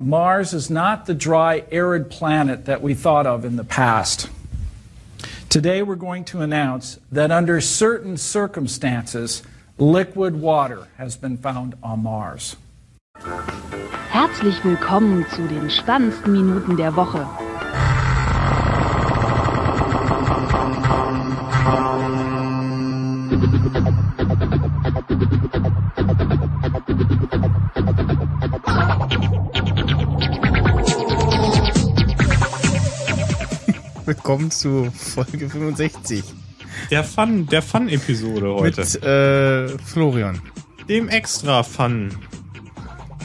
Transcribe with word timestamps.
Mars 0.00 0.54
is 0.54 0.70
not 0.70 1.06
the 1.06 1.14
dry, 1.14 1.64
arid 1.72 2.08
planet 2.08 2.66
that 2.66 2.80
we 2.80 2.94
thought 2.94 3.26
of 3.26 3.44
in 3.44 3.56
the 3.56 3.64
past. 3.64 4.30
Today 5.48 5.82
we're 5.82 5.96
going 5.96 6.24
to 6.26 6.40
announce 6.40 7.00
that 7.10 7.32
under 7.32 7.60
certain 7.60 8.16
circumstances, 8.16 9.42
liquid 9.76 10.40
water 10.40 10.86
has 10.98 11.16
been 11.16 11.36
found 11.36 11.74
on 11.82 12.04
Mars. 12.04 12.54
Herzlich 14.10 14.62
willkommen 14.62 15.26
zu 15.34 15.48
den 15.48 15.68
spannendsten 15.68 16.30
Minuten 16.30 16.76
der 16.76 16.94
Woche. 16.94 17.26
Willkommen 34.28 34.50
zu 34.50 34.90
Folge 34.94 35.48
65. 35.48 36.22
Der 36.90 37.02
Fun, 37.02 37.46
der 37.46 37.62
Fun-Episode 37.62 38.52
heute. 38.56 38.82
Mit 38.82 39.02
äh, 39.02 39.68
Florian. 39.78 40.42
Dem 40.86 41.08
extra 41.08 41.62
Fun. 41.62 42.10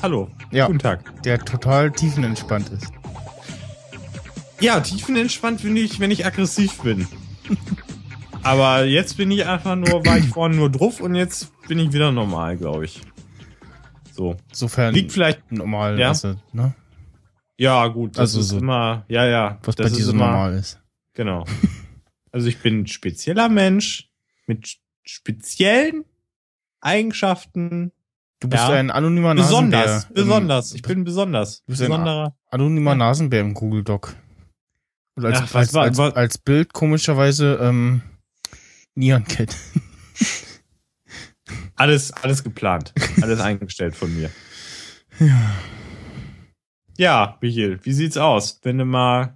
Hallo. 0.02 0.30
Ja. 0.52 0.68
Guten 0.68 0.80
Tag. 0.80 1.22
Der 1.24 1.40
total 1.40 1.92
tiefenentspannt 1.92 2.70
ist. 2.70 2.88
Ja, 4.62 4.80
tiefenentspannt 4.80 5.60
finde 5.60 5.82
ich, 5.82 6.00
wenn 6.00 6.10
ich 6.10 6.26
aggressiv 6.26 6.82
bin. 6.84 7.06
Aber 8.42 8.86
jetzt 8.86 9.18
bin 9.18 9.30
ich 9.30 9.46
einfach 9.46 9.76
nur, 9.76 10.06
war 10.06 10.18
ich 10.18 10.30
vorhin 10.30 10.56
nur 10.56 10.72
drauf 10.72 11.02
und 11.02 11.16
jetzt 11.16 11.52
bin 11.68 11.80
ich 11.80 11.92
wieder 11.92 12.14
normal, 12.14 12.56
glaube 12.56 12.86
ich. 12.86 13.02
So. 14.14 14.38
Sofern 14.54 14.94
Liegt 14.94 15.12
vielleicht 15.12 15.52
normal, 15.52 16.00
Ja. 16.00 16.08
also, 16.08 16.36
ne? 16.54 16.74
Ja, 17.58 17.88
gut, 17.88 18.12
das 18.12 18.20
Also 18.20 18.40
ist 18.40 18.48
so- 18.48 18.60
immer, 18.60 19.04
ja, 19.10 19.26
ja. 19.26 19.58
Was 19.64 19.76
das 19.76 19.92
bei 19.92 19.98
dir 19.98 20.06
so 20.06 20.14
normal 20.14 20.54
ist. 20.54 20.80
Genau. 21.14 21.46
Also 22.32 22.48
ich 22.48 22.60
bin 22.60 22.82
ein 22.82 22.88
spezieller 22.88 23.50
Mensch 23.50 24.10
mit 24.48 24.78
speziellen 25.04 26.06
Eigenschaften. 26.82 27.92
Du 28.40 28.50
bist 28.50 28.64
Ja. 28.64 28.70
ein 28.74 28.90
anonymer 28.92 29.36
Besonders, 29.36 29.86
Nasenbär. 29.86 30.10
im- 30.10 30.28
besonders. 30.28 30.74
Ich 30.74 30.82
bin 30.82 31.04
besonders. 31.04 31.60
Du 31.66 31.72
bist 31.72 31.82
ein 31.82 31.90
Besonderer. 31.90 32.36
Anonymer 32.50 32.96
Nasenbär 32.96 33.42
im 33.42 33.54
Google 33.54 33.84
Doc. 33.84 34.16
Und 35.16 35.26
als, 35.26 35.38
Ach, 35.40 35.56
als, 35.56 35.74
war- 35.74 35.84
als, 35.84 35.98
war- 35.98 36.18
als 36.18 36.38
Bild 36.40 36.74
komischerweise 36.74 37.60
ähm, 37.62 38.02
Neon 38.96 39.24
Cat. 39.26 39.56
Alles, 41.76 42.12
alles 42.14 42.44
geplant. 42.44 42.94
Alles 43.22 43.40
eingestellt 43.40 43.96
von 43.96 44.14
mir. 44.16 44.30
Ja, 46.98 47.38
Michael, 47.42 47.80
wie 47.84 47.92
sieht's 47.94 48.18
aus? 48.18 48.60
Wenn 48.62 48.78
du 48.78 48.86
mal 48.86 49.36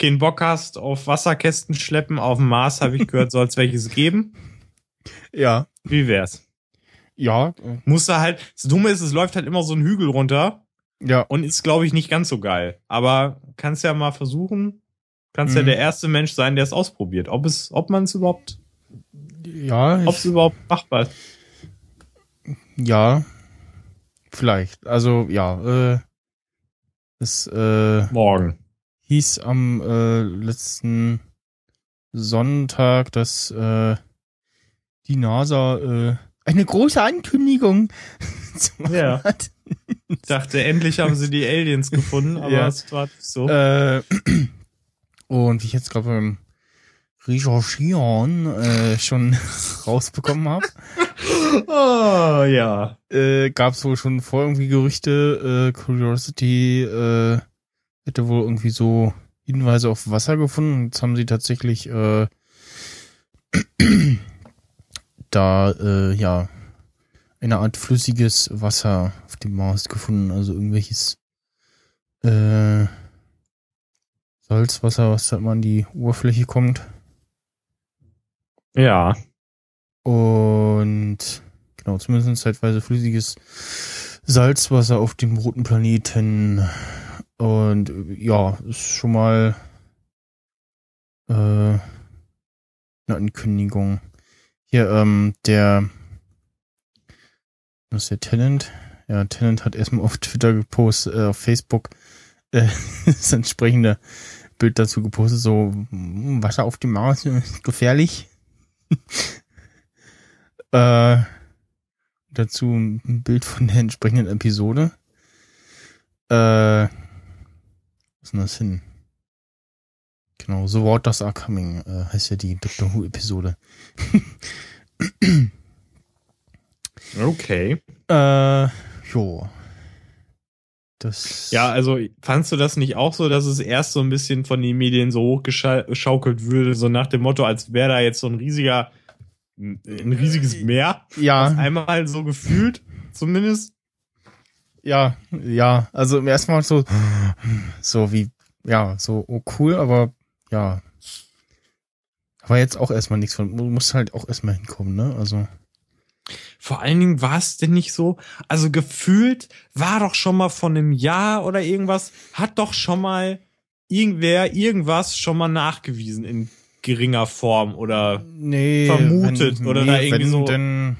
keinen 0.00 0.18
Bock 0.18 0.40
hast 0.40 0.78
auf 0.78 1.06
Wasserkästen 1.06 1.74
schleppen 1.76 2.18
auf 2.18 2.38
dem 2.38 2.48
Mars, 2.48 2.80
habe 2.80 2.96
ich 2.96 3.06
gehört, 3.06 3.30
soll 3.30 3.46
es 3.46 3.56
welches 3.56 3.88
geben. 3.90 4.34
Ja. 5.32 5.68
Wie 5.84 6.08
wär's? 6.08 6.46
Ja. 7.16 7.54
Muss 7.84 8.06
da 8.06 8.20
halt, 8.20 8.40
das 8.54 8.62
Dumme 8.64 8.90
ist, 8.90 9.00
es 9.02 9.12
läuft 9.12 9.36
halt 9.36 9.46
immer 9.46 9.62
so 9.62 9.74
ein 9.74 9.82
Hügel 9.82 10.08
runter 10.08 10.64
Ja. 11.02 11.20
und 11.22 11.44
ist, 11.44 11.62
glaube 11.62 11.86
ich, 11.86 11.92
nicht 11.92 12.08
ganz 12.10 12.28
so 12.30 12.40
geil. 12.40 12.80
Aber 12.88 13.40
kannst 13.56 13.84
ja 13.84 13.94
mal 13.94 14.10
versuchen. 14.12 14.82
Kannst 15.32 15.54
ja 15.54 15.62
Mhm. 15.62 15.66
der 15.66 15.76
erste 15.78 16.08
Mensch 16.08 16.32
sein, 16.32 16.56
der 16.56 16.64
es 16.64 16.72
ausprobiert. 16.72 17.28
Ob 17.28 17.46
es, 17.46 17.70
ob 17.72 17.88
man 17.90 18.04
es 18.04 18.14
überhaupt, 18.14 18.58
Ja. 19.46 20.02
ob 20.06 20.14
es 20.16 20.24
überhaupt 20.24 20.56
machbar 20.68 21.02
ist. 21.02 21.12
ja. 22.76 23.24
Vielleicht. 24.32 24.86
Also, 24.86 25.26
ja. 25.28 25.94
Äh, 25.94 25.98
es 27.18 27.46
äh, 27.48 28.06
Morgen. 28.12 28.59
Hieß 29.10 29.40
am 29.40 29.80
äh, 29.80 30.22
letzten 30.22 31.18
Sonntag, 32.12 33.10
dass 33.10 33.50
äh, 33.50 33.96
die 35.08 35.16
NASA 35.16 35.78
äh, 35.78 36.16
eine 36.44 36.64
große 36.64 37.02
Ankündigung 37.02 37.88
zu 38.56 38.70
machen 38.78 38.94
Ja. 38.94 39.24
hat. 39.24 39.50
Ich 40.06 40.22
dachte, 40.22 40.62
endlich 40.62 41.00
haben 41.00 41.16
sie 41.16 41.28
die 41.28 41.44
Aliens 41.44 41.90
gefunden, 41.90 42.36
aber 42.36 42.50
Ja. 42.52 42.68
es 42.68 42.90
war 42.92 43.06
nicht 43.06 43.20
so. 43.22 43.48
Äh, 43.48 44.02
und 45.26 45.62
wie 45.62 45.66
ich 45.66 45.72
jetzt 45.72 45.90
gerade 45.90 46.06
beim 46.06 46.38
Recherchieren 47.26 48.46
äh, 48.46 48.96
schon 48.96 49.36
rausbekommen 49.88 50.48
habe, 50.48 50.66
oh, 51.66 52.44
ja. 52.48 52.96
äh, 53.10 53.50
gab 53.50 53.74
es 53.74 53.84
wohl 53.84 53.96
schon 53.96 54.20
vor 54.20 54.42
irgendwie 54.42 54.68
Gerüchte, 54.68 55.68
äh, 55.68 55.72
Curiosity 55.72 56.82
äh, 56.84 57.40
hätte 58.04 58.28
wohl 58.28 58.42
irgendwie 58.42 58.70
so 58.70 59.12
Hinweise 59.42 59.88
auf 59.88 60.10
Wasser 60.10 60.36
gefunden. 60.36 60.86
Jetzt 60.86 61.02
haben 61.02 61.16
sie 61.16 61.26
tatsächlich 61.26 61.88
äh, 61.88 62.26
da 65.30 65.70
äh, 65.72 66.12
ja 66.14 66.48
eine 67.40 67.58
Art 67.58 67.76
flüssiges 67.76 68.50
Wasser 68.52 69.12
auf 69.26 69.36
dem 69.36 69.54
Mars 69.54 69.88
gefunden, 69.88 70.30
also 70.30 70.52
irgendwelches 70.52 71.18
äh, 72.22 72.86
Salzwasser, 74.40 75.10
was 75.10 75.28
da 75.28 75.36
immer 75.36 75.52
an 75.52 75.62
die 75.62 75.86
Oberfläche 75.94 76.44
kommt. 76.44 76.82
Ja. 78.76 79.16
Und 80.02 81.18
genau, 81.76 81.98
zumindest 81.98 82.42
zeitweise 82.42 82.80
flüssiges 82.80 83.36
Salzwasser 84.24 84.98
auf 84.98 85.14
dem 85.14 85.36
roten 85.38 85.62
Planeten. 85.62 86.68
Und 87.40 87.90
ja, 88.18 88.58
ist 88.68 88.80
schon 88.80 89.12
mal 89.12 89.56
äh, 91.26 91.32
eine 91.32 91.80
Ankündigung. 93.08 94.02
Hier, 94.66 94.90
ähm, 94.90 95.32
der 95.46 95.88
was 97.88 98.02
ist 98.02 98.10
der 98.10 98.20
Tenant? 98.20 98.70
Ja, 99.08 99.24
Tenant 99.24 99.64
hat 99.64 99.74
erstmal 99.74 100.04
auf 100.04 100.18
Twitter 100.18 100.52
gepostet, 100.52 101.14
äh, 101.14 101.22
auf 101.28 101.38
Facebook 101.38 101.88
äh, 102.50 102.68
das 103.06 103.32
entsprechende 103.32 103.98
Bild 104.58 104.78
dazu 104.78 105.02
gepostet, 105.02 105.38
so 105.40 105.72
"Hm, 105.88 106.42
Wasser 106.42 106.64
auf 106.64 106.76
dem 106.76 106.92
Mars, 106.92 107.24
äh, 107.24 107.40
gefährlich. 107.62 108.28
äh, 110.72 111.16
dazu 112.28 112.66
ein 112.66 113.22
Bild 113.22 113.46
von 113.46 113.66
der 113.68 113.76
entsprechenden 113.78 114.26
Episode. 114.26 114.92
Äh, 116.28 116.88
denn 118.30 118.40
das 118.40 118.58
hin? 118.58 118.82
Genau, 120.38 120.66
The 120.66 120.80
Waters 120.80 121.22
Are 121.22 121.32
Coming 121.32 121.82
äh, 121.82 122.04
heißt 122.12 122.30
ja 122.30 122.36
die 122.36 122.56
Doctor 122.56 122.94
Who 122.94 123.04
Episode. 123.04 123.56
Okay. 127.18 127.82
Äh, 128.08 128.68
jo. 129.12 129.48
Das. 130.98 131.50
Ja, 131.50 131.70
also 131.70 131.98
fandst 132.20 132.52
du 132.52 132.56
das 132.56 132.76
nicht 132.76 132.96
auch 132.96 133.14
so, 133.14 133.28
dass 133.28 133.46
es 133.46 133.58
erst 133.58 133.92
so 133.92 134.00
ein 134.00 134.10
bisschen 134.10 134.44
von 134.44 134.60
den 134.60 134.76
Medien 134.76 135.10
so 135.10 135.20
hochgeschaukelt 135.22 136.44
würde, 136.44 136.74
so 136.74 136.88
nach 136.88 137.06
dem 137.06 137.22
Motto, 137.22 137.44
als 137.44 137.72
wäre 137.72 137.88
da 137.88 138.00
jetzt 138.00 138.20
so 138.20 138.26
ein 138.26 138.34
riesiger, 138.34 138.90
ein 139.58 140.12
riesiges 140.12 140.60
Meer, 140.60 141.06
ja, 141.16 141.46
einmal 141.46 142.06
so 142.06 142.22
gefühlt, 142.22 142.82
zumindest. 143.12 143.72
Ja, 144.82 145.16
ja. 145.42 145.88
Also 145.92 146.18
im 146.18 146.26
ersten 146.28 146.52
Mal 146.52 146.62
so, 146.62 146.84
so 147.80 148.12
wie, 148.12 148.30
ja, 148.64 148.96
so 148.98 149.24
oh, 149.28 149.42
cool, 149.58 149.74
aber 149.74 150.12
ja. 150.50 150.82
Aber 152.42 152.58
jetzt 152.58 152.76
auch 152.76 152.90
erstmal 152.90 153.18
nichts 153.18 153.34
von. 153.36 153.56
Du 153.56 153.64
musst 153.64 153.94
halt 153.94 154.14
auch 154.14 154.26
erstmal 154.26 154.54
hinkommen, 154.54 154.94
ne? 154.96 155.14
Also. 155.18 155.46
Vor 156.58 156.80
allen 156.82 157.00
Dingen 157.00 157.22
war 157.22 157.38
es 157.38 157.56
denn 157.56 157.72
nicht 157.72 157.92
so, 157.92 158.18
also 158.48 158.70
gefühlt 158.70 159.48
war 159.74 160.00
doch 160.00 160.14
schon 160.14 160.36
mal 160.36 160.48
von 160.48 160.76
einem 160.76 160.92
Jahr 160.92 161.44
oder 161.44 161.62
irgendwas, 161.62 162.12
hat 162.34 162.58
doch 162.58 162.72
schon 162.74 163.00
mal 163.00 163.40
irgendwer 163.88 164.54
irgendwas 164.54 165.16
schon 165.18 165.36
mal 165.38 165.48
nachgewiesen 165.48 166.24
in 166.24 166.48
geringer 166.82 167.26
Form 167.26 167.74
oder 167.74 168.22
Nee. 168.32 168.86
vermutet 168.86 169.60
oder 169.66 169.84
da 169.84 170.00
irgendwie 170.00 170.24
wenn, 170.24 170.30
so- 170.30 170.44
Dann 170.44 170.96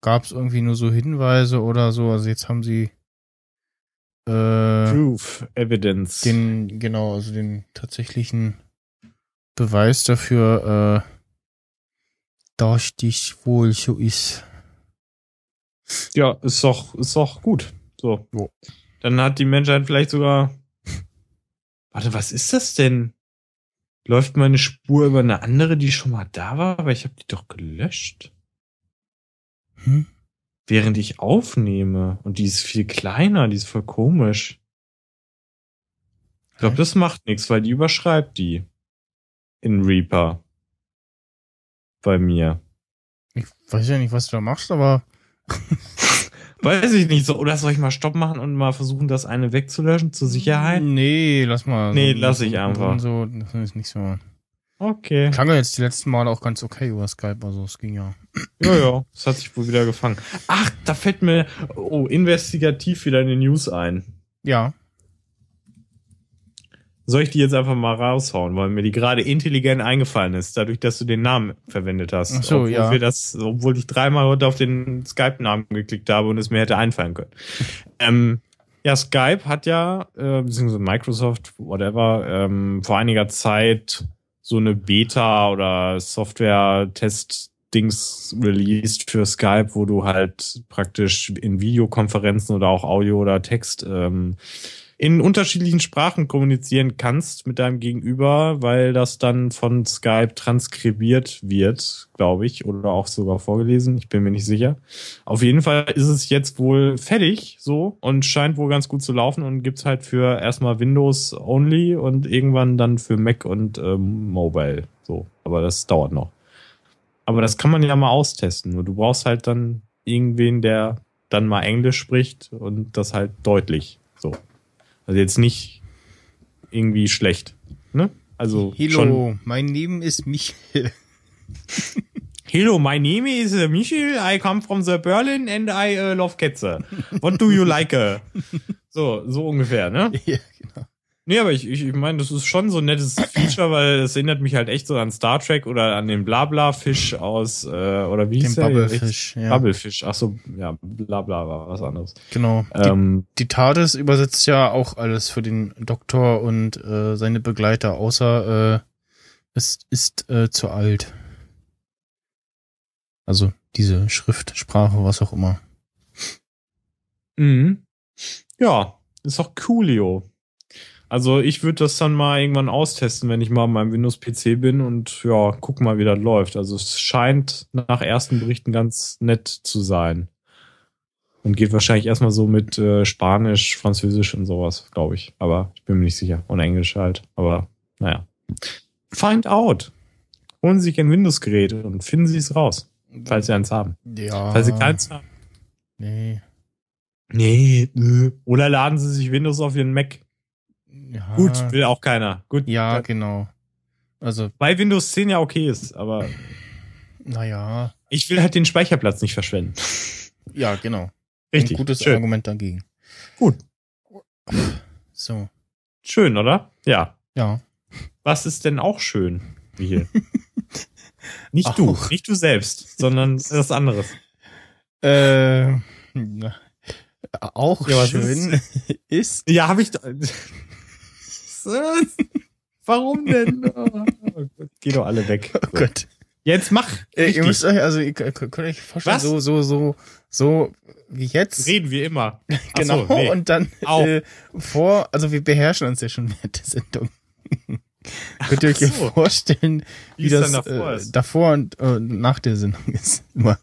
gab 0.00 0.24
es 0.24 0.32
irgendwie 0.32 0.60
nur 0.60 0.74
so 0.74 0.90
Hinweise 0.90 1.62
oder 1.62 1.92
so. 1.92 2.10
Also 2.10 2.28
jetzt 2.28 2.48
haben 2.48 2.62
sie 2.62 2.90
äh, 4.28 4.92
Proof, 4.92 5.46
Evidence. 5.54 6.20
den, 6.20 6.78
genau, 6.78 7.14
also 7.14 7.32
den 7.32 7.64
tatsächlichen 7.74 8.58
Beweis 9.54 10.04
dafür, 10.04 11.04
äh, 11.04 11.10
dass 12.56 12.94
dich 12.94 13.34
wohl 13.46 13.72
so 13.72 13.96
ist. 13.96 14.44
Ja, 16.14 16.32
ist 16.42 16.62
doch, 16.62 16.94
ist 16.96 17.16
doch 17.16 17.40
gut. 17.42 17.72
So. 18.00 18.28
Jo. 18.34 18.50
Dann 19.00 19.20
hat 19.20 19.38
die 19.38 19.44
Menschheit 19.44 19.86
vielleicht 19.86 20.10
sogar. 20.10 20.52
Warte, 21.90 22.12
was 22.12 22.32
ist 22.32 22.52
das 22.52 22.74
denn? 22.74 23.14
Läuft 24.06 24.36
meine 24.36 24.58
Spur 24.58 25.06
über 25.06 25.20
eine 25.20 25.42
andere, 25.42 25.76
die 25.76 25.92
schon 25.92 26.12
mal 26.12 26.28
da 26.32 26.56
war, 26.58 26.78
aber 26.78 26.92
ich 26.92 27.04
habe 27.04 27.14
die 27.14 27.26
doch 27.26 27.48
gelöscht. 27.48 28.32
Hm? 29.84 30.06
während 30.68 30.98
ich 30.98 31.18
aufnehme. 31.18 32.18
Und 32.22 32.38
die 32.38 32.44
ist 32.44 32.60
viel 32.60 32.84
kleiner, 32.84 33.48
die 33.48 33.56
ist 33.56 33.66
voll 33.66 33.82
komisch. 33.82 34.60
Ich 36.52 36.58
glaube, 36.58 36.76
das 36.76 36.94
macht 36.94 37.26
nichts, 37.26 37.48
weil 37.50 37.62
die 37.62 37.70
überschreibt 37.70 38.38
die. 38.38 38.64
In 39.60 39.84
Reaper. 39.84 40.42
Bei 42.02 42.18
mir. 42.18 42.60
Ich 43.34 43.46
weiß 43.70 43.88
ja 43.88 43.98
nicht, 43.98 44.12
was 44.12 44.26
du 44.26 44.36
da 44.36 44.40
machst, 44.40 44.70
aber 44.70 45.02
Weiß 46.60 46.92
ich 46.92 47.08
nicht 47.08 47.24
so. 47.24 47.38
Oder 47.38 47.56
soll 47.56 47.72
ich 47.72 47.78
mal 47.78 47.92
Stopp 47.92 48.16
machen 48.16 48.40
und 48.40 48.54
mal 48.54 48.72
versuchen, 48.72 49.06
das 49.06 49.26
eine 49.26 49.52
wegzulöschen 49.52 50.12
zur 50.12 50.26
Sicherheit? 50.26 50.82
Nee, 50.82 51.44
lass 51.44 51.66
mal. 51.66 51.94
Nee, 51.94 52.12
lass 52.12 52.40
ich 52.40 52.58
einfach. 52.58 52.98
So, 52.98 53.26
das 53.26 53.54
ist 53.54 53.76
nicht 53.76 53.88
so. 53.88 54.18
Okay. 54.78 55.30
Klang 55.30 55.48
ja 55.48 55.54
jetzt 55.54 55.76
die 55.78 55.82
letzten 55.82 56.10
Male 56.10 56.30
auch 56.30 56.40
ganz 56.40 56.62
okay 56.62 56.88
über 56.88 57.06
Skype, 57.08 57.38
also 57.44 57.64
es 57.64 57.78
ging 57.78 57.94
ja. 57.94 58.14
Ja, 58.62 58.76
ja. 58.76 59.04
Das 59.12 59.26
hat 59.26 59.36
sich 59.36 59.56
wohl 59.56 59.68
wieder 59.68 59.84
gefangen. 59.84 60.16
Ach, 60.46 60.70
da 60.84 60.94
fällt 60.94 61.22
mir, 61.22 61.46
oh, 61.76 62.06
investigativ 62.06 63.04
wieder 63.06 63.20
in 63.20 63.28
den 63.28 63.38
News 63.40 63.68
ein. 63.68 64.04
Ja. 64.42 64.72
Soll 67.06 67.22
ich 67.22 67.30
die 67.30 67.38
jetzt 67.38 67.54
einfach 67.54 67.74
mal 67.74 67.94
raushauen, 67.94 68.54
weil 68.54 68.68
mir 68.68 68.82
die 68.82 68.90
gerade 68.90 69.22
intelligent 69.22 69.80
eingefallen 69.80 70.34
ist, 70.34 70.56
dadurch, 70.58 70.78
dass 70.78 70.98
du 70.98 71.06
den 71.06 71.22
Namen 71.22 71.54
verwendet 71.66 72.12
hast. 72.12 72.36
Ach 72.36 72.42
so, 72.42 72.56
obwohl 72.56 72.70
ja. 72.70 72.90
Wir 72.90 72.98
das, 72.98 73.34
obwohl 73.40 73.78
ich 73.78 73.86
dreimal 73.86 74.26
heute 74.26 74.46
auf 74.46 74.56
den 74.56 75.06
Skype-Namen 75.06 75.66
geklickt 75.70 76.10
habe 76.10 76.28
und 76.28 76.36
es 76.36 76.50
mir 76.50 76.60
hätte 76.60 76.76
einfallen 76.76 77.14
können. 77.14 77.30
ähm, 77.98 78.40
ja, 78.84 78.94
Skype 78.94 79.44
hat 79.44 79.66
ja, 79.66 80.08
äh, 80.16 80.42
beziehungsweise 80.42 80.78
Microsoft, 80.78 81.54
whatever, 81.58 82.26
ähm, 82.28 82.82
vor 82.84 82.98
einiger 82.98 83.28
Zeit 83.28 84.04
so 84.42 84.56
eine 84.56 84.74
Beta 84.74 85.50
oder 85.50 86.00
Software-Test-Dings 87.68 88.36
released 88.42 89.10
für 89.10 89.26
Skype, 89.26 89.74
wo 89.74 89.84
du 89.84 90.04
halt 90.04 90.62
praktisch 90.68 91.30
in 91.30 91.60
Videokonferenzen 91.60 92.54
oder 92.56 92.68
auch 92.68 92.84
Audio 92.84 93.18
oder 93.18 93.42
Text 93.42 93.84
ähm, 93.88 94.36
in 95.00 95.20
unterschiedlichen 95.20 95.78
Sprachen 95.78 96.26
kommunizieren 96.26 96.96
kannst 96.96 97.46
mit 97.46 97.60
deinem 97.60 97.78
Gegenüber, 97.78 98.62
weil 98.62 98.92
das 98.92 99.18
dann 99.18 99.52
von 99.52 99.86
Skype 99.86 100.34
transkribiert 100.34 101.38
wird, 101.40 102.08
glaube 102.14 102.46
ich, 102.46 102.64
oder 102.64 102.90
auch 102.90 103.06
sogar 103.06 103.38
vorgelesen. 103.38 103.96
Ich 103.96 104.08
bin 104.08 104.24
mir 104.24 104.32
nicht 104.32 104.44
sicher. 104.44 104.76
Auf 105.24 105.40
jeden 105.44 105.62
Fall 105.62 105.84
ist 105.94 106.08
es 106.08 106.28
jetzt 106.30 106.58
wohl 106.58 106.98
fertig 106.98 107.58
so 107.60 107.96
und 108.00 108.24
scheint 108.24 108.56
wohl 108.56 108.68
ganz 108.68 108.88
gut 108.88 109.02
zu 109.02 109.12
laufen 109.12 109.44
und 109.44 109.62
gibt's 109.62 109.84
halt 109.84 110.02
für 110.02 110.40
erstmal 110.40 110.80
Windows 110.80 111.32
only 111.32 111.94
und 111.94 112.26
irgendwann 112.26 112.76
dann 112.76 112.98
für 112.98 113.16
Mac 113.16 113.44
und 113.44 113.78
ähm, 113.78 114.32
Mobile. 114.32 114.82
So, 115.04 115.26
aber 115.44 115.62
das 115.62 115.86
dauert 115.86 116.10
noch. 116.10 116.32
Aber 117.28 117.42
das 117.42 117.58
kann 117.58 117.70
man 117.70 117.82
ja 117.82 117.94
mal 117.94 118.08
austesten. 118.08 118.72
Nur 118.72 118.84
du 118.84 118.94
brauchst 118.94 119.26
halt 119.26 119.46
dann 119.46 119.82
irgendwen, 120.04 120.62
der 120.62 120.96
dann 121.28 121.46
mal 121.46 121.60
Englisch 121.60 121.98
spricht 121.98 122.50
und 122.54 122.96
das 122.96 123.12
halt 123.12 123.32
deutlich. 123.42 124.00
So. 124.18 124.32
Also 125.04 125.20
jetzt 125.20 125.36
nicht 125.36 125.82
irgendwie 126.70 127.06
schlecht. 127.06 127.54
Ne? 127.92 128.08
Also 128.38 128.72
schon. 128.78 129.08
Hallo, 129.10 129.38
mein 129.44 129.66
Name 129.66 130.02
ist 130.02 130.26
Michael. 130.26 130.90
Hello, 132.44 132.78
my 132.78 132.98
name 132.98 133.28
is 133.28 133.52
uh, 133.52 133.68
Michel. 133.68 134.16
I 134.18 134.38
come 134.38 134.62
from 134.62 134.80
the 134.82 134.96
Berlin 134.96 135.50
and 135.50 135.68
I 135.68 135.98
uh, 135.98 136.14
love 136.14 136.38
cats. 136.38 136.62
What 137.20 137.38
do 137.38 137.50
you 137.50 137.64
like? 137.64 137.92
uh? 137.92 138.20
So, 138.88 139.30
so 139.30 139.46
ungefähr, 139.46 139.90
ne? 139.90 140.10
ja, 140.24 140.38
genau. 140.58 140.86
Nee, 141.28 141.40
aber 141.40 141.52
ich, 141.52 141.68
ich, 141.68 141.84
ich 141.84 141.94
meine, 141.94 142.16
das 142.16 142.30
ist 142.30 142.46
schon 142.46 142.70
so 142.70 142.78
ein 142.78 142.86
nettes 142.86 143.14
Feature, 143.32 143.70
weil 143.70 143.98
es 143.98 144.16
erinnert 144.16 144.40
mich 144.40 144.54
halt 144.54 144.70
echt 144.70 144.86
so 144.86 144.96
an 144.96 145.10
Star 145.10 145.38
Trek 145.40 145.66
oder 145.66 145.94
an 145.94 146.08
den 146.08 146.24
Blabla-Fisch 146.24 147.16
aus, 147.16 147.64
äh, 147.64 147.68
oder 147.68 148.30
wie 148.30 148.40
hieß 148.40 148.54
der? 148.54 148.68
Bubblefish, 148.70 149.36
ja. 149.36 149.54
Bubblefish, 149.54 150.04
ach 150.04 150.14
so, 150.14 150.38
ja, 150.56 150.78
Blabla 150.80 151.46
war 151.46 151.68
was 151.68 151.82
anderes. 151.82 152.14
Genau. 152.30 152.64
Ähm, 152.72 153.26
die, 153.38 153.44
die 153.44 153.48
TARDIS 153.48 153.94
übersetzt 153.94 154.46
ja 154.46 154.70
auch 154.70 154.96
alles 154.96 155.28
für 155.28 155.42
den 155.42 155.74
Doktor 155.78 156.40
und 156.40 156.82
äh, 156.82 157.14
seine 157.16 157.40
Begleiter, 157.40 157.98
außer 157.98 158.76
äh, 158.76 158.80
es 159.52 159.80
ist 159.90 160.30
äh, 160.30 160.48
zu 160.48 160.70
alt. 160.70 161.12
Also 163.26 163.52
diese 163.76 164.08
Schriftsprache, 164.08 165.04
was 165.04 165.20
auch 165.20 165.34
immer. 165.34 165.60
Mhm. 167.36 167.82
Ja, 168.58 168.94
ist 169.24 169.38
auch 169.40 169.54
coolio. 169.54 170.30
Also 171.08 171.40
ich 171.40 171.62
würde 171.62 171.84
das 171.84 171.96
dann 171.96 172.12
mal 172.12 172.40
irgendwann 172.40 172.68
austesten, 172.68 173.28
wenn 173.30 173.40
ich 173.40 173.50
mal 173.50 173.64
an 173.64 173.72
meinem 173.72 173.92
Windows-PC 173.92 174.60
bin 174.60 174.80
und 174.80 175.22
ja, 175.24 175.56
guck 175.60 175.80
mal, 175.80 175.98
wie 175.98 176.04
das 176.04 176.18
läuft. 176.18 176.56
Also 176.56 176.76
es 176.76 177.00
scheint 177.00 177.66
nach 177.72 178.02
ersten 178.02 178.40
Berichten 178.40 178.72
ganz 178.72 179.16
nett 179.20 179.48
zu 179.48 179.80
sein. 179.80 180.28
Und 181.44 181.56
geht 181.56 181.72
wahrscheinlich 181.72 182.06
erstmal 182.06 182.30
so 182.30 182.46
mit 182.46 182.76
äh, 182.78 183.04
Spanisch, 183.04 183.78
Französisch 183.78 184.34
und 184.34 184.44
sowas, 184.44 184.90
glaube 184.90 185.14
ich. 185.14 185.34
Aber 185.38 185.72
ich 185.76 185.84
bin 185.84 185.98
mir 185.98 186.04
nicht 186.04 186.16
sicher. 186.16 186.42
Und 186.48 186.60
Englisch 186.60 186.96
halt. 186.96 187.22
Aber 187.36 187.68
naja. 188.00 188.26
Find 189.12 189.46
out. 189.46 189.92
Holen 190.62 190.80
Sie 190.80 190.90
sich 190.90 191.00
ein 191.00 191.10
Windows-Gerät 191.10 191.72
und 191.72 192.02
finden 192.04 192.26
Sie 192.26 192.36
es 192.36 192.54
raus. 192.54 192.90
Falls 193.24 193.46
Sie 193.46 193.54
eins 193.54 193.70
haben. 193.70 193.96
Ja. 194.04 194.52
Falls 194.52 194.66
Sie 194.66 194.72
keins 194.72 195.08
haben. 195.08 195.26
Nee. 195.96 196.42
Nee, 197.32 197.88
nö. 197.94 198.32
Oder 198.44 198.68
laden 198.68 198.98
Sie 198.98 199.12
sich 199.12 199.30
Windows 199.30 199.60
auf 199.60 199.76
Ihren 199.76 199.92
Mac. 199.92 200.20
Ja. 201.12 201.34
Gut, 201.36 201.72
will 201.72 201.84
auch 201.84 202.00
keiner. 202.00 202.44
Gut. 202.48 202.66
Ja, 202.68 202.94
Ja. 202.94 203.00
genau. 203.00 203.48
Also, 204.20 204.50
Weil 204.58 204.76
Windows 204.78 205.12
10 205.12 205.30
ja 205.30 205.38
okay 205.38 205.68
ist, 205.68 205.92
aber 205.96 206.28
naja. 207.24 207.94
ich 208.10 208.28
will 208.30 208.40
halt 208.42 208.54
den 208.54 208.64
Speicherplatz 208.64 209.22
nicht 209.22 209.34
verschwenden. 209.34 209.74
Ja, 210.54 210.76
genau. 210.76 211.10
Richtig. 211.54 211.72
Ein 211.72 211.76
gutes 211.76 212.02
Schön. 212.02 212.14
Argument 212.14 212.46
dagegen. 212.46 212.82
Gut. 213.38 213.56
So. 215.12 215.48
Schön, 216.02 216.38
oder? 216.38 216.70
Ja. 216.86 217.16
Ja. 217.36 217.60
Was 218.24 218.46
ist 218.46 218.64
denn 218.64 218.78
auch 218.78 218.98
schön? 218.98 219.42
Wie 219.76 219.86
hier. 219.88 220.08
nicht 221.52 221.76
du, 221.78 221.90
Auch. 221.90 222.10
nicht 222.10 222.26
du 222.28 222.34
selbst, 222.34 222.98
sondern 222.98 223.36
was 223.50 223.70
anderes. 223.70 224.06
Äh, 225.02 225.74
auch 227.42 227.86
Ja, 227.88 228.06
schön 228.06 228.60
ist, 229.08 229.48
Ja, 229.48 229.68
habe 229.68 229.82
ich 229.82 229.90
doch. 231.64 231.96
Warum 232.84 233.26
denn? 233.26 233.70
Oh 234.34 234.46
Gott, 234.56 234.70
Geh 234.80 234.92
doch 234.92 235.06
alle 235.06 235.26
weg. 235.26 235.50
oh 235.54 235.68
Gott. 235.72 236.06
Jetzt 236.44 236.70
mach. 236.70 236.88
Äh, 237.16 237.22
ihr 237.22 237.26
richtig. 237.26 237.44
müsst 237.46 237.64
euch, 237.64 237.80
also 237.80 237.98
ihr 238.00 238.12
könnt 238.14 238.58
euch 238.58 238.80
vorstellen, 238.80 239.16
Was? 239.16 239.22
so, 239.22 239.40
so, 239.40 239.62
so, 239.62 239.96
so 240.30 240.72
wie 241.08 241.26
jetzt. 241.26 241.66
Reden 241.66 241.90
wir 241.90 242.04
immer. 242.06 242.40
Genau, 242.74 243.06
so, 243.06 243.14
nee. 243.14 243.30
und 243.30 243.48
dann 243.48 243.70
Au. 243.84 244.06
äh, 244.06 244.22
vor, 244.56 245.08
also 245.12 245.32
wir 245.32 245.42
beherrschen 245.42 245.88
uns 245.88 246.00
ja 246.00 246.08
schon 246.08 246.30
während 246.30 246.58
der 246.58 246.64
Sendung. 246.64 247.10
Könnt 248.48 248.62
ihr 248.62 248.68
euch 248.70 248.78
so. 248.78 249.10
vorstellen, 249.10 249.82
Wie 250.16 250.24
wie, 250.24 250.28
das 250.28 250.52
davor 250.52 250.92
äh, 250.92 250.96
ist. 250.96 251.12
davor 251.12 251.52
und 251.54 251.78
äh, 251.80 251.98
nach 251.98 252.38
der 252.38 252.56
Sendung 252.56 252.84
ist. 252.86 253.24
Immer. 253.34 253.58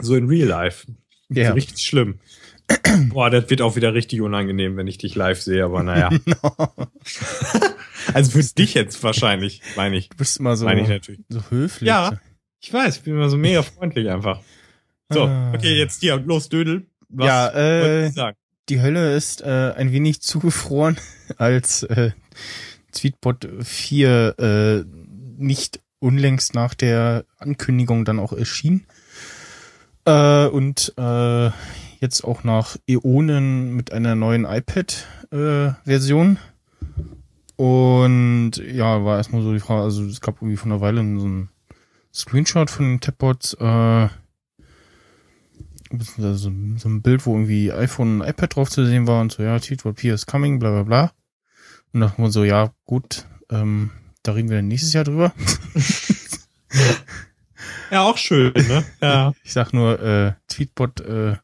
So 0.00 0.14
in 0.14 0.26
Real 0.28 0.48
Life. 0.48 0.86
Ja. 1.30 1.48
So 1.48 1.54
richtig 1.54 1.84
schlimm. 1.84 2.20
Boah, 3.08 3.30
das 3.30 3.48
wird 3.50 3.62
auch 3.62 3.76
wieder 3.76 3.94
richtig 3.94 4.20
unangenehm, 4.20 4.76
wenn 4.76 4.86
ich 4.86 4.98
dich 4.98 5.14
live 5.14 5.40
sehe, 5.40 5.64
aber 5.64 5.82
naja. 5.82 6.10
also 8.14 8.30
für 8.30 8.54
dich 8.54 8.74
jetzt 8.74 9.02
wahrscheinlich, 9.02 9.62
meine 9.76 9.96
ich. 9.96 10.08
Du 10.10 10.16
bist 10.16 10.38
immer 10.38 10.56
so, 10.56 10.68
ich 10.68 10.88
natürlich. 10.88 11.20
so 11.28 11.40
höflich. 11.50 11.88
Ja. 11.88 12.18
Ich 12.60 12.72
weiß, 12.72 12.96
ich 12.96 13.02
bin 13.02 13.14
immer 13.14 13.28
so 13.28 13.36
mega 13.36 13.62
freundlich 13.62 14.10
einfach. 14.10 14.40
So, 15.10 15.24
Ah. 15.24 15.52
okay, 15.54 15.74
jetzt 15.76 16.00
hier, 16.00 16.16
los, 16.16 16.48
Dödel. 16.48 16.86
Was 17.08 17.26
Ja, 17.26 17.48
äh? 17.48 18.32
Die 18.68 18.82
Hölle 18.82 19.16
ist 19.16 19.40
äh, 19.40 19.72
ein 19.76 19.92
wenig 19.92 20.20
zugefroren, 20.20 20.98
als 21.38 21.84
äh, 21.84 22.10
Tweetbot 22.92 23.48
4 23.62 24.34
äh, 24.38 24.84
nicht 25.42 25.80
unlängst 26.00 26.54
nach 26.54 26.74
der 26.74 27.24
Ankündigung 27.38 28.04
dann 28.04 28.18
auch 28.20 28.32
erschien. 28.32 28.86
Äh, 30.04 30.46
und 30.46 30.92
äh, 30.98 31.50
jetzt 32.00 32.22
auch 32.24 32.44
nach 32.44 32.76
Äonen 32.86 33.74
mit 33.74 33.92
einer 33.92 34.14
neuen 34.14 34.44
iPad-Version. 34.44 36.38
und 37.56 38.52
ja, 38.56 39.04
war 39.04 39.16
erstmal 39.16 39.42
so 39.42 39.52
die 39.52 39.60
Frage, 39.60 39.82
also 39.82 40.04
es 40.04 40.20
gab 40.20 40.36
irgendwie 40.36 40.56
von 40.56 40.72
einer 40.72 40.80
Weile 40.80 41.00
so 41.18 41.26
ein 41.26 41.48
Screenshot 42.14 42.70
von 42.70 42.86
den 42.86 43.00
Tabbots, 43.00 43.54
äh, 43.54 44.08
so, 45.90 46.36
so 46.36 46.48
ein 46.50 47.02
Bild, 47.02 47.26
wo 47.26 47.34
irgendwie 47.34 47.72
iPhone 47.72 48.20
und 48.20 48.28
iPad 48.28 48.56
drauf 48.56 48.70
zu 48.70 48.84
sehen 48.84 49.06
war 49.06 49.20
und 49.20 49.32
so, 49.32 49.42
ja, 49.42 49.58
Tweetbot 49.58 49.96
P 49.96 50.10
is 50.10 50.26
coming, 50.26 50.58
bla 50.58 50.70
bla 50.70 50.82
bla. 50.82 51.12
Und 51.92 52.00
dann 52.00 52.12
man 52.18 52.30
so, 52.30 52.44
ja, 52.44 52.72
gut, 52.84 53.26
ähm, 53.50 53.90
da 54.22 54.32
reden 54.32 54.50
wir 54.50 54.56
dann 54.58 54.68
nächstes 54.68 54.92
Jahr 54.92 55.04
drüber. 55.04 55.32
Ja, 57.90 58.02
auch 58.02 58.18
schön, 58.18 58.52
ne? 58.52 58.84
Ja. 59.00 59.32
Ich 59.42 59.52
sag 59.52 59.72
nur, 59.72 60.00
äh, 60.00 60.32
Tweetbot 60.48 61.00
äh, 61.00 61.36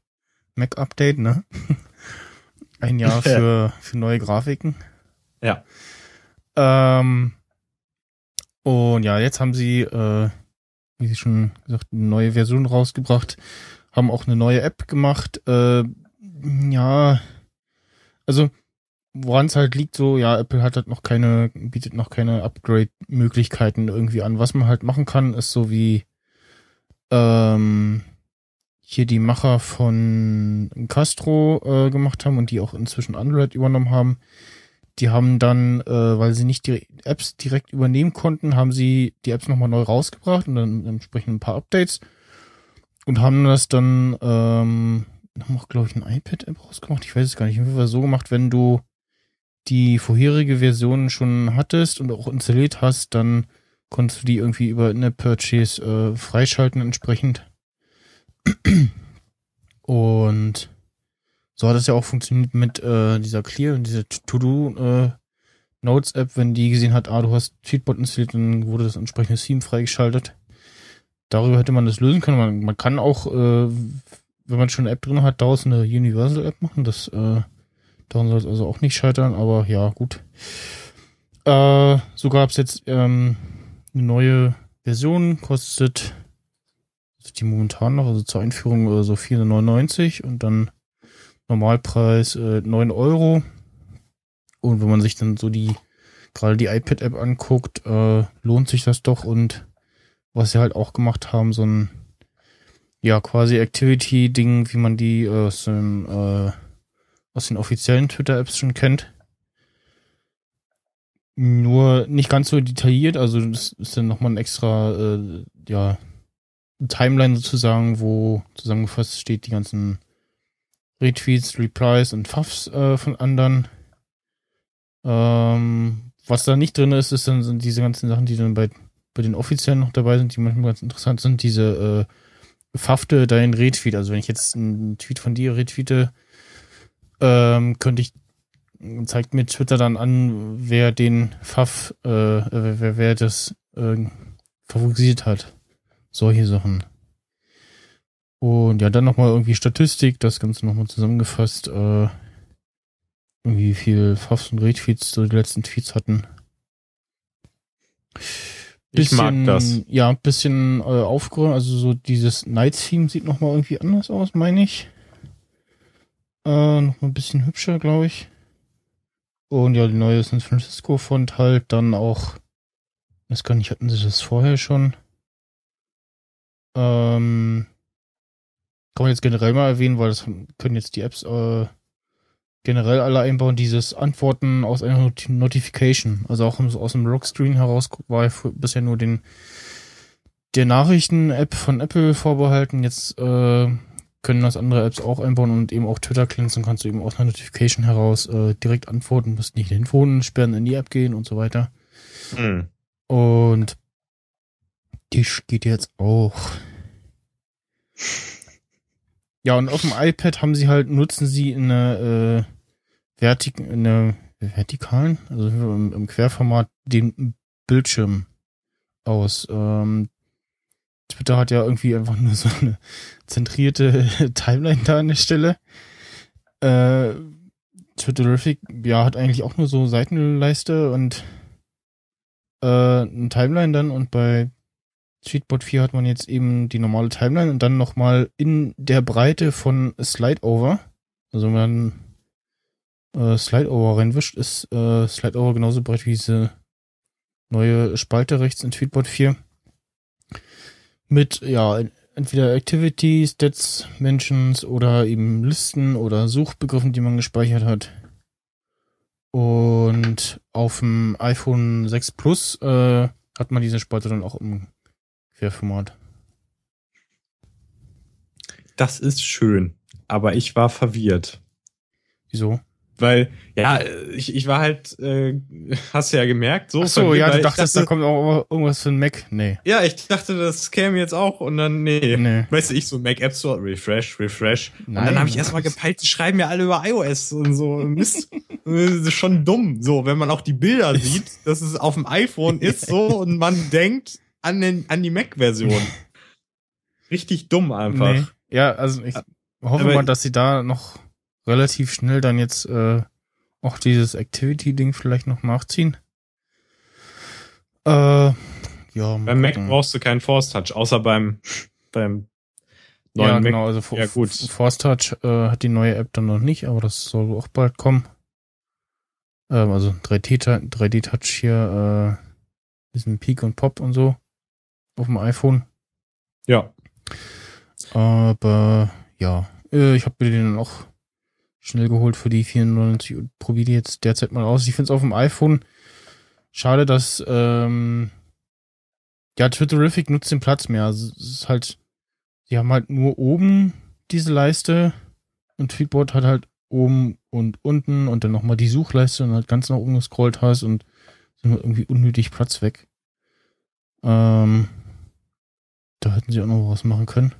Mac 0.54 0.78
Update, 0.78 1.18
ne? 1.18 1.44
Ein 2.80 2.98
Jahr 2.98 3.22
für, 3.22 3.72
für 3.80 3.98
neue 3.98 4.18
Grafiken. 4.18 4.74
Ja. 5.42 5.64
Ähm, 6.56 7.32
und 8.62 9.02
ja, 9.04 9.18
jetzt 9.18 9.40
haben 9.40 9.54
sie 9.54 9.82
äh, 9.82 10.28
wie 10.98 11.08
sie 11.08 11.16
schon 11.16 11.52
gesagt, 11.66 11.88
eine 11.92 12.02
neue 12.02 12.32
Version 12.32 12.66
rausgebracht, 12.66 13.36
haben 13.92 14.10
auch 14.10 14.26
eine 14.26 14.36
neue 14.36 14.62
App 14.62 14.88
gemacht. 14.88 15.40
Äh, 15.46 15.84
ja, 16.70 17.20
also 18.26 18.50
woran 19.12 19.46
es 19.46 19.56
halt 19.56 19.74
liegt, 19.74 19.96
so, 19.96 20.18
ja, 20.18 20.38
Apple 20.38 20.62
hat 20.62 20.76
halt 20.76 20.88
noch 20.88 21.02
keine, 21.02 21.50
bietet 21.54 21.94
noch 21.94 22.10
keine 22.10 22.42
Upgrade-Möglichkeiten 22.42 23.88
irgendwie 23.88 24.22
an. 24.22 24.38
Was 24.38 24.54
man 24.54 24.66
halt 24.66 24.82
machen 24.82 25.04
kann, 25.04 25.34
ist 25.34 25.52
so 25.52 25.70
wie 25.70 26.04
ähm, 27.10 28.02
hier 28.84 29.06
die 29.06 29.18
Macher 29.18 29.58
von 29.58 30.70
Castro 30.88 31.60
äh, 31.64 31.90
gemacht 31.90 32.24
haben 32.24 32.38
und 32.38 32.50
die 32.50 32.60
auch 32.60 32.74
inzwischen 32.74 33.16
Android 33.16 33.54
übernommen 33.54 33.90
haben. 33.90 34.18
Die 35.00 35.08
haben 35.08 35.38
dann, 35.38 35.80
äh, 35.80 36.18
weil 36.18 36.34
sie 36.34 36.44
nicht 36.44 36.66
die 36.66 36.86
Apps 37.04 37.36
direkt 37.36 37.72
übernehmen 37.72 38.12
konnten, 38.12 38.54
haben 38.54 38.70
sie 38.70 39.14
die 39.24 39.30
Apps 39.30 39.48
nochmal 39.48 39.68
neu 39.68 39.82
rausgebracht 39.82 40.46
und 40.46 40.54
dann 40.54 40.86
entsprechend 40.86 41.34
ein 41.34 41.40
paar 41.40 41.56
Updates 41.56 42.00
und 43.06 43.20
haben 43.20 43.44
das 43.44 43.68
dann 43.68 44.16
ähm, 44.20 45.06
haben 45.42 45.58
auch, 45.58 45.68
glaube 45.68 45.88
ich, 45.88 45.96
ein 45.96 46.06
iPad-App 46.06 46.64
rausgemacht. 46.64 47.04
Ich 47.04 47.16
weiß 47.16 47.26
es 47.26 47.36
gar 47.36 47.46
nicht. 47.46 47.60
Auf 47.60 47.88
so 47.88 48.00
gemacht, 48.00 48.30
wenn 48.30 48.50
du 48.50 48.80
die 49.68 49.98
vorherige 49.98 50.58
Version 50.58 51.10
schon 51.10 51.56
hattest 51.56 52.00
und 52.00 52.12
auch 52.12 52.28
installiert 52.28 52.82
hast, 52.82 53.14
dann 53.14 53.46
konntest 53.88 54.22
du 54.22 54.26
die 54.26 54.36
irgendwie 54.36 54.68
über 54.68 54.90
eine 54.90 55.10
Purchase 55.10 55.82
äh, 55.82 56.16
freischalten 56.16 56.80
entsprechend. 56.80 57.44
Und 59.82 60.70
so 61.54 61.68
hat 61.68 61.76
es 61.76 61.86
ja 61.86 61.94
auch 61.94 62.04
funktioniert 62.04 62.54
mit 62.54 62.80
äh, 62.80 63.18
dieser 63.20 63.42
Clear 63.42 63.74
und 63.74 63.86
dieser 63.86 64.08
To-Do 64.08 64.74
äh, 64.76 65.10
wenn 66.34 66.54
die 66.54 66.70
gesehen 66.70 66.94
hat, 66.94 67.08
ah, 67.08 67.22
du 67.22 67.32
hast 67.32 67.54
Tweetbot 67.62 67.98
installiert, 67.98 68.34
dann 68.34 68.66
wurde 68.66 68.84
das 68.84 68.96
entsprechende 68.96 69.40
Theme 69.40 69.60
freigeschaltet. 69.60 70.34
Darüber 71.28 71.58
hätte 71.58 71.72
man 71.72 71.86
das 71.86 72.00
lösen 72.00 72.20
können. 72.20 72.38
Man, 72.38 72.60
man 72.60 72.76
kann 72.76 72.98
auch, 72.98 73.26
äh, 73.26 73.68
wenn 74.46 74.58
man 74.58 74.68
schon 74.68 74.86
eine 74.86 74.92
App 74.92 75.02
drin 75.02 75.22
hat, 75.22 75.40
daraus 75.40 75.66
eine 75.66 75.82
Universal 75.82 76.46
App 76.46 76.60
machen. 76.62 76.84
Das 76.84 77.08
äh, 77.08 77.42
daran 78.08 78.28
soll 78.28 78.38
es 78.38 78.46
also 78.46 78.66
auch 78.66 78.80
nicht 78.80 78.94
scheitern, 78.94 79.34
aber 79.34 79.66
ja, 79.66 79.90
gut. 79.90 80.22
Äh, 81.44 81.98
so 82.14 82.28
gab 82.30 82.50
es 82.50 82.56
jetzt 82.56 82.84
ähm, 82.86 83.36
eine 83.92 84.02
neue 84.02 84.54
Version, 84.84 85.40
kostet 85.40 86.14
die 87.32 87.44
momentan 87.44 87.96
noch, 87.96 88.06
also 88.06 88.22
zur 88.22 88.42
Einführung 88.42 89.00
äh, 89.00 89.02
so 89.02 89.14
4,99 89.14 90.22
und 90.22 90.42
dann 90.42 90.70
Normalpreis 91.48 92.36
äh, 92.36 92.60
9 92.62 92.90
Euro. 92.90 93.42
Und 94.60 94.80
wenn 94.80 94.88
man 94.88 95.00
sich 95.00 95.14
dann 95.16 95.36
so 95.36 95.50
die, 95.50 95.74
gerade 96.32 96.56
die 96.56 96.66
iPad-App 96.66 97.14
anguckt, 97.14 97.84
äh, 97.86 98.24
lohnt 98.42 98.68
sich 98.68 98.84
das 98.84 99.02
doch 99.02 99.24
und 99.24 99.66
was 100.32 100.52
sie 100.52 100.58
halt 100.58 100.74
auch 100.74 100.92
gemacht 100.92 101.32
haben, 101.32 101.52
so 101.52 101.64
ein 101.64 101.90
ja, 103.04 103.20
quasi 103.20 103.58
Activity-Ding, 103.58 104.72
wie 104.72 104.78
man 104.78 104.96
die 104.96 105.24
äh, 105.24 105.46
aus, 105.46 105.64
dem, 105.64 106.06
äh, 106.06 106.52
aus 107.34 107.48
den 107.48 107.58
offiziellen 107.58 108.08
Twitter-Apps 108.08 108.56
schon 108.56 108.72
kennt. 108.72 109.12
Nur 111.36 112.06
nicht 112.06 112.30
ganz 112.30 112.48
so 112.48 112.60
detailliert, 112.60 113.18
also 113.18 113.40
das 113.40 113.72
ist 113.72 113.96
dann 113.96 114.06
nochmal 114.06 114.32
ein 114.32 114.36
extra, 114.38 114.92
äh, 114.92 115.44
ja, 115.68 115.98
Timeline 116.88 117.36
sozusagen, 117.36 118.00
wo 118.00 118.42
zusammengefasst 118.54 119.20
steht 119.20 119.46
die 119.46 119.50
ganzen 119.50 119.98
Retweets, 121.00 121.58
Replies 121.58 122.12
und 122.12 122.28
Fuffs 122.28 122.66
äh, 122.68 122.96
von 122.96 123.16
anderen. 123.16 123.68
Ähm, 125.04 126.12
was 126.26 126.44
da 126.44 126.56
nicht 126.56 126.76
drin 126.76 126.92
ist, 126.92 127.12
ist 127.12 127.28
dann 127.28 127.42
sind 127.42 127.64
diese 127.64 127.82
ganzen 127.82 128.08
Sachen, 128.08 128.26
die 128.26 128.36
dann 128.36 128.54
bei, 128.54 128.70
bei 129.12 129.22
den 129.22 129.34
offiziellen 129.34 129.80
noch 129.80 129.92
dabei 129.92 130.18
sind, 130.18 130.34
die 130.34 130.40
manchmal 130.40 130.70
ganz 130.70 130.82
interessant 130.82 131.20
sind, 131.20 131.42
diese 131.42 132.06
äh, 132.08 132.78
Fafte 132.78 133.26
dein 133.26 133.54
Retweet. 133.54 133.94
Also 133.94 134.12
wenn 134.12 134.18
ich 134.18 134.28
jetzt 134.28 134.56
einen 134.56 134.98
Tweet 134.98 135.18
von 135.18 135.34
dir 135.34 135.56
retweete, 135.56 136.12
ähm, 137.20 137.78
könnte 137.78 138.02
ich 138.02 138.12
zeigt 139.06 139.34
mir 139.34 139.46
Twitter 139.46 139.76
dann 139.76 139.96
an, 139.96 140.68
wer 140.68 140.92
den 140.92 141.34
Pfaff, 141.42 141.94
äh, 142.04 142.08
wer, 142.08 142.96
wer 142.96 143.14
das 143.14 143.54
äh, 143.76 143.96
favorisiert 144.68 145.26
hat. 145.26 145.53
Solche 146.14 146.46
Sachen. 146.46 146.84
Und 148.38 148.80
ja, 148.80 148.88
dann 148.88 149.04
nochmal 149.04 149.30
irgendwie 149.30 149.56
Statistik, 149.56 150.20
das 150.20 150.38
Ganze 150.38 150.64
nochmal 150.64 150.86
zusammengefasst, 150.86 151.66
äh, 151.66 152.08
irgendwie 153.42 153.70
wie 153.70 153.74
viel 153.74 154.16
Pfaffs 154.16 154.52
und 154.52 154.60
Retweets 154.60 155.10
so 155.10 155.26
die 155.26 155.34
letzten 155.34 155.64
Tweets 155.64 155.96
hatten. 155.96 156.24
Ich 158.92 159.10
mag 159.10 159.34
das. 159.44 159.80
Ja, 159.88 160.10
ein 160.10 160.18
bisschen 160.18 160.80
äh, 160.80 160.84
aufgeräumt, 160.84 161.54
also 161.54 161.76
so 161.76 161.94
dieses 161.94 162.46
Night-Theme 162.46 163.08
sieht 163.08 163.24
nochmal 163.24 163.50
irgendwie 163.50 163.80
anders 163.80 164.08
aus, 164.08 164.34
meine 164.34 164.62
ich. 164.62 164.88
Äh, 166.46 166.80
nochmal 166.80 167.10
ein 167.10 167.14
bisschen 167.14 167.44
hübscher, 167.44 167.80
glaube 167.80 168.06
ich. 168.06 168.28
Und 169.48 169.74
ja, 169.74 169.88
die 169.88 169.94
neue 169.94 170.22
San 170.22 170.40
Francisco 170.40 170.96
Font 170.96 171.38
halt 171.38 171.64
dann 171.72 171.92
auch. 171.92 172.36
Das 173.28 173.42
kann 173.42 173.58
nicht, 173.58 173.72
hatten 173.72 173.88
sie 173.88 174.04
das 174.04 174.20
vorher 174.20 174.56
schon? 174.56 174.94
Ähm, 176.74 177.66
kann 178.94 179.04
man 179.04 179.10
jetzt 179.10 179.22
generell 179.22 179.52
mal 179.52 179.68
erwähnen, 179.68 179.98
weil 179.98 180.08
das 180.08 180.24
können 180.58 180.76
jetzt 180.76 180.96
die 180.96 181.00
Apps 181.00 181.22
äh, 181.24 181.66
generell 182.64 183.00
alle 183.00 183.20
einbauen, 183.20 183.56
dieses 183.56 183.94
Antworten 183.94 184.64
aus 184.64 184.82
einer 184.82 184.98
Not 184.98 185.26
Notification. 185.28 186.24
Also 186.28 186.46
auch 186.46 186.60
aus 186.60 186.92
dem 186.92 187.06
Lockscreen 187.06 187.54
heraus 187.54 187.90
war 188.08 188.30
bisher 188.54 188.82
nur 188.82 188.96
den 188.96 189.22
der 190.54 190.66
Nachrichten-App 190.66 191.54
von 191.54 191.80
Apple 191.80 192.14
vorbehalten. 192.14 192.84
Jetzt 192.84 193.18
äh, 193.18 193.68
können 194.22 194.40
das 194.40 194.56
andere 194.56 194.84
Apps 194.84 195.00
auch 195.00 195.20
einbauen 195.20 195.50
und 195.50 195.72
eben 195.72 195.86
auch 195.86 195.98
Twitter 195.98 196.26
cleansen. 196.26 196.64
Kannst 196.64 196.84
du 196.84 196.88
eben 196.88 197.02
aus 197.02 197.16
einer 197.16 197.26
Notification 197.26 197.84
heraus 197.84 198.26
äh, 198.26 198.54
direkt 198.54 198.88
antworten, 198.88 199.34
musst 199.34 199.56
nicht 199.56 199.70
den 199.70 199.86
Phone 199.86 200.22
sperren, 200.22 200.54
in 200.54 200.64
die 200.64 200.74
App 200.74 200.90
gehen 200.90 201.14
und 201.14 201.26
so 201.26 201.36
weiter. 201.36 201.70
Mhm. 202.36 202.68
Und 203.08 203.76
die 205.14 205.26
geht 205.46 205.64
jetzt 205.64 205.90
auch. 205.98 206.50
Ja, 209.44 209.56
und 209.56 209.68
auf 209.68 209.82
dem 209.82 209.92
iPad 209.96 210.42
haben 210.42 210.54
sie 210.54 210.68
halt, 210.68 210.90
nutzen 210.90 211.26
sie 211.26 211.52
in 211.52 211.70
eine, 211.70 212.46
äh, 212.46 213.18
vertik 213.18 213.60
in 213.60 213.86
eine 213.86 214.16
vertikalen, 214.40 215.18
also 215.28 215.48
im, 215.48 215.92
im 215.92 216.06
Querformat, 216.06 216.68
den 216.84 217.34
Bildschirm 217.66 218.26
aus. 219.04 219.46
Ähm, 219.50 220.08
Twitter 221.08 221.36
hat 221.36 221.50
ja 221.50 221.62
irgendwie 221.62 221.94
einfach 221.94 222.16
nur 222.16 222.34
so 222.34 222.48
eine 222.60 222.78
zentrierte 223.26 224.08
Timeline 224.34 224.80
da 224.84 224.98
an 224.98 225.08
der 225.08 225.14
Stelle. 225.14 225.58
Äh, 226.60 227.14
Twitterific, 227.96 228.58
ja, 228.84 229.04
hat 229.04 229.16
eigentlich 229.16 229.42
auch 229.42 229.56
nur 229.56 229.68
so 229.68 229.86
Seitenleiste 229.86 230.90
und 230.90 231.22
äh, 232.62 232.66
eine 232.66 233.28
Timeline 233.28 233.72
dann 233.72 233.90
und 233.92 234.10
bei 234.10 234.50
Tweetbot 235.24 235.64
4 235.64 235.82
hat 235.82 235.92
man 235.92 236.06
jetzt 236.06 236.28
eben 236.28 236.68
die 236.68 236.78
normale 236.78 237.08
Timeline 237.08 237.50
und 237.50 237.62
dann 237.62 237.76
nochmal 237.76 238.30
in 238.36 238.74
der 238.76 239.02
Breite 239.02 239.52
von 239.52 239.94
Slideover. 240.00 240.80
Also 241.32 241.46
wenn 241.46 241.52
man 241.52 241.92
äh, 243.16 243.36
Slideover 243.36 243.98
reinwischt, 243.98 244.36
ist 244.36 244.72
äh, 244.72 245.08
Slideover 245.08 245.54
genauso 245.54 245.82
breit 245.82 246.06
wie 246.06 246.10
diese 246.10 246.50
neue 247.50 247.96
Spalte 247.96 248.40
rechts 248.40 248.62
in 248.62 248.70
Tweetbot 248.70 249.06
4. 249.06 249.36
Mit, 251.08 251.40
ja, 251.42 251.80
entweder 252.14 252.54
Activities, 252.54 253.32
Stats, 253.32 253.88
Mentions 253.98 254.64
oder 254.64 255.06
eben 255.06 255.44
Listen 255.44 255.96
oder 255.96 256.28
Suchbegriffen, 256.28 256.92
die 256.92 257.00
man 257.00 257.16
gespeichert 257.16 257.64
hat. 257.64 257.92
Und 259.30 260.40
auf 260.52 260.78
dem 260.78 261.16
iPhone 261.18 261.88
6 261.88 262.12
Plus 262.12 262.54
äh, 262.62 263.08
hat 263.38 263.50
man 263.50 263.62
diese 263.62 263.80
Spalte 263.80 264.08
dann 264.08 264.22
auch 264.22 264.36
im 264.36 264.68
Querformat. 265.44 265.92
Das 268.76 268.98
ist 268.98 269.22
schön, 269.22 269.74
aber 270.08 270.34
ich 270.34 270.56
war 270.56 270.70
verwirrt. 270.70 271.42
Wieso? 272.30 272.60
Weil, 272.96 273.30
ja, 273.56 273.80
ich, 274.14 274.34
ich 274.34 274.46
war 274.46 274.60
halt, 274.60 274.98
äh, 275.00 275.38
hast 275.92 276.12
du 276.12 276.16
ja 276.16 276.24
gemerkt, 276.24 276.70
so. 276.70 276.84
Ach 276.84 276.86
so, 276.86 277.14
ja, 277.14 277.28
du 277.28 277.38
ich 277.38 277.42
dachtest, 277.42 277.76
dachte, 277.76 277.84
da 277.84 277.86
kommt 277.86 278.04
auch 278.04 278.46
irgendwas 278.48 278.82
für 278.82 278.88
ein 278.88 278.98
Mac. 278.98 279.26
Nee. 279.30 279.58
Ja, 279.64 279.82
ich 279.82 280.06
dachte, 280.06 280.38
das 280.38 280.70
käme 280.70 280.96
jetzt 280.96 281.12
auch 281.12 281.40
und 281.40 281.58
dann, 281.58 281.82
nee. 281.82 282.16
Nee. 282.16 282.46
Weißt 282.48 282.70
du, 282.70 282.74
ich 282.74 282.86
so 282.86 282.98
Mac 282.98 283.20
App 283.20 283.34
Store, 283.34 283.62
Refresh, 283.62 284.18
Refresh. 284.18 284.72
Und 284.86 284.94
Nein. 284.94 285.06
dann 285.06 285.18
habe 285.18 285.28
ich 285.28 285.36
erstmal 285.36 285.62
gepeilt, 285.62 286.00
die 286.00 286.06
schreiben 286.06 286.38
ja 286.38 286.48
alle 286.48 286.64
über 286.64 286.82
iOS 286.86 287.32
und 287.32 287.54
so. 287.54 287.76
Mist. 287.78 288.30
das 288.64 288.90
ist 288.90 289.12
schon 289.12 289.44
dumm. 289.44 289.82
So, 289.82 290.06
wenn 290.06 290.16
man 290.16 290.30
auch 290.30 290.40
die 290.40 290.54
Bilder 290.54 290.94
sieht, 290.98 291.30
dass 291.44 291.60
es 291.60 291.76
auf 291.76 291.94
dem 291.94 292.06
iPhone 292.06 292.60
ist 292.60 292.86
so 292.86 293.18
und 293.18 293.36
man 293.36 293.70
denkt 293.70 294.20
an, 294.44 294.60
den, 294.60 294.84
an 294.88 295.02
die 295.02 295.10
Mac-Version. 295.10 295.72
Richtig 297.10 297.48
dumm 297.48 297.72
einfach. 297.72 298.12
Nee. 298.12 298.24
Ja, 298.50 298.72
also 298.72 299.02
ich 299.02 299.14
hoffe 299.62 299.84
Aber- 299.84 299.94
mal, 299.94 300.04
dass 300.04 300.22
sie 300.22 300.32
da 300.32 300.62
noch 300.62 300.98
relativ 301.46 301.92
schnell 301.92 302.20
dann 302.20 302.38
jetzt 302.38 302.66
äh, 302.66 303.02
auch 303.60 303.78
dieses 303.78 304.14
Activity-Ding 304.14 304.92
vielleicht 304.92 305.26
noch 305.26 305.42
nachziehen. 305.42 305.96
Äh, 307.86 307.90
Ja, 307.90 308.34
Beim 309.18 309.40
Mac 309.40 309.54
brauchst 309.54 309.92
du 309.94 309.98
keinen 310.00 310.20
Force 310.20 310.50
Touch, 310.50 310.72
außer 310.72 311.00
beim, 311.00 311.40
beim 311.92 312.28
neuen 313.14 313.28
ja, 313.28 313.34
Mac. 313.34 313.42
genau, 313.42 313.66
also 313.66 313.80
For- 313.80 313.98
Ja, 313.98 314.06
gut. 314.06 314.30
Force 314.30 314.78
Touch 314.78 315.16
äh, 315.22 315.48
hat 315.50 315.62
die 315.62 315.68
neue 315.68 315.94
App 315.96 316.10
dann 316.12 316.26
noch 316.26 316.38
nicht, 316.38 316.66
aber 316.68 316.80
das 316.80 317.04
soll 317.04 317.32
auch 317.36 317.48
bald 317.48 317.76
kommen. 317.76 318.06
Ähm, 319.50 319.70
also 319.70 319.90
3D-Touch 320.04 320.68
3D 320.70 321.24
hier, 321.40 322.18
äh, 322.22 322.24
diesen 322.94 323.18
Peak 323.18 323.42
und 323.42 323.56
Pop 323.56 323.80
und 323.80 323.92
so 323.92 324.16
auf 324.96 325.06
dem 325.06 325.18
iPhone. 325.18 325.64
Ja. 326.46 326.72
Aber 327.92 328.90
ja, 329.18 329.48
äh, 329.72 329.94
ich 329.94 330.06
habe 330.06 330.16
mir 330.20 330.30
den 330.30 330.44
dann 330.44 330.58
auch 330.58 330.86
schnell 331.60 331.88
geholt 331.88 332.16
für 332.16 332.28
die 332.28 332.44
94 332.44 333.16
und 333.16 333.38
probiere 333.38 333.66
die 333.66 333.72
jetzt 333.72 334.04
derzeit 334.04 334.32
mal 334.32 334.44
aus. 334.44 334.66
Ich 334.66 334.74
finde 334.74 334.84
es 334.84 334.90
auf 334.90 335.00
dem 335.00 335.12
iPhone 335.12 335.64
schade, 336.52 336.86
dass 336.86 337.24
ähm, 337.26 338.10
ja, 339.38 339.48
Twitterific 339.48 340.10
nutzt 340.10 340.30
den 340.30 340.40
Platz 340.40 340.68
mehr. 340.68 340.84
Also, 340.84 341.08
es 341.16 341.30
ist 341.30 341.48
halt, 341.48 341.78
sie 342.44 342.58
haben 342.58 342.72
halt 342.72 342.90
nur 342.90 343.18
oben 343.18 343.72
diese 344.10 344.32
Leiste 344.32 344.92
und 345.56 345.72
Tweetbot 345.72 346.14
hat 346.14 346.24
halt 346.24 346.48
oben 346.68 347.18
und 347.30 347.58
unten 347.62 348.08
und 348.08 348.24
dann 348.24 348.32
nochmal 348.32 348.56
die 348.56 348.68
Suchleiste 348.68 349.24
und 349.24 349.32
halt 349.32 349.48
ganz 349.48 349.68
nach 349.70 349.76
oben 349.76 349.94
gescrollt 349.94 350.42
hast 350.42 350.62
und 350.62 350.84
sind 351.40 351.52
halt 351.52 351.62
irgendwie 351.62 351.86
unnötig 351.86 352.30
Platz 352.30 352.62
weg. 352.62 352.88
Ähm, 354.02 354.68
da 356.00 356.14
hätten 356.14 356.32
sie 356.32 356.40
auch 356.42 356.46
noch 356.46 356.70
was 356.70 356.84
machen 356.84 357.06
können. 357.06 357.34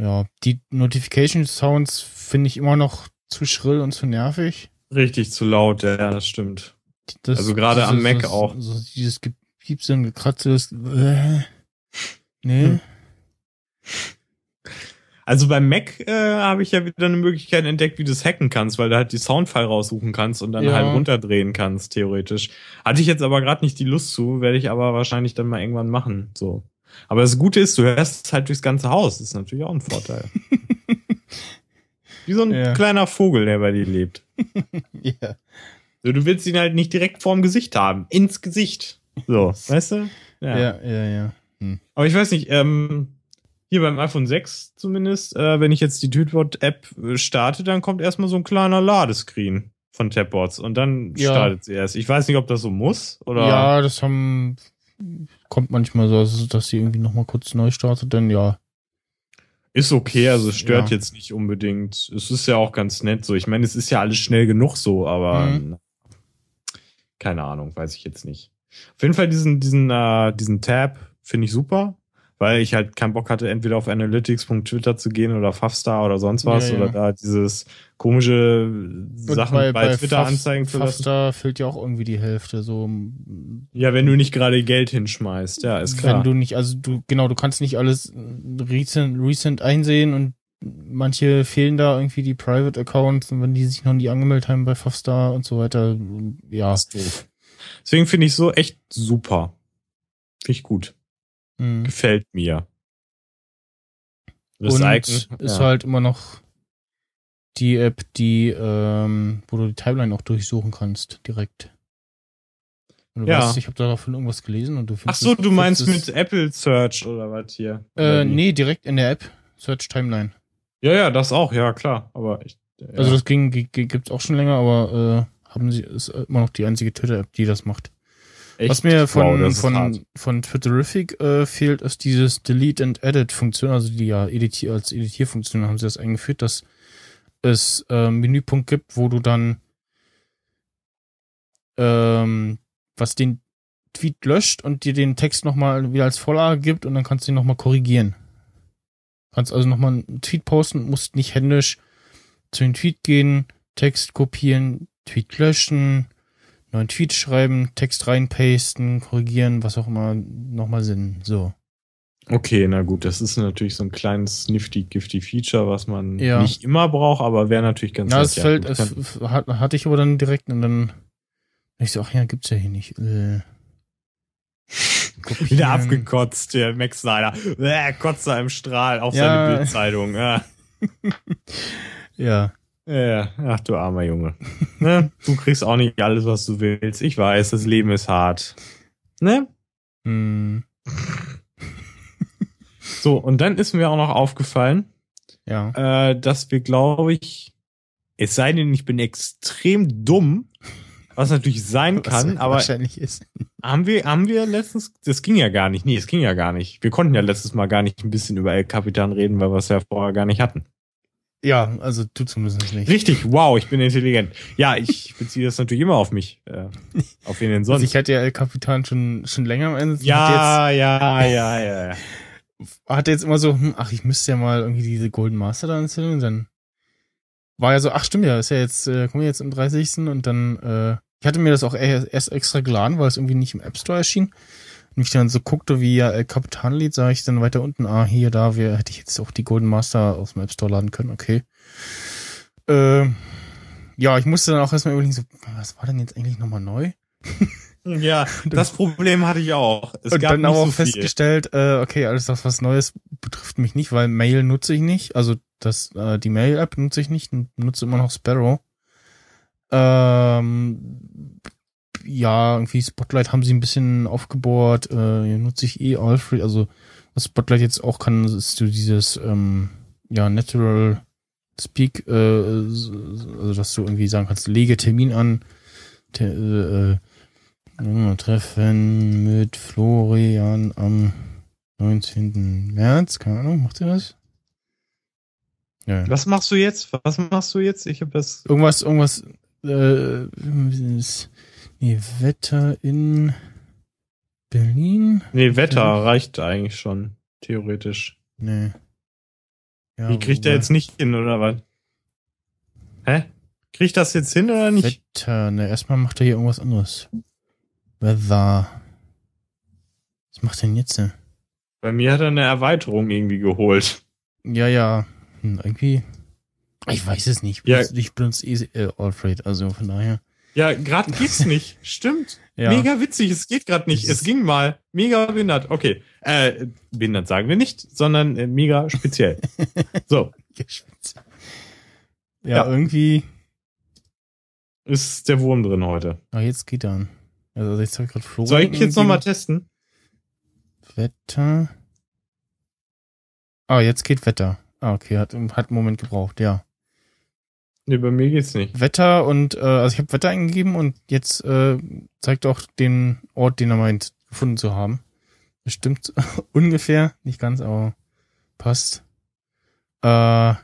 Ja, 0.00 0.24
die 0.44 0.60
Notification 0.70 1.46
Sounds 1.46 2.00
finde 2.00 2.48
ich 2.48 2.56
immer 2.56 2.76
noch 2.76 3.08
zu 3.28 3.44
schrill 3.46 3.80
und 3.80 3.92
zu 3.92 4.06
nervig. 4.06 4.70
Richtig 4.92 5.32
zu 5.32 5.44
laut, 5.44 5.82
ja, 5.82 5.96
das 5.96 6.26
stimmt. 6.26 6.76
Das, 7.22 7.38
Also 7.38 7.54
gerade 7.54 7.86
am 7.86 8.02
Mac 8.02 8.20
das- 8.22 8.30
auch. 8.30 8.54
So 8.58 8.80
dieses 8.94 9.20
Gepiepse 9.20 9.92
und 9.94 10.02
Gekratze, 10.04 10.50
das, 10.50 10.72
äh, 10.72 11.44
nee. 12.42 12.64
Hm. 12.66 12.80
Also 15.24 15.46
beim 15.48 15.68
Mac 15.68 16.00
äh, 16.00 16.12
habe 16.12 16.62
ich 16.62 16.72
ja 16.72 16.84
wieder 16.84 17.06
eine 17.06 17.16
Möglichkeit 17.16 17.64
entdeckt, 17.64 17.98
wie 17.98 18.04
du 18.04 18.10
es 18.12 18.24
hacken 18.24 18.50
kannst, 18.50 18.78
weil 18.78 18.88
du 18.88 18.96
halt 18.96 19.12
die 19.12 19.18
Soundfile 19.18 19.66
raussuchen 19.66 20.12
kannst 20.12 20.42
und 20.42 20.52
dann 20.52 20.64
Ja. 20.64 20.72
halt 20.72 20.94
runterdrehen 20.94 21.52
kannst, 21.52 21.92
theoretisch. 21.92 22.50
Hatte 22.84 23.00
ich 23.00 23.06
jetzt 23.06 23.22
aber 23.22 23.40
gerade 23.40 23.64
nicht 23.64 23.78
die 23.78 23.84
Lust 23.84 24.12
zu, 24.12 24.40
werde 24.40 24.58
ich 24.58 24.68
aber 24.70 24.94
wahrscheinlich 24.94 25.34
dann 25.34 25.46
mal 25.46 25.60
irgendwann 25.60 25.88
machen. 25.90 26.30
So. 26.36 26.64
Aber 27.08 27.20
das 27.22 27.38
Gute 27.38 27.60
ist, 27.60 27.78
du 27.78 27.82
hörst 27.84 28.26
es 28.26 28.32
halt 28.32 28.48
durchs 28.48 28.62
ganze 28.62 28.90
Haus. 28.90 29.18
Das 29.18 29.28
ist 29.28 29.34
natürlich 29.34 29.64
auch 29.64 29.72
ein 29.72 29.80
Vorteil. 29.80 30.24
wie 32.26 32.32
so 32.32 32.42
ein 32.42 32.52
Ja. 32.52 32.72
kleiner 32.74 33.06
Vogel, 33.06 33.44
der 33.46 33.58
bei 33.58 33.72
dir 33.72 33.86
lebt. 33.86 34.22
Ja. 35.02 35.36
So, 36.04 36.10
Du 36.12 36.24
willst 36.24 36.46
ihn 36.46 36.58
halt 36.58 36.74
nicht 36.74 36.92
direkt 36.92 37.22
vorm 37.22 37.42
Gesicht 37.42 37.76
haben. 37.76 38.06
Ins 38.10 38.40
Gesicht. 38.40 38.98
So, 39.28 39.52
weißt 39.68 39.92
du? 39.92 40.08
Ja, 40.40 40.58
ja, 40.82 41.04
ja. 41.06 41.32
Aber 41.94 42.06
ich 42.06 42.14
weiß 42.14 42.32
nicht, 42.32 42.48
ähm, 42.50 43.08
hier 43.72 43.80
beim 43.80 43.98
iPhone 43.98 44.26
6 44.26 44.74
zumindest, 44.76 45.34
äh, 45.34 45.58
wenn 45.58 45.72
ich 45.72 45.80
jetzt 45.80 46.02
die 46.02 46.10
Tweetbot-App 46.10 46.88
äh, 47.02 47.16
starte, 47.16 47.64
dann 47.64 47.80
kommt 47.80 48.02
erstmal 48.02 48.28
so 48.28 48.36
ein 48.36 48.44
kleiner 48.44 48.82
Ladescreen 48.82 49.70
von 49.92 50.10
Tabbots 50.10 50.58
und 50.58 50.74
dann 50.74 51.14
Ja. 51.16 51.30
startet 51.30 51.64
sie 51.64 51.72
erst. 51.72 51.96
Ich 51.96 52.06
weiß 52.06 52.28
nicht, 52.28 52.36
ob 52.36 52.46
das 52.48 52.60
so 52.60 52.68
muss 52.70 53.18
oder. 53.24 53.48
Ja, 53.48 53.80
das 53.80 54.02
haben, 54.02 54.56
kommt 55.48 55.70
manchmal 55.70 56.08
so, 56.10 56.18
also, 56.18 56.44
dass 56.48 56.68
sie 56.68 56.76
irgendwie 56.80 56.98
nochmal 56.98 57.24
kurz 57.24 57.54
neu 57.54 57.70
startet, 57.70 58.12
denn 58.12 58.28
ja. 58.28 58.58
Ist 59.72 59.90
okay, 59.92 60.28
also 60.28 60.50
es 60.50 60.56
stört 60.58 60.90
Ja. 60.90 60.96
jetzt 60.96 61.14
nicht 61.14 61.32
unbedingt. 61.32 61.94
Es 62.14 62.30
ist 62.30 62.46
ja 62.46 62.56
auch 62.56 62.72
ganz 62.72 63.02
nett 63.02 63.24
so. 63.24 63.34
Ich 63.34 63.46
meine, 63.46 63.64
es 63.64 63.74
ist 63.74 63.88
ja 63.88 64.00
alles 64.00 64.18
schnell 64.18 64.46
genug 64.46 64.76
so, 64.76 65.08
aber 65.08 65.46
Mhm. 65.46 65.78
keine 67.18 67.42
Ahnung, 67.44 67.74
weiß 67.74 67.96
ich 67.96 68.04
jetzt 68.04 68.26
nicht. 68.26 68.50
Auf 68.96 69.00
jeden 69.02 69.14
Fall 69.14 69.28
diesen, 69.28 69.60
diesen, 69.60 69.88
äh, 69.90 70.34
diesen 70.34 70.60
Tab 70.60 70.98
finde 71.22 71.46
ich 71.46 71.52
super, 71.52 71.96
weil 72.42 72.60
ich 72.60 72.74
halt 72.74 72.96
keinen 72.96 73.12
Bock 73.12 73.30
hatte, 73.30 73.48
entweder 73.48 73.76
auf 73.76 73.86
analytics.twitter 73.86 74.96
zu 74.96 75.10
gehen 75.10 75.32
oder 75.36 75.52
Fafstar 75.52 76.04
oder 76.04 76.18
sonst 76.18 76.44
was 76.44 76.70
Ja, 76.70 76.74
ja. 76.76 76.82
oder 76.82 76.92
da 76.92 77.12
dieses 77.12 77.66
komische 77.98 78.68
Sachen 79.14 79.54
bei, 79.72 79.94
Twitter 79.96 80.18
Faf- 80.24 80.26
anzeigen 80.26 80.66
zu 80.66 80.78
lassen. 80.78 80.92
Fafstar 80.92 81.32
fehlt 81.32 81.60
ja 81.60 81.66
auch 81.66 81.76
irgendwie 81.76 82.02
die 82.02 82.18
Hälfte, 82.18 82.64
so. 82.64 82.90
Ja, 83.72 83.94
wenn 83.94 84.06
du 84.06 84.16
nicht 84.16 84.32
gerade 84.32 84.64
Geld 84.64 84.90
hinschmeißt, 84.90 85.62
ja, 85.62 85.78
ist 85.78 85.98
klar. 85.98 86.16
Wenn 86.16 86.24
du 86.24 86.34
nicht, 86.34 86.56
also 86.56 86.76
du, 86.76 87.04
genau, 87.06 87.28
du 87.28 87.36
kannst 87.36 87.60
nicht 87.60 87.78
alles 87.78 88.12
recent, 88.68 89.18
recent 89.20 89.62
einsehen 89.62 90.12
und 90.12 90.34
manche 90.64 91.44
fehlen 91.44 91.76
da 91.76 91.96
irgendwie 91.96 92.22
die 92.24 92.34
Private 92.34 92.80
Accounts 92.80 93.30
und 93.30 93.40
wenn 93.40 93.54
die 93.54 93.66
sich 93.66 93.84
noch 93.84 93.92
nie 93.92 94.08
angemeldet 94.08 94.48
haben 94.48 94.64
bei 94.64 94.74
Fafstar 94.74 95.32
und 95.32 95.44
so 95.44 95.58
weiter, 95.58 95.96
ja. 96.50 96.72
Das 96.72 96.80
ist 96.86 96.94
doof. 96.96 97.28
Deswegen 97.84 98.06
finde 98.06 98.26
ich 98.26 98.34
so 98.34 98.50
echt 98.52 98.78
super. 98.92 99.52
Finde 100.44 100.56
ich 100.58 100.62
gut. 100.64 100.94
Mhm. 101.58 101.84
Gefällt 101.84 102.26
mir. 102.32 102.66
und 104.58 104.70
Icon, 104.80 105.00
ist 105.00 105.28
ja. 105.40 105.58
halt 105.58 105.84
immer 105.84 106.00
noch 106.00 106.40
die 107.56 107.76
App, 107.76 108.02
die, 108.14 108.48
ähm, 108.50 109.42
wo 109.48 109.56
du 109.56 109.66
die 109.68 109.74
Timeline 109.74 110.14
auch 110.14 110.22
durchsuchen 110.22 110.70
kannst, 110.70 111.20
direkt. 111.26 111.70
Und 113.14 113.26
du 113.26 113.32
Ja. 113.32 113.40
weißt, 113.40 113.56
ich 113.58 113.66
habe 113.66 113.74
davon 113.74 114.14
irgendwas 114.14 114.42
gelesen 114.42 114.78
und 114.78 114.86
du 114.86 114.94
Ach 114.94 114.98
findest 115.00 115.20
so, 115.22 115.32
es- 115.32 115.38
du 115.38 115.50
meinst 115.50 115.86
mit 115.86 116.08
Apple 116.10 116.50
Search 116.52 117.04
oder 117.06 117.30
was 117.30 117.52
hier? 117.52 117.84
Äh, 117.96 118.24
nee, 118.24 118.52
direkt 118.52 118.86
in 118.86 118.96
der 118.96 119.10
App. 119.10 119.24
Search 119.56 119.88
Timeline. 119.88 120.32
Ja, 120.80 120.92
ja, 120.92 121.10
das 121.10 121.32
auch, 121.32 121.52
ja, 121.52 121.72
klar. 121.72 122.10
Aber 122.14 122.44
ich, 122.46 122.56
ja. 122.80 122.88
Also 122.96 123.10
das 123.12 123.24
ging, 123.24 123.50
gibt's 123.50 124.10
auch 124.10 124.20
schon 124.20 124.36
länger, 124.36 124.54
aber 124.54 125.28
äh, 125.46 125.50
haben 125.50 125.70
sie 125.70 125.82
ist 125.82 126.08
immer 126.08 126.40
noch 126.40 126.50
die 126.50 126.64
einzige 126.64 126.92
Twitter-App, 126.92 127.32
die 127.32 127.44
das 127.44 127.64
macht. 127.64 127.92
Echt? 128.62 128.70
Was 128.70 128.84
mir 128.84 129.08
von 129.08 129.42
Wow, 129.42 129.56
von 129.56 130.06
von 130.14 130.42
Twitterific 130.42 131.20
äh, 131.20 131.46
fehlt, 131.46 131.82
ist 131.82 132.04
dieses 132.04 132.44
Delete 132.44 132.84
and 132.84 133.02
Edit 133.02 133.32
Funktion, 133.32 133.72
also 133.72 133.90
die 133.90 134.06
ja 134.06 134.28
editier 134.28 134.74
als 134.74 134.92
Editierfunktion 134.92 135.66
haben 135.66 135.78
sie 135.78 135.86
das 135.86 135.96
eingeführt, 135.96 136.42
dass 136.42 136.62
es 137.42 137.84
äh, 137.88 138.06
einen 138.06 138.20
Menüpunkt 138.20 138.68
gibt, 138.68 138.96
wo 138.96 139.08
du 139.08 139.18
dann 139.18 139.60
ähm, 141.76 142.58
was 142.96 143.16
den 143.16 143.40
Tweet 143.94 144.24
löscht 144.24 144.62
und 144.62 144.84
dir 144.84 144.92
den 144.92 145.16
Text 145.16 145.44
nochmal 145.44 145.92
wieder 145.92 146.04
als 146.04 146.18
Vorlage 146.18 146.60
gibt 146.60 146.86
und 146.86 146.94
dann 146.94 147.02
kannst 147.02 147.26
du 147.26 147.32
ihn 147.32 147.34
nochmal 147.34 147.56
korrigieren. 147.56 148.14
Kannst 149.34 149.52
also 149.52 149.68
nochmal 149.68 150.04
einen 150.06 150.20
Tweet 150.20 150.44
posten, 150.44 150.88
musst 150.88 151.16
nicht 151.16 151.34
händisch 151.34 151.78
zu 152.52 152.62
dem 152.62 152.74
Tweet 152.74 153.02
gehen, 153.02 153.46
Text 153.74 154.14
kopieren, 154.14 154.86
Tweet 155.04 155.36
löschen, 155.38 156.06
neuen 156.72 156.88
Tweet 156.88 157.12
schreiben, 157.12 157.70
Text 157.74 158.06
reinpasten, 158.06 159.00
korrigieren, 159.00 159.62
was 159.62 159.78
auch 159.78 159.86
immer 159.86 160.14
nochmal 160.14 160.82
Sinn. 160.82 161.20
So. 161.22 161.52
Okay, 162.28 162.66
na 162.68 162.82
gut, 162.82 163.04
das 163.04 163.20
ist 163.20 163.36
natürlich 163.36 163.74
so 163.74 163.84
ein 163.84 163.90
kleines 163.90 164.48
nifty 164.48 164.84
gifty 164.84 165.20
Feature, 165.20 165.68
was 165.68 165.86
man 165.86 166.18
Ja. 166.18 166.40
nicht 166.40 166.62
immer 166.64 166.88
braucht, 166.88 167.20
aber 167.20 167.50
wäre 167.50 167.62
natürlich 167.62 167.94
ganz 167.94 168.12
Ja, 168.12 168.18
nett, 168.18 168.26
es 168.28 168.34
fällt, 168.38 168.64
es 168.64 169.20
hat, 169.20 169.46
hatte 169.48 169.76
ich 169.76 169.86
aber 169.86 169.96
dann 169.96 170.18
direkt 170.18 170.48
und 170.48 170.62
dann 170.62 170.92
ich 171.78 171.90
so, 171.90 172.00
ach 172.00 172.14
ja, 172.14 172.24
gibt's 172.24 172.48
ja 172.50 172.56
hier 172.56 172.70
nicht. 172.70 172.96
Äh, 172.98 173.40
wieder 175.50 175.68
abgekotzt, 175.70 176.54
der 176.54 176.74
Max 176.76 177.00
Snyder. 177.00 177.34
Äh, 177.58 177.92
kotzt 177.94 178.26
da 178.26 178.38
im 178.38 178.48
Strahl 178.48 179.00
auf 179.00 179.14
Ja. 179.14 179.24
seine 179.48 179.56
Bildzeitung. 179.58 180.14
Ja. 180.14 180.44
Ja. 182.16 182.52
Ja, 182.86 183.28
ach 183.38 183.60
du 183.60 183.76
armer 183.76 184.02
Junge. 184.02 184.34
ne? 184.80 185.12
Du 185.24 185.36
kriegst 185.36 185.62
auch 185.62 185.76
nicht 185.76 186.00
alles, 186.02 186.24
was 186.24 186.44
du 186.46 186.58
willst. 186.60 187.00
Ich 187.02 187.16
weiß, 187.16 187.50
das 187.50 187.64
Leben 187.64 187.90
ist 187.90 188.08
hart. 188.08 188.56
Ne? 189.20 189.46
Hm, 190.04 190.64
So, 193.02 193.16
und 193.16 193.40
dann 193.40 193.56
ist 193.58 193.72
mir 193.72 193.88
auch 193.90 193.96
noch 193.96 194.10
aufgefallen, 194.10 194.86
ja. 195.46 196.10
äh, 196.10 196.18
dass 196.20 196.50
wir, 196.50 196.60
glaube 196.60 197.12
ich, 197.14 197.52
es 198.16 198.34
sei 198.34 198.52
denn, 198.52 198.72
ich 198.74 198.84
bin 198.84 198.98
extrem 198.98 200.04
dumm, 200.04 200.48
was 201.14 201.30
natürlich 201.30 201.64
sein 201.64 202.02
kann, 202.02 202.38
aber 202.38 202.54
wahrscheinlich 202.54 203.00
ist. 203.00 203.26
haben 203.62 203.86
wir, 203.86 204.04
haben 204.04 204.28
wir 204.28 204.46
letztens, 204.46 204.92
das 205.04 205.22
ging 205.22 205.36
ja 205.36 205.48
gar 205.48 205.68
nicht, 205.68 205.86
nee, 205.86 205.96
es 205.96 206.06
ging 206.06 206.20
ja 206.20 206.34
gar 206.34 206.52
nicht. 206.52 206.82
Wir 206.82 206.90
konnten 206.90 207.14
ja 207.14 207.20
letztes 207.20 207.54
Mal 207.54 207.66
gar 207.66 207.82
nicht 207.82 208.02
ein 208.04 208.10
bisschen 208.10 208.36
über 208.36 208.52
El 208.52 208.64
Capitan 208.64 209.12
reden, 209.12 209.40
weil 209.40 209.50
wir 209.50 209.58
es 209.58 209.68
ja 209.68 209.80
vorher 209.80 210.12
gar 210.12 210.26
nicht 210.26 210.40
hatten. 210.40 210.64
Ja, 211.44 211.76
also 211.80 212.04
du 212.14 212.24
zumindest 212.24 212.72
nicht. 212.72 212.88
Richtig, 212.88 213.24
wow, 213.32 213.58
ich 213.58 213.66
bin 213.68 213.80
intelligent. 213.80 214.32
Ja, 214.56 214.76
ich 214.76 215.14
beziehe 215.18 215.44
das 215.44 215.58
natürlich 215.58 215.80
immer 215.80 215.96
auf 215.96 216.12
mich. 216.12 216.40
Äh, 216.44 216.66
auf 217.24 217.40
wen 217.40 217.50
denn 217.50 217.58
Also 217.62 217.72
sonst? 217.72 217.82
ich 217.82 217.96
hatte 217.96 218.12
ja 218.12 218.20
El 218.20 218.30
Capitan 218.30 218.84
schon, 218.84 219.24
schon 219.26 219.44
länger 219.44 219.68
am 219.68 219.76
Ende. 219.76 219.98
Ja, 220.04 220.70
ja, 220.70 221.24
ja, 221.26 221.58
ja, 221.60 221.88
ja. 221.88 221.96
jetzt, 222.86 222.96
hatte 222.96 223.10
jetzt 223.10 223.24
immer 223.24 223.38
so, 223.38 223.54
hm, 223.54 223.74
ach, 223.76 223.90
ich 223.92 224.04
müsste 224.04 224.32
ja 224.32 224.36
mal 224.36 224.60
irgendwie 224.60 224.82
diese 224.82 225.10
Golden 225.10 225.36
Master 225.36 225.66
da 225.66 225.80
installieren. 225.80 226.14
Und 226.14 226.20
dann 226.20 226.46
war 227.58 227.72
ja 227.72 227.80
so, 227.80 227.90
ach 227.90 228.04
stimmt 228.04 228.24
ja, 228.24 228.38
ist 228.38 228.50
ja 228.50 228.58
jetzt, 228.58 228.86
äh, 228.86 229.08
kommen 229.08 229.22
wir 229.22 229.28
jetzt 229.28 229.42
am 229.42 229.50
30. 229.50 229.98
Und 230.08 230.26
dann, 230.26 230.58
äh, 230.58 230.96
ich 231.20 231.26
hatte 231.26 231.40
mir 231.40 231.50
das 231.50 231.64
auch 231.64 231.74
erst 231.74 232.30
extra 232.30 232.60
geladen, 232.60 232.98
weil 232.98 233.08
es 233.08 233.16
irgendwie 233.16 233.34
nicht 233.34 233.54
im 233.54 233.60
App 233.60 233.76
Store 233.76 233.98
erschien. 233.98 234.32
Und 234.94 235.02
ich 235.02 235.10
dann 235.10 235.28
so 235.28 235.40
guckte, 235.40 235.80
wie 235.80 235.96
ja 235.96 236.10
El 236.10 236.24
Capitan 236.24 236.72
lädt, 236.72 236.94
sah 236.94 237.10
ich 237.10 237.24
dann 237.24 237.40
weiter 237.40 237.62
unten, 237.62 237.86
ah, 237.86 238.04
hier, 238.04 238.30
da, 238.30 238.56
wir, 238.56 238.76
hätte 238.76 238.90
ich 238.90 238.98
jetzt 238.98 239.18
auch 239.20 239.30
die 239.30 239.44
Golden 239.44 239.66
Master 239.66 240.16
aus 240.16 240.34
dem 240.34 240.42
App 240.42 240.52
Store 240.52 240.70
laden 240.70 240.90
können, 240.90 241.10
okay. 241.10 241.42
Äh, 242.68 243.06
ja, 243.96 244.18
ich 244.18 244.26
musste 244.26 244.52
dann 244.52 244.60
auch 244.60 244.72
erstmal 244.72 244.94
überlegen, 244.94 245.12
so, 245.12 245.22
was 245.56 245.76
war 245.76 245.86
denn 245.86 245.98
jetzt 245.98 246.16
eigentlich 246.16 246.38
nochmal 246.38 246.60
neu? 246.60 246.92
Ja, 247.84 248.26
das 248.44 248.70
Problem 248.70 249.26
hatte 249.26 249.40
ich 249.40 249.52
auch. 249.54 249.94
Es 250.04 250.12
und 250.12 250.20
gab 250.20 250.32
dann 250.32 250.44
aber 250.44 250.56
auch 250.56 250.66
so 250.66 250.72
festgestellt, 250.72 251.50
äh, 251.52 251.80
okay, 251.80 252.06
alles 252.06 252.26
das, 252.26 252.44
was 252.44 252.62
Neues 252.62 252.92
betrifft 253.20 253.58
mich 253.58 253.74
nicht, 253.74 253.90
weil 253.90 254.06
Mail 254.06 254.44
nutze 254.44 254.74
ich 254.74 254.80
nicht. 254.80 255.16
Also 255.16 255.34
das, 255.58 255.90
äh, 255.96 256.18
die 256.18 256.28
Mail-App 256.28 256.78
nutze 256.78 257.00
ich 257.00 257.10
nicht, 257.10 257.32
nutze 257.56 257.84
immer 257.84 257.96
noch 257.96 258.12
Sparrow. 258.12 258.60
Ähm, 259.72 261.31
ja, 262.04 262.54
irgendwie 262.56 262.82
Spotlight 262.82 263.32
haben 263.32 263.42
sie 263.42 263.52
ein 263.52 263.60
bisschen 263.60 264.06
aufgebohrt, 264.06 264.90
äh, 264.90 265.24
hier 265.24 265.38
nutze 265.38 265.66
ich 265.66 265.80
eh 265.80 265.96
Alfred, 265.96 266.42
also 266.42 266.68
was 267.14 267.24
Spotlight 267.24 267.60
jetzt 267.60 267.82
auch 267.82 267.98
kann, 267.98 268.24
ist 268.24 268.56
so 268.56 268.66
dieses, 268.66 269.16
ähm, 269.16 269.70
ja, 270.08 270.28
Natural 270.30 271.02
Speak, 271.60 272.06
äh, 272.06 272.12
also 272.12 273.54
dass 273.54 273.74
du 273.74 273.82
irgendwie 273.82 274.08
sagen 274.08 274.26
kannst, 274.26 274.48
lege 274.48 274.76
Termin 274.76 275.12
an, 275.12 275.40
Te 276.12 277.00
äh, 277.78 277.82
äh, 277.84 278.16
Treffen 278.16 279.24
mit 279.24 279.56
Florian 279.56 280.72
am 280.76 281.12
19. 281.78 282.72
März, 282.74 283.18
keine 283.18 283.40
Ahnung, 283.40 283.62
macht 283.62 283.80
ihr 283.80 283.88
das? 283.88 284.16
Ja. 285.86 286.08
Was 286.08 286.26
machst 286.26 286.50
du 286.50 286.54
jetzt? 286.54 286.90
Was 287.04 287.18
machst 287.18 287.54
du 287.54 287.58
jetzt? 287.58 287.86
Ich 287.86 288.00
habe 288.02 288.12
das. 288.12 288.44
Irgendwas, 288.46 288.82
irgendwas, 288.82 289.24
äh, 289.64 290.24
ist, 290.96 291.30
nee, 291.82 291.98
Wetter 292.20 292.76
in 292.82 293.34
Berlin? 294.50 295.22
Nee, 295.32 295.56
Wetter 295.56 295.82
reicht 295.82 296.38
eigentlich 296.38 296.76
schon, 296.76 297.16
theoretisch. 297.40 298.18
Nee. 298.38 298.72
Ja, 299.98 300.08
Wie 300.08 300.18
kriegt 300.18 300.46
er 300.46 300.54
jetzt 300.54 300.70
nicht 300.70 300.96
hin, 300.98 301.14
oder 301.14 301.40
was? 301.40 301.56
Hä? 303.04 303.24
Kriegt 303.72 303.96
das 303.96 304.12
jetzt 304.14 304.32
hin 304.32 304.50
oder 304.50 304.70
nicht? 304.70 305.02
Wetter, 305.16 305.50
ne, 305.50 305.68
erstmal 305.68 305.98
macht 305.98 306.20
er 306.20 306.24
hier 306.24 306.34
irgendwas 306.34 306.60
anderes. 306.60 307.08
Weather. 308.00 308.80
Was 310.34 310.42
macht 310.42 310.58
er 310.62 310.68
denn 310.68 310.76
jetzt? 310.76 310.98
ne? 310.98 311.12
Bei 311.80 311.92
mir 311.92 312.12
hat 312.12 312.20
er 312.20 312.28
eine 312.28 312.42
Erweiterung 312.42 313.10
irgendwie 313.10 313.38
geholt. 313.38 314.04
Ja, 314.44 314.68
ja, 314.68 315.06
hm, 315.40 315.60
irgendwie. 315.64 316.02
Ich 316.88 317.06
weiß 317.06 317.26
es 317.28 317.42
nicht. 317.42 317.62
Ich 317.64 317.68
Ja. 317.70 317.76
benutze, 317.78 317.98
ich 317.98 318.12
benutze 318.14 318.46
eh 318.46 318.52
äh, 318.74 318.92
Alfred, 318.98 319.46
also 319.46 319.70
von 319.70 319.88
daher. 319.88 320.20
Ja, 320.54 320.72
gerade 320.74 321.10
geht's 321.12 321.44
nicht. 321.46 321.78
Stimmt. 321.82 322.38
Ja. 322.56 322.68
Mega 322.70 323.00
witzig, 323.00 323.30
es 323.30 323.46
geht 323.46 323.64
gerade 323.66 323.88
nicht. 323.88 324.08
Es 324.08 324.22
ging 324.22 324.42
mal. 324.42 324.78
Mega 324.92 325.24
behindert. 325.26 325.70
Okay. 325.70 326.02
Äh, 326.20 326.66
behindert 326.90 327.26
sagen 327.26 327.48
wir 327.48 327.56
nicht, 327.56 327.80
sondern 327.80 328.36
äh, 328.36 328.46
mega 328.46 328.90
speziell. 328.90 329.40
so. 330.06 330.32
Ja, 332.42 332.56
Ja. 332.56 332.66
irgendwie. 332.70 333.22
ist 334.84 335.28
der 335.28 335.40
Wurm 335.40 335.62
drin 335.62 335.84
heute. 335.84 336.20
Ah, 336.30 336.40
jetzt 336.40 336.66
geht 336.66 336.84
er 336.84 336.90
an. 336.92 337.08
Also 337.54 337.80
jetzt 337.80 337.94
habe 337.98 338.04
ich 338.06 338.12
gerade 338.12 338.24
Florian. 338.26 338.48
Soll 338.48 338.74
ich 338.74 338.80
jetzt 338.80 338.96
nochmal 338.96 339.20
testen? 339.20 339.68
Wetter. 340.96 341.70
Ah, 343.66 343.80
jetzt 343.80 344.04
geht 344.04 344.26
Wetter. 344.26 344.58
Ah, 344.80 344.92
okay, 344.94 345.16
hat, 345.18 345.32
hat 345.34 345.68
einen 345.68 345.74
Moment 345.76 345.98
gebraucht, 345.98 346.40
ja. 346.40 346.64
Nee, 347.86 347.96
bei 347.96 348.10
mir 348.10 348.30
geht's 348.30 348.54
nicht. 348.54 348.78
Wetter 348.78 349.26
und, 349.26 349.54
äh, 349.54 349.60
also 349.60 349.94
ich 349.94 349.98
habe 349.98 350.12
Wetter 350.12 350.28
eingegeben 350.28 350.76
und 350.76 350.96
jetzt 351.10 351.44
äh, 351.44 351.78
zeigt 352.20 352.46
auch 352.46 352.60
den 352.78 353.18
Ort, 353.34 353.58
den 353.58 353.70
er 353.70 353.76
meint, 353.76 354.12
gefunden 354.28 354.56
zu 354.56 354.74
haben. 354.74 355.00
Das 355.64 355.74
stimmt 355.74 356.12
ungefähr, 356.52 357.14
nicht 357.24 357.40
ganz, 357.40 357.60
aber 357.60 357.94
passt. 358.56 359.02
Äh, 360.02 360.08
ja, 360.08 360.58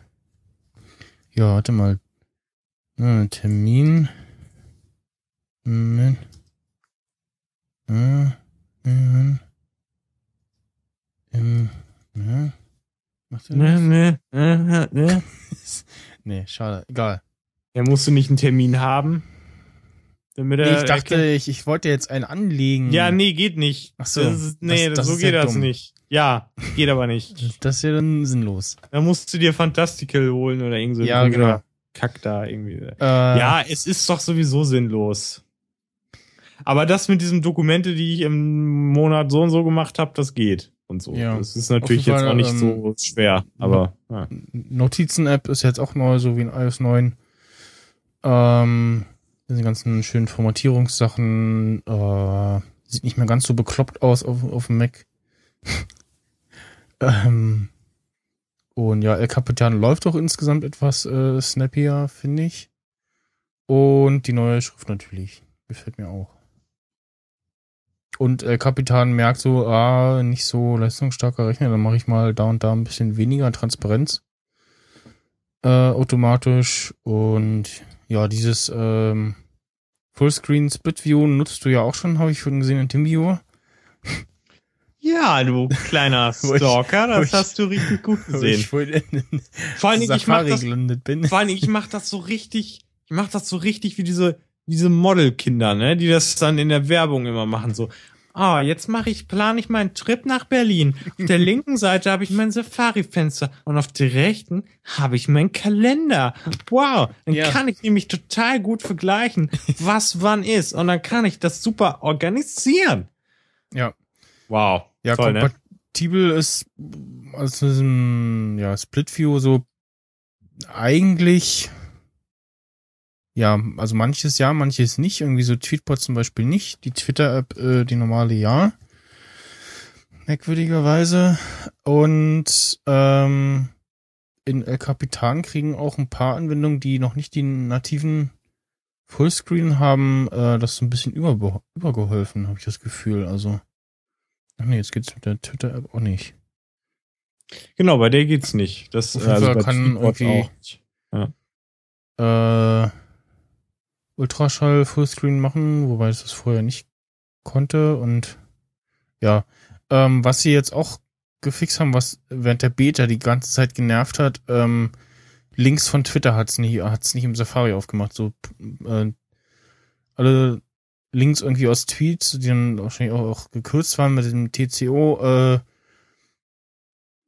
warte 1.36 1.72
mal. 1.72 1.98
Äh, 2.98 3.26
Termin. 3.28 4.08
Moment. 5.64 6.18
Äh, 7.88 8.24
äh, 8.84 9.38
im, 11.30 11.68
ne? 12.14 12.52
Macht 13.28 13.50
er 13.50 13.56
das? 13.56 13.80
nee, 13.80 14.16
äh, 14.32 14.86
nee. 14.92 15.22
Nee, 16.28 16.44
schade. 16.46 16.84
Egal. 16.88 17.22
Ja, 17.74 17.82
musst 17.82 18.06
du 18.06 18.10
nicht 18.10 18.28
einen 18.28 18.36
Termin 18.36 18.80
haben? 18.80 19.22
Damit 20.36 20.60
Nee, 20.60 20.76
ich 20.76 20.82
dachte, 20.84 21.24
ich, 21.24 21.48
ich 21.48 21.66
wollte 21.66 21.88
jetzt 21.88 22.10
einen 22.10 22.24
anlegen. 22.24 22.92
Ja, 22.92 23.10
nee, 23.10 23.32
geht 23.32 23.56
nicht. 23.56 23.94
Ach 23.96 24.06
so, 24.06 24.22
Das 24.22 24.42
ist, 24.42 24.62
nee, 24.62 24.88
das- 24.90 24.98
das 24.98 25.06
so 25.06 25.16
geht 25.16 25.34
das 25.34 25.52
dumm. 25.52 25.62
nicht. 25.62 25.94
Ja, 26.10 26.50
geht 26.76 26.88
aber 26.90 27.06
nicht. 27.06 27.64
Das 27.64 27.76
ist 27.76 27.82
ja 27.82 27.92
dann 27.92 28.24
sinnlos. 28.26 28.76
Da 28.90 29.00
musst 29.00 29.32
du 29.32 29.38
dir 29.38 29.52
Fantastical 29.54 30.30
holen 30.30 30.60
oder 30.62 30.76
irgend 30.76 30.96
so 30.96 31.02
Ja, 31.02 31.26
genau. 31.28 31.62
Kack 31.94 32.20
da 32.22 32.44
irgendwie. 32.46 32.74
Äh, 32.74 32.94
Ja, 33.00 33.62
es 33.66 33.86
ist 33.86 34.08
doch 34.08 34.20
sowieso 34.20 34.64
sinnlos. 34.64 35.42
Aber 36.64 36.84
das 36.86 37.08
mit 37.08 37.20
diesen 37.22 37.40
Dokumente, 37.42 37.94
die 37.94 38.14
ich 38.14 38.20
im 38.20 38.92
Monat 38.92 39.30
so 39.30 39.42
und 39.42 39.50
so 39.50 39.64
gemacht 39.64 39.98
habe, 39.98 40.12
das 40.14 40.34
geht 40.34 40.72
und 40.88 41.02
so. 41.02 41.14
Ja. 41.14 41.38
Das 41.38 41.54
ist 41.54 41.70
natürlich 41.70 42.06
jetzt 42.06 42.20
Fall, 42.20 42.28
auch 42.28 42.34
nicht 42.34 42.50
ähm, 42.50 42.58
so 42.58 42.94
schwer, 42.98 43.44
aber 43.58 43.94
ja. 44.10 44.26
Notizen-App 44.52 45.48
ist 45.48 45.62
jetzt 45.62 45.78
auch 45.78 45.94
neu, 45.94 46.18
so 46.18 46.36
wie 46.36 46.42
in 46.42 46.48
iOS 46.48 46.80
9. 46.80 47.16
Ähm, 48.24 49.04
diese 49.48 49.62
ganzen 49.62 50.02
schönen 50.02 50.26
Formatierungssachen, 50.26 51.82
äh, 51.86 52.60
sieht 52.86 53.04
nicht 53.04 53.16
mehr 53.16 53.26
ganz 53.26 53.44
so 53.44 53.54
bekloppt 53.54 54.02
aus 54.02 54.24
auf, 54.24 54.42
auf 54.44 54.66
dem 54.66 54.78
Mac. 54.78 55.06
ähm, 57.00 57.68
und 58.74 59.02
ja, 59.02 59.16
El 59.16 59.28
Capitan 59.28 59.80
läuft 59.80 60.06
auch 60.06 60.14
insgesamt 60.14 60.64
etwas 60.64 61.04
äh, 61.04 61.40
snappier, 61.40 62.08
finde 62.08 62.44
ich. 62.44 62.70
Und 63.66 64.26
die 64.26 64.32
neue 64.32 64.62
Schrift 64.62 64.88
natürlich. 64.88 65.42
Gefällt 65.68 65.98
mir 65.98 66.08
auch. 66.08 66.37
Und 68.18 68.42
El 68.42 68.58
Capitan 68.58 69.12
merkt 69.12 69.40
so, 69.40 69.66
ah, 69.66 70.22
nicht 70.22 70.44
so 70.44 70.76
leistungsstarker 70.76 71.46
Rechner, 71.46 71.70
dann 71.70 71.80
mache 71.80 71.96
ich 71.96 72.06
mal 72.08 72.34
da 72.34 72.44
und 72.44 72.64
da 72.64 72.72
ein 72.72 72.84
bisschen 72.84 73.16
weniger 73.16 73.50
Transparenz 73.52 74.22
äh, 75.62 75.68
automatisch. 75.68 76.94
Und 77.04 77.68
ja, 78.08 78.26
dieses 78.28 78.72
ähm, 78.74 79.36
Fullscreen 80.14 80.68
Split 80.70 81.04
View 81.04 81.26
nutzt 81.26 81.64
du 81.64 81.68
ja 81.68 81.80
auch 81.80 81.94
schon, 81.94 82.18
habe 82.18 82.32
ich 82.32 82.40
schon 82.40 82.58
gesehen 82.60 82.80
in 82.80 82.88
TeamViewer. 82.88 83.40
Ja, 85.00 85.42
du 85.44 85.68
kleiner 85.68 86.32
Stalker, 86.34 87.06
das 87.06 87.26
ich- 87.26 87.32
hast 87.32 87.58
du 87.58 87.64
richtig 87.64 88.02
gut 88.02 88.18
Wo 88.26 88.32
gesehen. 88.32 88.60
ich 88.60 88.66
Vor 88.66 88.80
allen 88.80 90.00
Dingen, 90.00 90.12
ich 90.16 90.26
mach 90.26 90.38
Safari 90.44 90.50
das, 90.50 91.28
vor 91.28 91.38
allen 91.38 91.48
Dingen, 91.48 91.58
ich 91.62 91.68
mach 91.68 91.86
das 91.86 92.10
so 92.10 92.18
richtig, 92.18 92.80
ich 93.06 93.10
mach 93.10 93.28
das 93.28 93.48
so 93.48 93.56
richtig 93.56 93.96
wie 93.96 94.02
diese, 94.02 94.38
diese 94.68 94.90
Modelkinder, 94.90 95.74
ne, 95.74 95.96
die 95.96 96.08
das 96.08 96.36
dann 96.36 96.58
in 96.58 96.68
der 96.68 96.88
Werbung 96.88 97.26
immer 97.26 97.46
machen, 97.46 97.74
so. 97.74 97.88
Ah, 98.34 98.60
jetzt 98.62 98.86
mache 98.88 99.10
ich, 99.10 99.26
plane 99.26 99.58
ich 99.58 99.68
meinen 99.68 99.94
Trip 99.94 100.24
nach 100.24 100.44
Berlin. 100.44 100.94
Auf 101.18 101.26
der 101.26 101.38
linken 101.50 101.76
Seite 101.76 102.12
habe 102.12 102.22
ich 102.22 102.30
mein 102.30 102.52
Safari-Fenster 102.52 103.50
und 103.64 103.76
auf 103.78 103.88
der 103.88 104.14
rechten 104.14 104.62
habe 104.84 105.16
ich 105.16 105.26
meinen 105.26 105.50
Kalender. 105.50 106.34
Wow, 106.70 107.08
dann 107.24 107.34
Ja. 107.34 107.50
kann 107.50 107.66
ich 107.66 107.82
nämlich 107.82 108.06
total 108.06 108.60
gut 108.60 108.82
vergleichen, 108.82 109.50
was 109.80 110.20
wann 110.22 110.44
ist 110.44 110.72
und 110.72 110.86
dann 110.86 111.02
kann 111.02 111.24
ich 111.24 111.40
das 111.40 111.62
super 111.64 112.02
organisieren. 112.02 113.08
Ja. 113.74 113.94
Wow. 114.46 114.82
Ja, 115.02 115.16
toll, 115.16 115.32
ne? 115.32 115.40
kompatibel 115.40 116.30
ist 116.30 116.66
aus 117.32 117.58
diesem 117.58 118.56
ja, 118.58 118.76
Split 118.76 119.16
View 119.18 119.38
so 119.40 119.64
eigentlich 120.72 121.70
ja, 123.38 123.58
also 123.76 123.94
manches 123.94 124.38
ja, 124.38 124.52
manches 124.52 124.98
nicht. 124.98 125.20
Irgendwie 125.20 125.44
so 125.44 125.54
Tweetbot 125.54 126.00
zum 126.00 126.14
Beispiel 126.16 126.44
nicht. 126.44 126.84
Die 126.84 126.90
Twitter-App, 126.90 127.56
äh, 127.56 127.84
die 127.84 127.94
normale 127.94 128.34
ja. 128.34 128.72
Merkwürdigerweise. 130.26 131.38
Und 131.84 132.80
ähm, 132.86 133.68
in 134.44 134.62
El 134.62 134.78
Capitan 134.78 135.42
kriegen 135.42 135.76
auch 135.76 135.98
ein 135.98 136.08
paar 136.10 136.36
Anwendungen, 136.36 136.80
die 136.80 136.98
noch 136.98 137.14
nicht 137.14 137.34
die 137.36 137.42
nativen 137.42 138.30
Fullscreen 139.06 139.78
haben, 139.78 140.28
äh, 140.32 140.58
das 140.58 140.76
so 140.76 140.84
ein 140.84 140.90
bisschen 140.90 141.12
über, 141.12 141.62
übergeholfen, 141.74 142.48
habe 142.48 142.58
ich 142.58 142.64
das 142.64 142.80
Gefühl. 142.80 143.24
Also 143.26 143.60
Ach 144.60 144.64
nee, 144.64 144.76
jetzt 144.76 144.90
geht's 144.90 145.14
mit 145.14 145.24
der 145.24 145.40
Twitter-App 145.40 145.94
auch 145.94 146.00
nicht. 146.00 146.34
Genau, 147.76 147.98
bei 147.98 148.08
der 148.10 148.26
geht's 148.26 148.52
nicht. 148.52 148.92
Das 148.92 149.14
Auf 149.14 149.22
jeden 149.24 149.38
Fall 149.44 149.54
bei 149.54 149.62
kann 149.62 149.96
irgendwie- 149.96 150.42
auch 150.42 150.50
nicht. 150.58 150.82
Äh, 152.18 152.88
Ultraschall 154.18 154.84
Fullscreen 154.84 155.40
machen, 155.40 155.88
wobei 155.88 156.08
es 156.08 156.22
das 156.22 156.32
vorher 156.32 156.62
nicht 156.62 156.88
konnte. 157.44 157.96
Und 157.96 158.38
ja, 159.20 159.44
ähm, 159.90 160.24
was 160.24 160.42
sie 160.42 160.52
jetzt 160.52 160.72
auch 160.72 160.98
gefixt 161.40 161.78
haben, 161.78 161.94
was 161.94 162.20
während 162.28 162.62
der 162.62 162.70
Beta 162.70 163.06
die 163.06 163.18
ganze 163.18 163.52
Zeit 163.52 163.74
genervt 163.74 164.18
hat, 164.18 164.40
ähm, 164.48 164.90
Links 165.54 165.88
von 165.88 166.04
Twitter 166.04 166.36
hat's 166.36 166.58
nicht, 166.58 166.80
hat's 166.82 167.14
nicht 167.14 167.24
im 167.24 167.34
Safari 167.34 167.72
aufgemacht. 167.72 168.12
So 168.12 168.32
äh, 168.84 169.12
alle 170.14 170.62
Links 171.12 171.40
irgendwie 171.40 171.68
aus 171.68 171.86
Tweets, 171.86 172.32
die 172.38 172.48
dann 172.48 172.78
wahrscheinlich 172.78 173.16
auch, 173.16 173.28
auch 173.28 173.50
gekürzt 173.50 173.98
waren 173.98 174.14
mit 174.14 174.24
dem 174.24 174.52
TCO, 174.52 175.18
äh, 175.20 175.58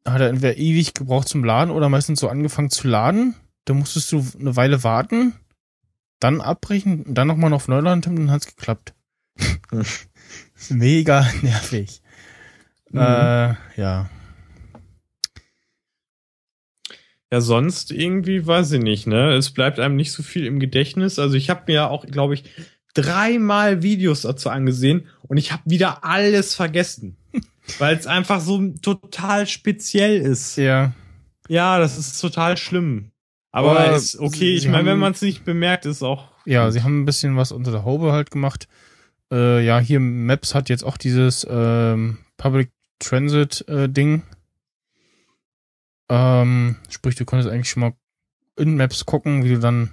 hat 0.08 0.20
er 0.20 0.28
entweder 0.28 0.56
ewig 0.56 0.94
gebraucht 0.94 1.28
zum 1.28 1.44
Laden 1.44 1.72
oder 1.72 1.88
meistens 1.88 2.20
so 2.20 2.28
angefangen 2.28 2.70
zu 2.70 2.88
laden. 2.88 3.34
Da 3.64 3.74
musstest 3.74 4.12
du 4.12 4.24
eine 4.38 4.56
Weile 4.56 4.82
warten, 4.84 5.34
dann 6.20 6.40
abbrechen 6.40 7.04
dann 7.12 7.26
nochmal 7.26 7.52
auf 7.52 7.68
Neuland 7.68 8.04
tippen, 8.04 8.26
dann 8.26 8.30
hat's 8.30 8.46
geklappt. 8.46 8.94
mega 10.68 11.26
nervig. 11.42 12.02
Mhm. 12.90 13.00
Äh, 13.00 13.54
ja. 13.76 14.10
Ja, 17.32 17.40
sonst 17.40 17.92
irgendwie 17.92 18.44
weiß 18.44 18.72
ich 18.72 18.82
nicht, 18.82 19.06
ne? 19.06 19.34
Es 19.34 19.50
bleibt 19.50 19.78
einem 19.78 19.94
nicht 19.94 20.12
so 20.12 20.22
viel 20.22 20.46
im 20.46 20.58
Gedächtnis. 20.58 21.18
Also 21.18 21.36
ich 21.36 21.48
habe 21.48 21.62
mir 21.68 21.88
auch, 21.88 22.04
glaube 22.04 22.34
ich, 22.34 22.44
dreimal 22.94 23.82
Videos 23.82 24.22
dazu 24.22 24.50
angesehen 24.50 25.06
und 25.22 25.36
ich 25.36 25.52
habe 25.52 25.62
wieder 25.64 26.04
alles 26.04 26.54
vergessen. 26.54 27.16
Weil 27.78 27.96
es 27.96 28.08
einfach 28.08 28.40
so 28.40 28.68
total 28.82 29.46
speziell 29.46 30.20
ist. 30.20 30.56
Ja. 30.56 30.92
Ja, 31.48 31.78
das 31.78 31.98
ist 31.98 32.20
total 32.20 32.56
schlimm. 32.56 33.09
Aber 33.52 33.80
Aber 33.80 33.96
ist 33.96 34.18
okay, 34.18 34.54
ich 34.54 34.68
meine, 34.68 34.86
wenn 34.86 34.98
man 34.98 35.12
es 35.12 35.22
nicht 35.22 35.44
bemerkt, 35.44 35.84
ist 35.86 36.02
auch. 36.02 36.28
Ja, 36.44 36.70
sie 36.70 36.82
haben 36.82 37.02
ein 37.02 37.04
bisschen 37.04 37.36
was 37.36 37.52
unter 37.52 37.72
der 37.72 37.84
Haube 37.84 38.12
halt 38.12 38.30
gemacht. 38.30 38.68
Äh, 39.32 39.64
ja, 39.64 39.78
hier 39.78 40.00
Maps 40.00 40.54
hat 40.54 40.68
jetzt 40.68 40.84
auch 40.84 40.96
dieses 40.96 41.46
ähm, 41.50 42.18
Public 42.36 42.70
Transit 43.00 43.66
äh, 43.68 43.88
Ding. 43.88 44.22
Ähm, 46.08 46.76
sprich, 46.88 47.14
du 47.16 47.24
konntest 47.24 47.50
eigentlich 47.50 47.70
schon 47.70 47.80
mal 47.80 47.92
in 48.56 48.76
Maps 48.76 49.06
gucken, 49.06 49.44
wie 49.44 49.50
du 49.50 49.58
dann 49.58 49.92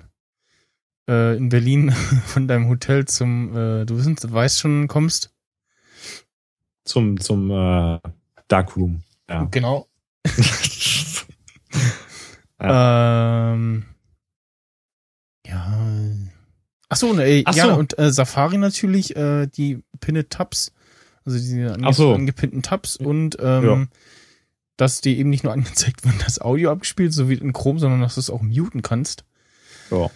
äh, 1.09 1.37
in 1.37 1.49
Berlin 1.49 1.91
von 2.25 2.47
deinem 2.47 2.67
Hotel 2.67 3.05
zum, 3.05 3.55
äh, 3.55 3.85
du 3.85 3.97
wissen, 3.97 4.17
weißt 4.21 4.59
schon, 4.59 4.87
kommst. 4.87 5.31
zum, 6.85 7.19
zum 7.19 7.51
äh, 7.51 7.99
Darkroom. 8.47 9.03
Ja. 9.29 9.45
Genau. 9.45 9.87
Ähm, 12.59 13.85
ja. 15.45 15.77
Ach 16.89 16.97
so, 16.97 17.13
ne, 17.13 17.43
Ach 17.45 17.55
ja, 17.55 17.65
so. 17.67 17.75
und 17.75 17.97
äh, 17.99 18.11
Safari 18.11 18.57
natürlich, 18.57 19.15
äh, 19.15 19.47
die 19.47 19.83
Pinned 19.99 20.29
Tabs, 20.29 20.71
also 21.25 21.37
diese 21.37 21.73
ange 21.73 21.93
so. 21.93 22.13
angepinnten 22.13 22.61
Tabs 22.63 22.95
und 22.95 23.37
ähm, 23.41 23.63
Ja. 23.65 23.85
dass 24.77 25.01
die 25.01 25.17
eben 25.19 25.29
nicht 25.29 25.43
nur 25.43 25.53
angezeigt 25.53 26.05
werden, 26.05 26.19
das 26.23 26.39
Audio 26.39 26.71
abgespielt, 26.71 27.13
so 27.13 27.29
wie 27.29 27.35
in 27.35 27.53
Chrome, 27.53 27.79
sondern 27.79 28.01
dass 28.01 28.15
du 28.15 28.21
es 28.21 28.29
auch 28.29 28.41
muten 28.41 28.81
kannst. 28.81 29.25
Ja. 29.91 30.09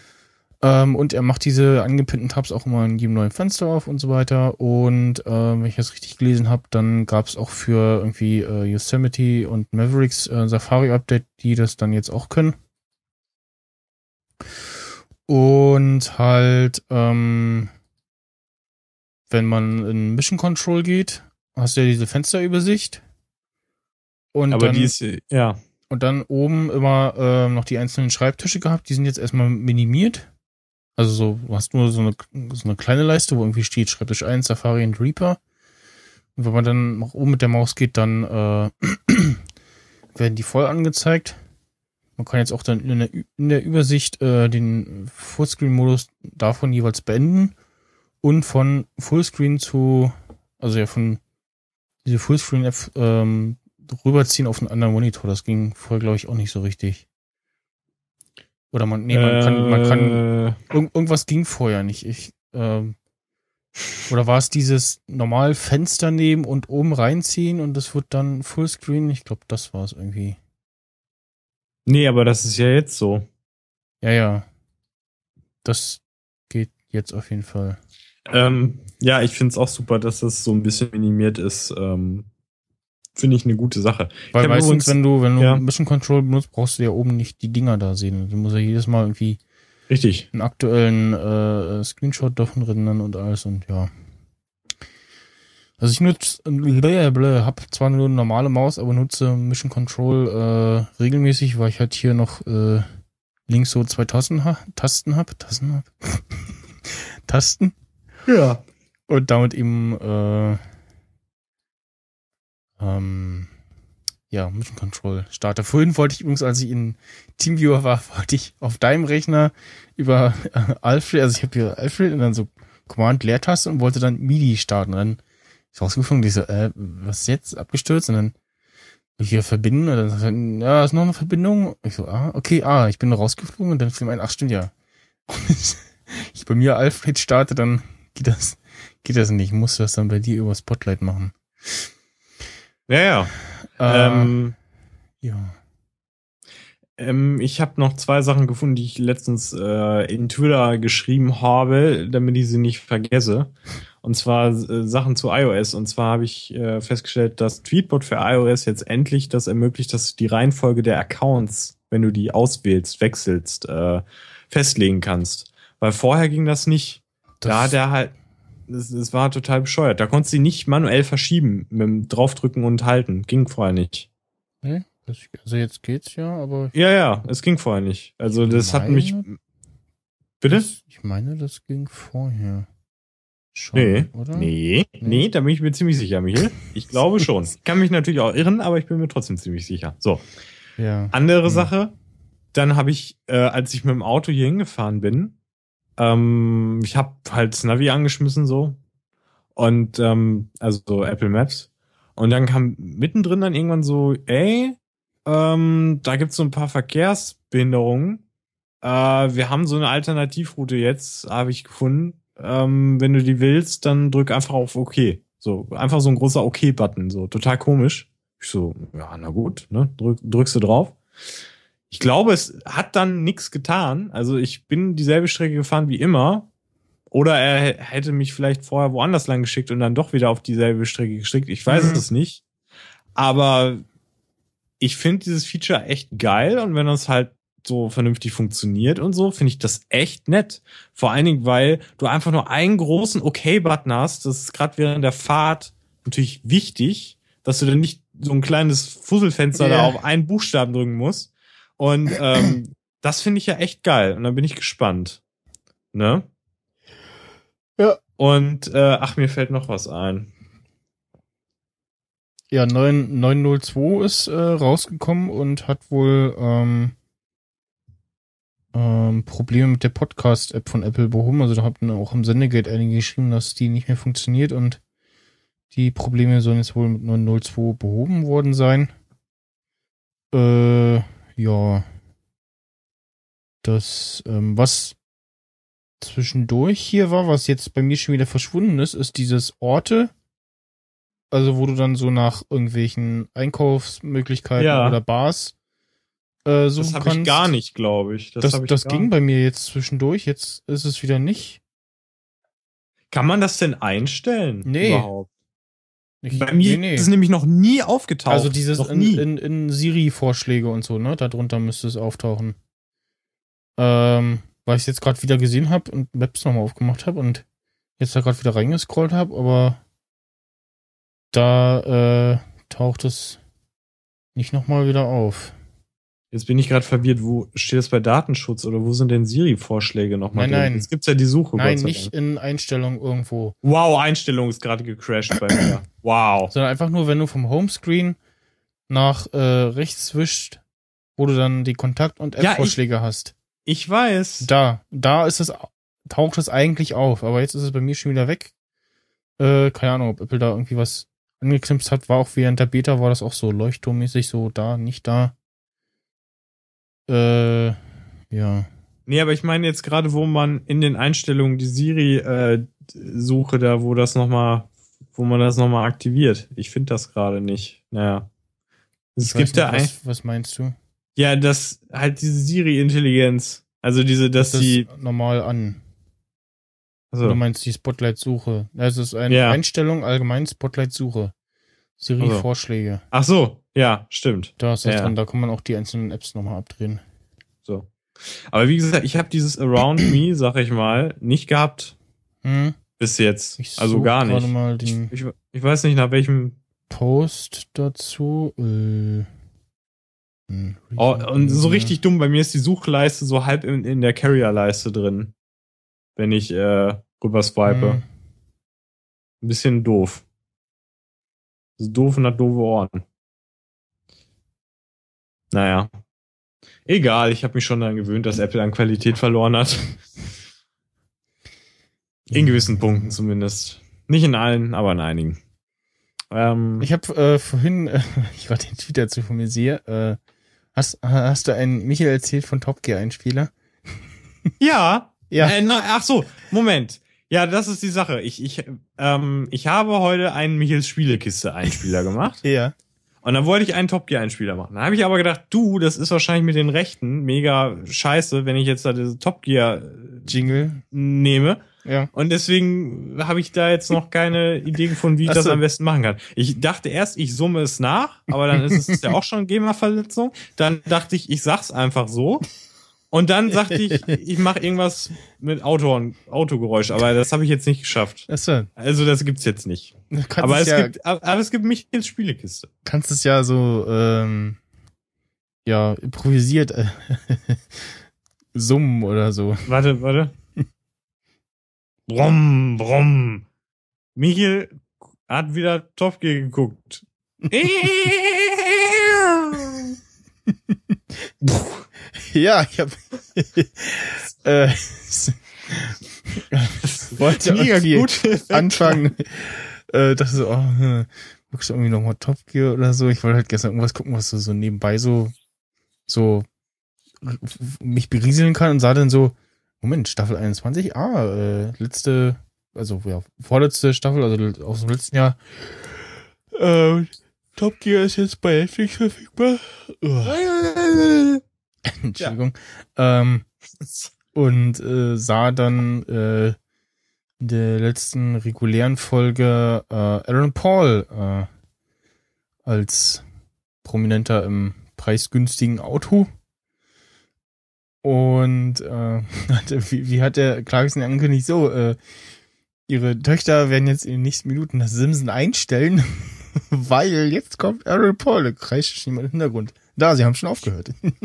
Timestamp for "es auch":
7.25-7.49, 79.51-79.67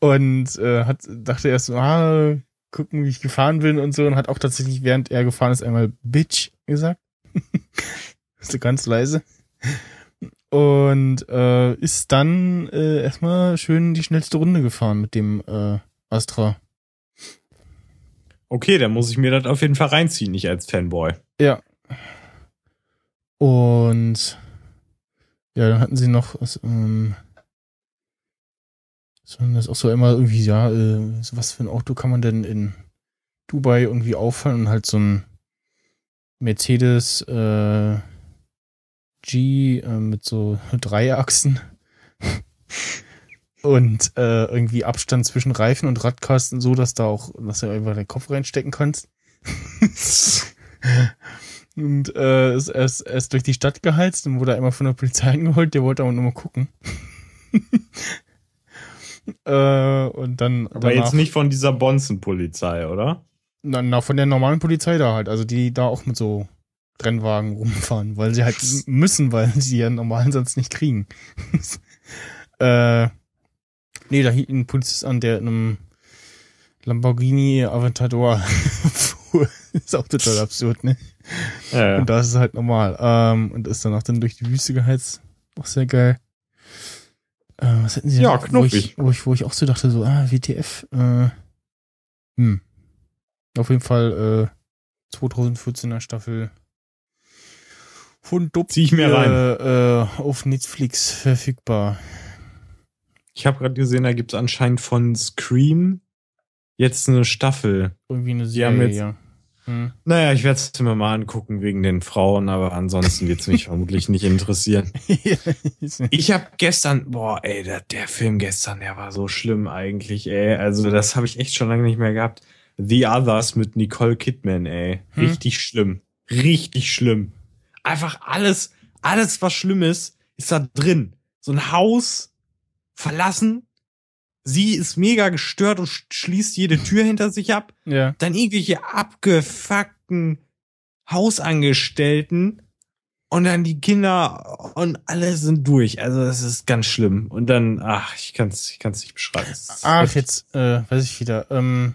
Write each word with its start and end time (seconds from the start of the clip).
und 0.00 0.58
äh, 0.58 0.84
hat 0.84 1.00
dachte 1.08 1.48
erst 1.48 1.66
so, 1.66 1.76
ah, 1.76 2.36
gucken, 2.70 3.04
wie 3.04 3.08
ich 3.08 3.20
gefahren 3.20 3.60
bin 3.60 3.78
und 3.78 3.94
so 3.94 4.06
und 4.06 4.16
hat 4.16 4.28
auch 4.28 4.38
tatsächlich, 4.38 4.82
während 4.82 5.10
er 5.10 5.24
gefahren 5.24 5.52
ist, 5.52 5.62
einmal 5.62 5.92
Bitch 6.02 6.50
gesagt. 6.66 7.00
so 8.40 8.58
ganz 8.58 8.86
leise. 8.86 9.22
Und 10.50 11.28
äh, 11.28 11.74
ist 11.74 12.12
dann 12.12 12.68
äh, 12.68 13.02
erstmal 13.02 13.56
schön 13.56 13.94
die 13.94 14.02
schnellste 14.02 14.38
Runde 14.38 14.62
gefahren 14.62 15.00
mit 15.00 15.14
dem 15.14 15.42
äh, 15.46 15.78
Astra. 16.10 16.56
Okay, 18.48 18.76
dann 18.76 18.92
muss 18.92 19.10
ich 19.10 19.16
mir 19.16 19.30
das 19.30 19.46
auf 19.46 19.62
jeden 19.62 19.76
Fall 19.76 19.88
reinziehen, 19.88 20.32
nicht 20.32 20.48
als 20.48 20.66
Fanboy. 20.66 21.14
Ja. 21.40 21.62
Und 23.38 24.36
ja, 25.54 25.68
dann 25.68 25.80
hatten 25.80 25.96
sie 25.96 26.08
noch 26.08 26.40
was, 26.40 26.60
ähm, 26.62 27.14
das? 29.38 29.68
Auch 29.68 29.76
so 29.76 29.90
immer 29.90 30.12
irgendwie, 30.12 30.44
ja, 30.44 30.70
äh, 30.70 31.12
was 31.32 31.52
für 31.52 31.64
ein 31.64 31.68
Auto 31.68 31.94
kann 31.94 32.10
man 32.10 32.22
denn 32.22 32.44
in 32.44 32.74
Dubai 33.46 33.82
irgendwie 33.82 34.14
auffallen 34.14 34.62
und 34.62 34.68
halt 34.68 34.86
so 34.86 34.98
ein 34.98 35.24
Mercedes 36.38 37.22
äh, 37.22 37.98
G 39.22 39.78
äh, 39.78 39.88
mit 39.88 40.24
so 40.24 40.58
drei 40.80 41.14
Achsen 41.14 41.60
und 43.62 44.12
äh, 44.16 44.44
irgendwie 44.46 44.84
Abstand 44.84 45.24
zwischen 45.24 45.52
Reifen 45.52 45.88
und 45.88 46.02
Radkasten 46.02 46.60
so, 46.60 46.74
dass 46.74 46.94
da 46.94 47.04
auch, 47.04 47.30
dass 47.38 47.60
du 47.60 47.70
einfach 47.70 47.94
deinen 47.94 48.08
Kopf 48.08 48.30
reinstecken 48.30 48.70
kannst. 48.70 49.08
und 51.76 52.14
äh, 52.14 52.54
ist 52.54 52.68
erst, 52.68 53.06
erst 53.06 53.32
durch 53.32 53.42
die 53.42 53.54
Stadt 53.54 53.82
geheizt 53.82 54.26
und 54.26 54.40
wurde 54.40 54.54
einmal 54.54 54.72
von 54.72 54.86
der 54.86 54.94
Polizei 54.94 55.28
eingeholt, 55.32 55.74
der 55.74 55.82
wollte 55.82 56.02
aber 56.02 56.12
nur 56.12 56.24
mal 56.24 56.32
gucken. 56.32 56.68
äh, 59.44 60.06
und 60.06 60.40
dann. 60.40 60.66
Aber 60.68 60.90
danach, 60.90 61.04
jetzt 61.04 61.14
nicht 61.14 61.32
von 61.32 61.50
dieser 61.50 61.72
Bonzen-Polizei, 61.72 62.86
oder? 62.88 63.24
Na, 63.62 63.82
na, 63.82 64.00
von 64.00 64.16
der 64.16 64.26
normalen 64.26 64.58
Polizei 64.58 64.98
da 64.98 65.14
halt, 65.14 65.28
also 65.28 65.44
die 65.44 65.72
da 65.72 65.84
auch 65.84 66.04
mit 66.06 66.16
so 66.16 66.48
Rennwagen 67.00 67.56
rumfahren, 67.56 68.16
weil 68.16 68.34
sie 68.34 68.44
halt 68.44 68.58
müssen, 68.86 69.32
weil 69.32 69.52
sie 69.54 69.78
ja 69.78 69.90
normal 69.90 70.32
sonst 70.32 70.56
nicht 70.56 70.72
kriegen. 70.72 71.06
äh, 72.58 73.08
nee, 74.10 74.22
da 74.22 74.30
hielt 74.30 74.48
ein 74.48 74.66
Polizist 74.66 75.04
an, 75.04 75.20
der 75.20 75.38
in 75.38 75.48
einem 75.48 75.78
Lamborghini 76.84 77.64
Aventador 77.64 78.38
fuhr. 78.38 79.48
ist 79.72 79.94
auch 79.94 80.08
total 80.08 80.38
absurd, 80.38 80.84
ne? 80.84 80.96
Ja, 81.72 81.98
Und 81.98 82.08
da 82.10 82.20
ist 82.20 82.28
es 82.28 82.34
halt 82.36 82.54
normal. 82.54 82.96
Ähm, 83.00 83.52
und 83.52 83.66
ist 83.68 83.84
danach 83.84 84.02
dann 84.02 84.20
durch 84.20 84.36
die 84.36 84.46
Wüste 84.48 84.74
geheizt. 84.74 85.20
Auch 85.58 85.66
sehr 85.66 85.86
geil. 85.86 86.18
Äh, 87.58 87.66
was 87.82 87.96
hätten 87.96 88.10
sie 88.10 88.22
Ja, 88.22 88.34
noch, 88.34 88.52
wo 88.52 88.64
ich, 88.64 88.96
wo 88.98 89.10
ich, 89.10 89.26
wo 89.26 89.34
ich 89.34 89.44
auch 89.44 89.52
so 89.52 89.66
dachte, 89.66 89.90
so, 89.90 90.04
ah, 90.04 90.26
WTF, 90.30 90.86
äh, 90.92 91.28
hm. 92.36 92.60
Auf 93.58 93.68
jeden 93.70 93.82
Fall, 93.82 94.50
äh, 95.12 95.16
2014er 95.16 96.00
Staffel 96.00 96.50
von 98.22 98.50
Dub 98.52 98.70
Zieh 98.70 98.84
ich 98.84 98.92
mir 98.92 99.08
äh, 99.08 100.00
äh, 100.00 100.06
auf 100.20 100.46
Netflix 100.46 101.10
verfügbar. 101.12 101.98
Ich 103.34 103.46
habe 103.46 103.58
gerade 103.58 103.74
gesehen, 103.74 104.04
da 104.04 104.12
gibt's 104.12 104.34
anscheinend 104.34 104.80
von 104.80 105.14
Scream 105.16 106.00
jetzt 106.76 107.08
eine 107.08 107.24
Staffel. 107.24 107.96
Irgendwie 108.08 108.30
eine 108.32 108.46
Die 108.48 108.64
haben 108.64 108.76
Serie, 108.76 108.86
jetzt- 108.88 108.98
ja. 108.98 109.16
Hm. 109.64 109.92
Naja, 110.04 110.32
ich 110.32 110.42
werde 110.42 110.58
es 110.58 110.80
mir 110.80 110.94
mal 110.94 111.14
angucken 111.14 111.62
wegen 111.62 111.82
den 111.82 112.00
Frauen, 112.00 112.48
aber 112.48 112.72
ansonsten 112.72 113.28
wird's 113.28 113.46
mich 113.46 113.64
vermutlich 113.66 114.08
nicht 114.08 114.24
interessieren. 114.24 114.92
Ich 116.10 116.30
habe 116.30 116.46
gestern, 116.58 117.10
boah, 117.10 117.40
ey, 117.42 117.62
der, 117.62 117.80
der 117.80 118.08
Film 118.08 118.38
gestern, 118.38 118.80
der 118.80 118.96
war 118.96 119.12
so 119.12 119.28
schlimm 119.28 119.66
eigentlich, 119.68 120.26
ey. 120.28 120.54
Also 120.54 120.90
das 120.90 121.16
habe 121.16 121.26
ich 121.26 121.38
echt 121.38 121.54
schon 121.54 121.68
lange 121.68 121.82
nicht 121.82 121.98
mehr 121.98 122.12
gehabt. 122.12 122.42
The 122.78 123.06
Others 123.06 123.56
mit 123.56 123.76
Nicole 123.76 124.16
Kidman, 124.16 124.66
ey. 124.66 125.00
Hm. 125.10 125.26
Richtig 125.26 125.60
schlimm. 125.60 126.00
Richtig 126.30 126.92
schlimm. 126.92 127.32
Einfach 127.82 128.20
alles, 128.22 128.72
alles 129.00 129.42
was 129.42 129.52
schlimm 129.52 129.82
ist, 129.82 130.16
ist 130.36 130.52
da 130.52 130.68
drin. 130.74 131.14
So 131.40 131.52
ein 131.52 131.72
Haus 131.72 132.34
verlassen. 132.94 133.66
Sie 134.44 134.74
ist 134.74 134.96
mega 134.96 135.28
gestört 135.28 135.78
und 135.78 135.88
sch- 135.88 136.04
schließt 136.12 136.56
jede 136.56 136.78
Tür 136.82 137.04
hinter 137.04 137.30
sich 137.30 137.52
ab 137.54 137.72
ja. 137.84 138.14
dann 138.18 138.34
irgendwelche 138.34 138.82
abgefuckten 138.84 140.38
Hausangestellten 141.10 142.62
und 143.28 143.44
dann 143.44 143.64
die 143.64 143.80
Kinder 143.80 144.72
und 144.76 144.98
alle 145.06 145.36
sind 145.36 145.66
durch. 145.66 146.00
Also 146.02 146.24
das 146.24 146.42
ist 146.42 146.66
ganz 146.66 146.86
schlimm. 146.86 147.28
Und 147.28 147.46
dann, 147.46 147.80
ach, 147.82 148.14
ich 148.16 148.34
kann's, 148.34 148.70
ich 148.70 148.78
kann's 148.78 149.00
nicht 149.02 149.14
beschreiben. 149.14 149.48
Es 149.50 149.80
Ach, 149.84 150.14
jetzt 150.14 150.54
äh, 150.54 150.82
weiß 150.90 151.04
ich 151.04 151.18
wieder. 151.20 151.50
Ähm, 151.50 151.94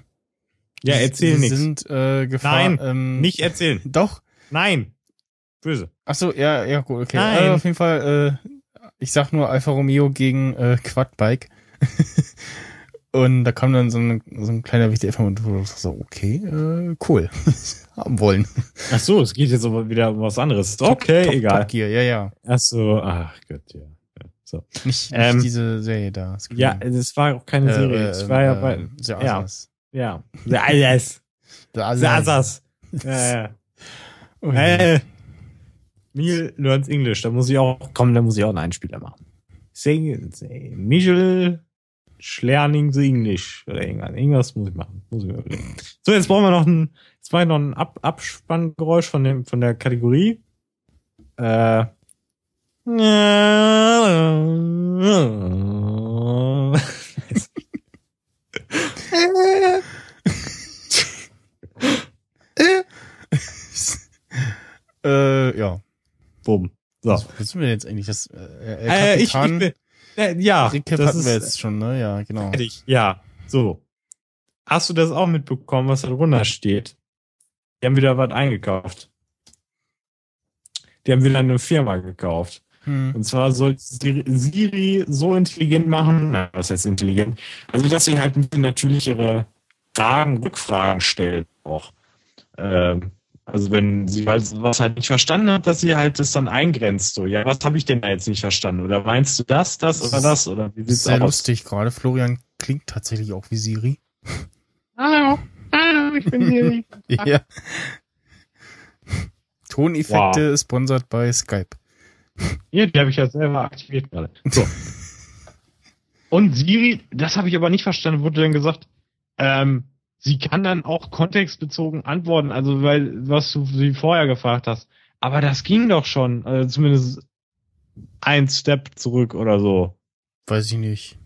Ja, 0.83 0.95
erzähl 0.95 1.35
sie 1.35 1.41
nichts. 1.41 1.57
sind 1.57 1.89
äh, 1.89 2.27
gefahren. 2.27 2.75
Nein, 2.75 2.87
ähm, 2.89 3.21
Nicht 3.21 3.39
erzählen. 3.39 3.81
Doch. 3.85 4.21
Nein. 4.49 4.93
Böse. 5.61 5.89
Ach 6.05 6.15
so, 6.15 6.33
ja, 6.33 6.65
ja, 6.65 6.81
gut, 6.81 7.03
okay. 7.03 7.17
Nein. 7.17 7.43
Äh, 7.45 7.49
auf 7.49 7.63
jeden 7.63 7.75
Fall, 7.75 8.39
äh, 8.43 8.49
ich 8.99 9.11
sag 9.11 9.31
nur 9.33 9.49
Alfa 9.49 9.71
Romeo 9.71 10.09
gegen 10.09 10.55
äh, 10.55 10.77
Quadbike. 10.83 11.49
und 13.11 13.43
da 13.45 13.51
kam 13.51 13.73
dann 13.73 13.89
so 13.89 13.97
ein, 13.99 14.21
so 14.39 14.51
ein 14.51 14.61
kleiner 14.63 14.91
WTF 14.91 15.19
und 15.19 15.39
du 15.39 15.63
sagst 15.65 15.79
so, 15.81 15.91
okay, 16.01 16.35
äh, 16.45 16.95
cool. 17.07 17.29
Haben 17.95 18.19
wollen. 18.19 18.47
Ach 18.91 18.99
so, 18.99 19.21
es 19.21 19.33
geht 19.33 19.49
jetzt 19.49 19.65
aber 19.65 19.89
wieder 19.89 20.11
um 20.11 20.19
was 20.21 20.37
anderes. 20.37 20.79
Okay, 20.79 21.23
Top, 21.25 21.33
egal. 21.33 21.59
Top 21.61 21.67
Gear, 21.69 21.89
ja, 21.89 22.01
ja. 22.03 22.31
Ach 22.45 22.59
so, 22.59 23.01
ach 23.01 23.33
Gott, 23.49 23.61
ja. 23.73 23.79
ja 23.81 24.29
so. 24.43 24.63
Nicht, 24.85 24.85
nicht 24.85 25.13
Ähm, 25.13 25.41
diese 25.41 25.81
Serie 25.81 26.11
da. 26.11 26.37
Scream. 26.37 26.59
Ja, 26.59 26.77
es 26.79 27.17
war 27.17 27.35
auch 27.35 27.45
keine 27.45 27.71
Äh, 27.71 27.73
Serie. 27.73 27.97
äh, 27.97 28.09
Es 28.09 28.29
war 28.29 28.43
ja 28.43 28.53
bei, 28.53 28.75
äh, 28.75 28.87
The 29.01 29.11
ja. 29.13 29.39
Others. 29.39 29.69
ja. 29.91 30.23
The 30.45 30.55
Others. 30.57 31.21
The 31.73 31.81
The 31.95 32.05
Others. 32.05 32.63
Ja, 33.03 33.33
ja. 33.41 33.49
Oh, 34.41 34.51
Äh, 34.51 34.99
Neil 36.13 36.53
learns 36.57 36.87
English. 36.87 37.21
Da 37.23 37.31
muss 37.31 37.49
ich 37.49 37.57
auch, 37.57 37.79
komm, 37.93 38.13
da 38.13 38.21
muss 38.21 38.37
ich 38.37 38.43
auch 38.43 38.49
einen 38.49 38.57
Einspieler 38.59 38.99
machen. 38.99 39.25
Say, 39.73 40.19
say, 40.31 40.71
Michel 40.75 41.63
learning 42.41 42.91
the 42.91 43.07
English. 43.07 43.63
Oder 43.67 43.87
irgendwas. 43.87 44.11
Irgendwas 44.11 44.55
muss 44.55 44.69
ich 44.69 44.75
machen. 44.75 45.03
Muss 45.09 45.23
ich 45.23 45.31
mir 45.31 45.39
überlegen. 45.39 45.75
So, 46.01 46.11
jetzt 46.11 46.27
brauchen 46.27 46.43
wir 46.43 46.51
noch 46.51 46.65
ein, 46.65 46.93
jetzt 47.15 47.33
war 47.33 47.45
noch 47.45 47.57
ein 47.57 47.73
Ab 47.73 47.99
Abspanngeräusch 48.01 49.07
von 49.07 49.23
dem, 49.23 49.45
von 49.45 49.61
der 49.61 49.75
Kategorie. 49.75 50.41
Äh. 51.37 51.85
äh, 65.03 65.57
ja. 65.57 65.81
Bumm. 66.43 66.71
So. 67.01 67.11
Was 67.11 67.39
wissen 67.39 67.61
wir 67.61 67.69
jetzt 67.69 67.85
eigentlich? 67.85 68.07
Das, 68.07 68.27
äh, 68.27 68.37
äh, 68.37 68.87
Äh, 68.87 69.15
ich, 69.17 69.23
ich 69.23 69.31
Kapitan, 69.33 69.73
ja, 70.17 70.67
Recap 70.67 70.97
das 70.97 71.07
hatten 71.09 71.25
wir 71.25 71.35
ist- 71.37 71.43
jetzt 71.43 71.59
schon, 71.59 71.77
ne? 71.77 71.99
Ja, 71.99 72.21
genau. 72.23 72.49
Fertig. 72.49 72.83
Ja, 72.85 73.21
so. 73.47 73.81
Hast 74.65 74.89
du 74.89 74.93
das 74.93 75.11
auch 75.11 75.27
mitbekommen, 75.27 75.87
was 75.87 76.01
da 76.01 76.09
drunter 76.09 76.43
steht? 76.43 76.97
Die 77.81 77.87
haben 77.87 77.95
wieder 77.95 78.17
was 78.17 78.31
eingekauft. 78.31 79.09
Die 81.05 81.11
haben 81.13 81.23
wieder 81.23 81.39
eine 81.39 81.59
Firma 81.59 81.97
gekauft. 81.97 82.63
Hm. 82.83 83.13
Und 83.15 83.23
zwar 83.23 83.51
soll 83.51 83.75
Siri 83.77 85.05
so 85.07 85.35
intelligent 85.35 85.87
machen, 85.87 86.31
na, 86.31 86.49
was 86.53 86.69
heißt 86.69 86.85
intelligent? 86.85 87.39
Also, 87.71 87.87
dass 87.87 88.05
sie 88.05 88.19
halt 88.19 88.35
ein 88.35 88.47
bisschen 88.47 88.61
natürlichere 88.61 89.45
Fragen, 89.95 90.37
Rückfragen 90.43 91.01
stellt 91.01 91.47
auch. 91.63 91.93
Ähm, 92.57 93.11
also 93.47 93.71
wenn 93.71 94.09
sie 94.09 94.25
was, 94.25 94.61
was 94.61 94.81
halt 94.81 94.97
nicht 94.97 95.07
verstanden 95.07 95.49
hat, 95.49 95.67
dass 95.67 95.79
sie 95.79 95.95
halt 95.95 96.19
das 96.19 96.33
dann 96.33 96.49
eingrenzt. 96.49 97.15
So, 97.15 97.25
ja, 97.25 97.45
was 97.45 97.59
habe 97.63 97.77
ich 97.77 97.85
denn 97.85 98.01
da 98.01 98.09
jetzt 98.09 98.27
nicht 98.27 98.41
verstanden? 98.41 98.83
Oder 98.83 99.03
meinst 99.03 99.39
du 99.39 99.43
das, 99.45 99.77
das 99.77 100.01
oder 100.01 100.21
das? 100.21 100.47
Oder 100.49 100.75
wie 100.75 100.81
Das 100.81 100.91
ist 100.91 100.97
sieht's 100.97 101.03
sehr 101.05 101.15
aus? 101.15 101.21
lustig 101.21 101.63
gerade. 101.63 101.89
Florian 101.91 102.39
klingt 102.59 102.87
tatsächlich 102.87 103.31
auch 103.31 103.45
wie 103.49 103.55
Siri. 103.55 103.99
Hallo, 104.97 105.39
hallo, 105.73 106.15
ich 106.15 106.25
bin 106.25 106.45
Siri. 106.45 106.85
Ja. 107.25 107.41
Toneffekte 109.69 110.57
sponsert 110.57 111.07
bei 111.07 111.31
Skype. 111.31 111.69
Hier, 112.71 112.87
die 112.87 112.99
habe 112.99 113.09
ich 113.09 113.15
ja 113.15 113.27
selber 113.29 113.61
aktiviert 113.61 114.11
gerade. 114.11 114.29
So. 114.45 114.67
Und 116.29 116.53
Siri, 116.53 117.01
das 117.11 117.37
habe 117.37 117.47
ich 117.47 117.55
aber 117.55 117.69
nicht 117.69 117.83
verstanden, 117.83 118.21
wurde 118.21 118.41
dann 118.41 118.51
gesagt, 118.51 118.87
ähm, 119.37 119.85
sie 120.17 120.37
kann 120.37 120.63
dann 120.63 120.85
auch 120.85 121.11
kontextbezogen 121.11 122.05
antworten, 122.05 122.51
also 122.51 122.81
weil, 122.81 123.27
was 123.27 123.51
du 123.53 123.65
sie 123.65 123.93
vorher 123.93 124.27
gefragt 124.27 124.67
hast. 124.67 124.87
Aber 125.19 125.41
das 125.41 125.63
ging 125.63 125.89
doch 125.89 126.05
schon, 126.05 126.45
also 126.45 126.69
zumindest 126.69 127.27
ein 128.21 128.47
Step 128.47 128.91
zurück 128.95 129.33
oder 129.33 129.59
so. 129.59 129.97
Weiß 130.45 130.71
ich 130.71 130.77
nicht. 130.77 131.17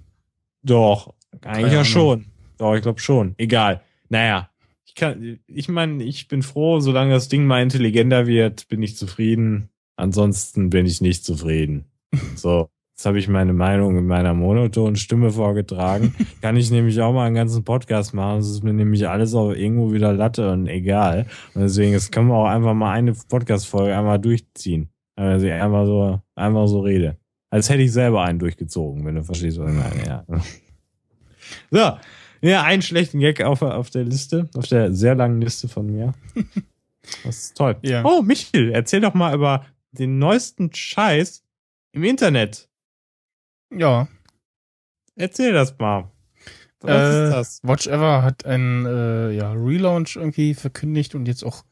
Doch, 0.63 1.13
eigentlich 1.41 1.73
ja 1.73 1.83
schon. 1.83 2.25
Doch, 2.57 2.75
ich 2.75 2.81
glaube 2.81 2.99
schon. 2.99 3.35
Egal. 3.37 3.81
Naja, 4.09 4.49
ich 4.85 4.95
kann, 4.95 5.39
ich 5.47 5.69
meine, 5.69 6.03
ich 6.03 6.27
bin 6.27 6.43
froh, 6.43 6.79
solange 6.79 7.13
das 7.13 7.29
Ding 7.29 7.45
mal 7.45 7.63
intelligenter 7.63 8.27
wird, 8.27 8.67
bin 8.67 8.83
ich 8.83 8.97
zufrieden. 8.97 9.69
Ansonsten 9.95 10.69
bin 10.69 10.85
ich 10.85 11.01
nicht 11.01 11.23
zufrieden. 11.23 11.85
So, 12.35 12.69
jetzt 13.01 13.07
habe 13.07 13.17
ich 13.17 13.27
meine 13.27 13.51
Meinung 13.51 13.97
in 13.97 14.05
meiner 14.05 14.35
monotonen 14.35 14.95
Stimme 14.95 15.31
vorgetragen. 15.31 16.13
kann 16.41 16.55
ich 16.55 16.69
nämlich 16.69 17.01
auch 17.01 17.11
mal 17.11 17.25
einen 17.25 17.33
ganzen 17.33 17.63
Podcast 17.63 18.13
machen. 18.13 18.41
Es 18.41 18.47
ist 18.47 18.63
mir 18.63 18.73
nämlich 18.73 19.09
alles 19.09 19.33
auch 19.33 19.53
irgendwo 19.53 19.91
wieder 19.91 20.13
Latte 20.13 20.51
und 20.51 20.67
egal. 20.67 21.25
Und 21.55 21.61
deswegen, 21.61 21.93
jetzt 21.93 22.11
können 22.11 22.27
wir 22.27 22.35
auch 22.35 22.45
einfach 22.45 22.75
mal 22.75 22.91
eine 22.91 23.13
Podcast-Folge 23.13 23.97
einmal 23.97 24.19
durchziehen. 24.19 24.91
Also 25.15 25.47
ich 25.47 25.51
einfach 25.51 25.87
so, 25.87 26.21
einfach 26.35 26.67
so 26.67 26.81
rede. 26.81 27.17
Als 27.49 27.71
hätte 27.71 27.81
ich 27.81 27.91
selber 27.91 28.21
einen 28.21 28.37
durchgezogen, 28.37 29.03
wenn 29.03 29.15
du 29.15 29.23
verstehst, 29.23 29.57
was 29.57 29.71
ich 29.71 29.77
meine, 29.77 30.05
ja. 30.05 30.23
So, 31.71 32.47
ja, 32.47 32.61
einen 32.61 32.83
schlechten 32.83 33.19
Gag 33.19 33.41
auf, 33.41 33.63
auf 33.63 33.89
der 33.89 34.03
Liste, 34.03 34.47
auf 34.55 34.67
der 34.67 34.93
sehr 34.93 35.15
langen 35.15 35.41
Liste 35.41 35.67
von 35.67 35.87
mir. 35.87 36.13
Das 37.23 37.45
ist 37.45 37.57
toll. 37.57 37.77
Ja. 37.81 38.05
Oh, 38.05 38.21
Michel, 38.21 38.71
erzähl 38.71 39.01
doch 39.01 39.15
mal 39.15 39.33
über 39.33 39.65
den 39.91 40.19
neuesten 40.19 40.71
Scheiß 40.71 41.43
im 41.93 42.03
Internet. 42.03 42.69
Ja. 43.71 44.07
Erzähl 45.15 45.53
das 45.53 45.77
mal. 45.77 46.11
Was 46.81 46.91
äh, 46.91 47.25
ist 47.25 47.33
das? 47.33 47.59
Watch 47.63 47.87
Ever 47.87 48.23
hat 48.23 48.45
einen 48.45 48.85
äh, 48.85 49.31
ja, 49.31 49.51
Relaunch 49.53 50.15
irgendwie 50.15 50.53
verkündigt 50.53 51.15
und 51.15 51.27
jetzt 51.27 51.43
auch 51.43 51.63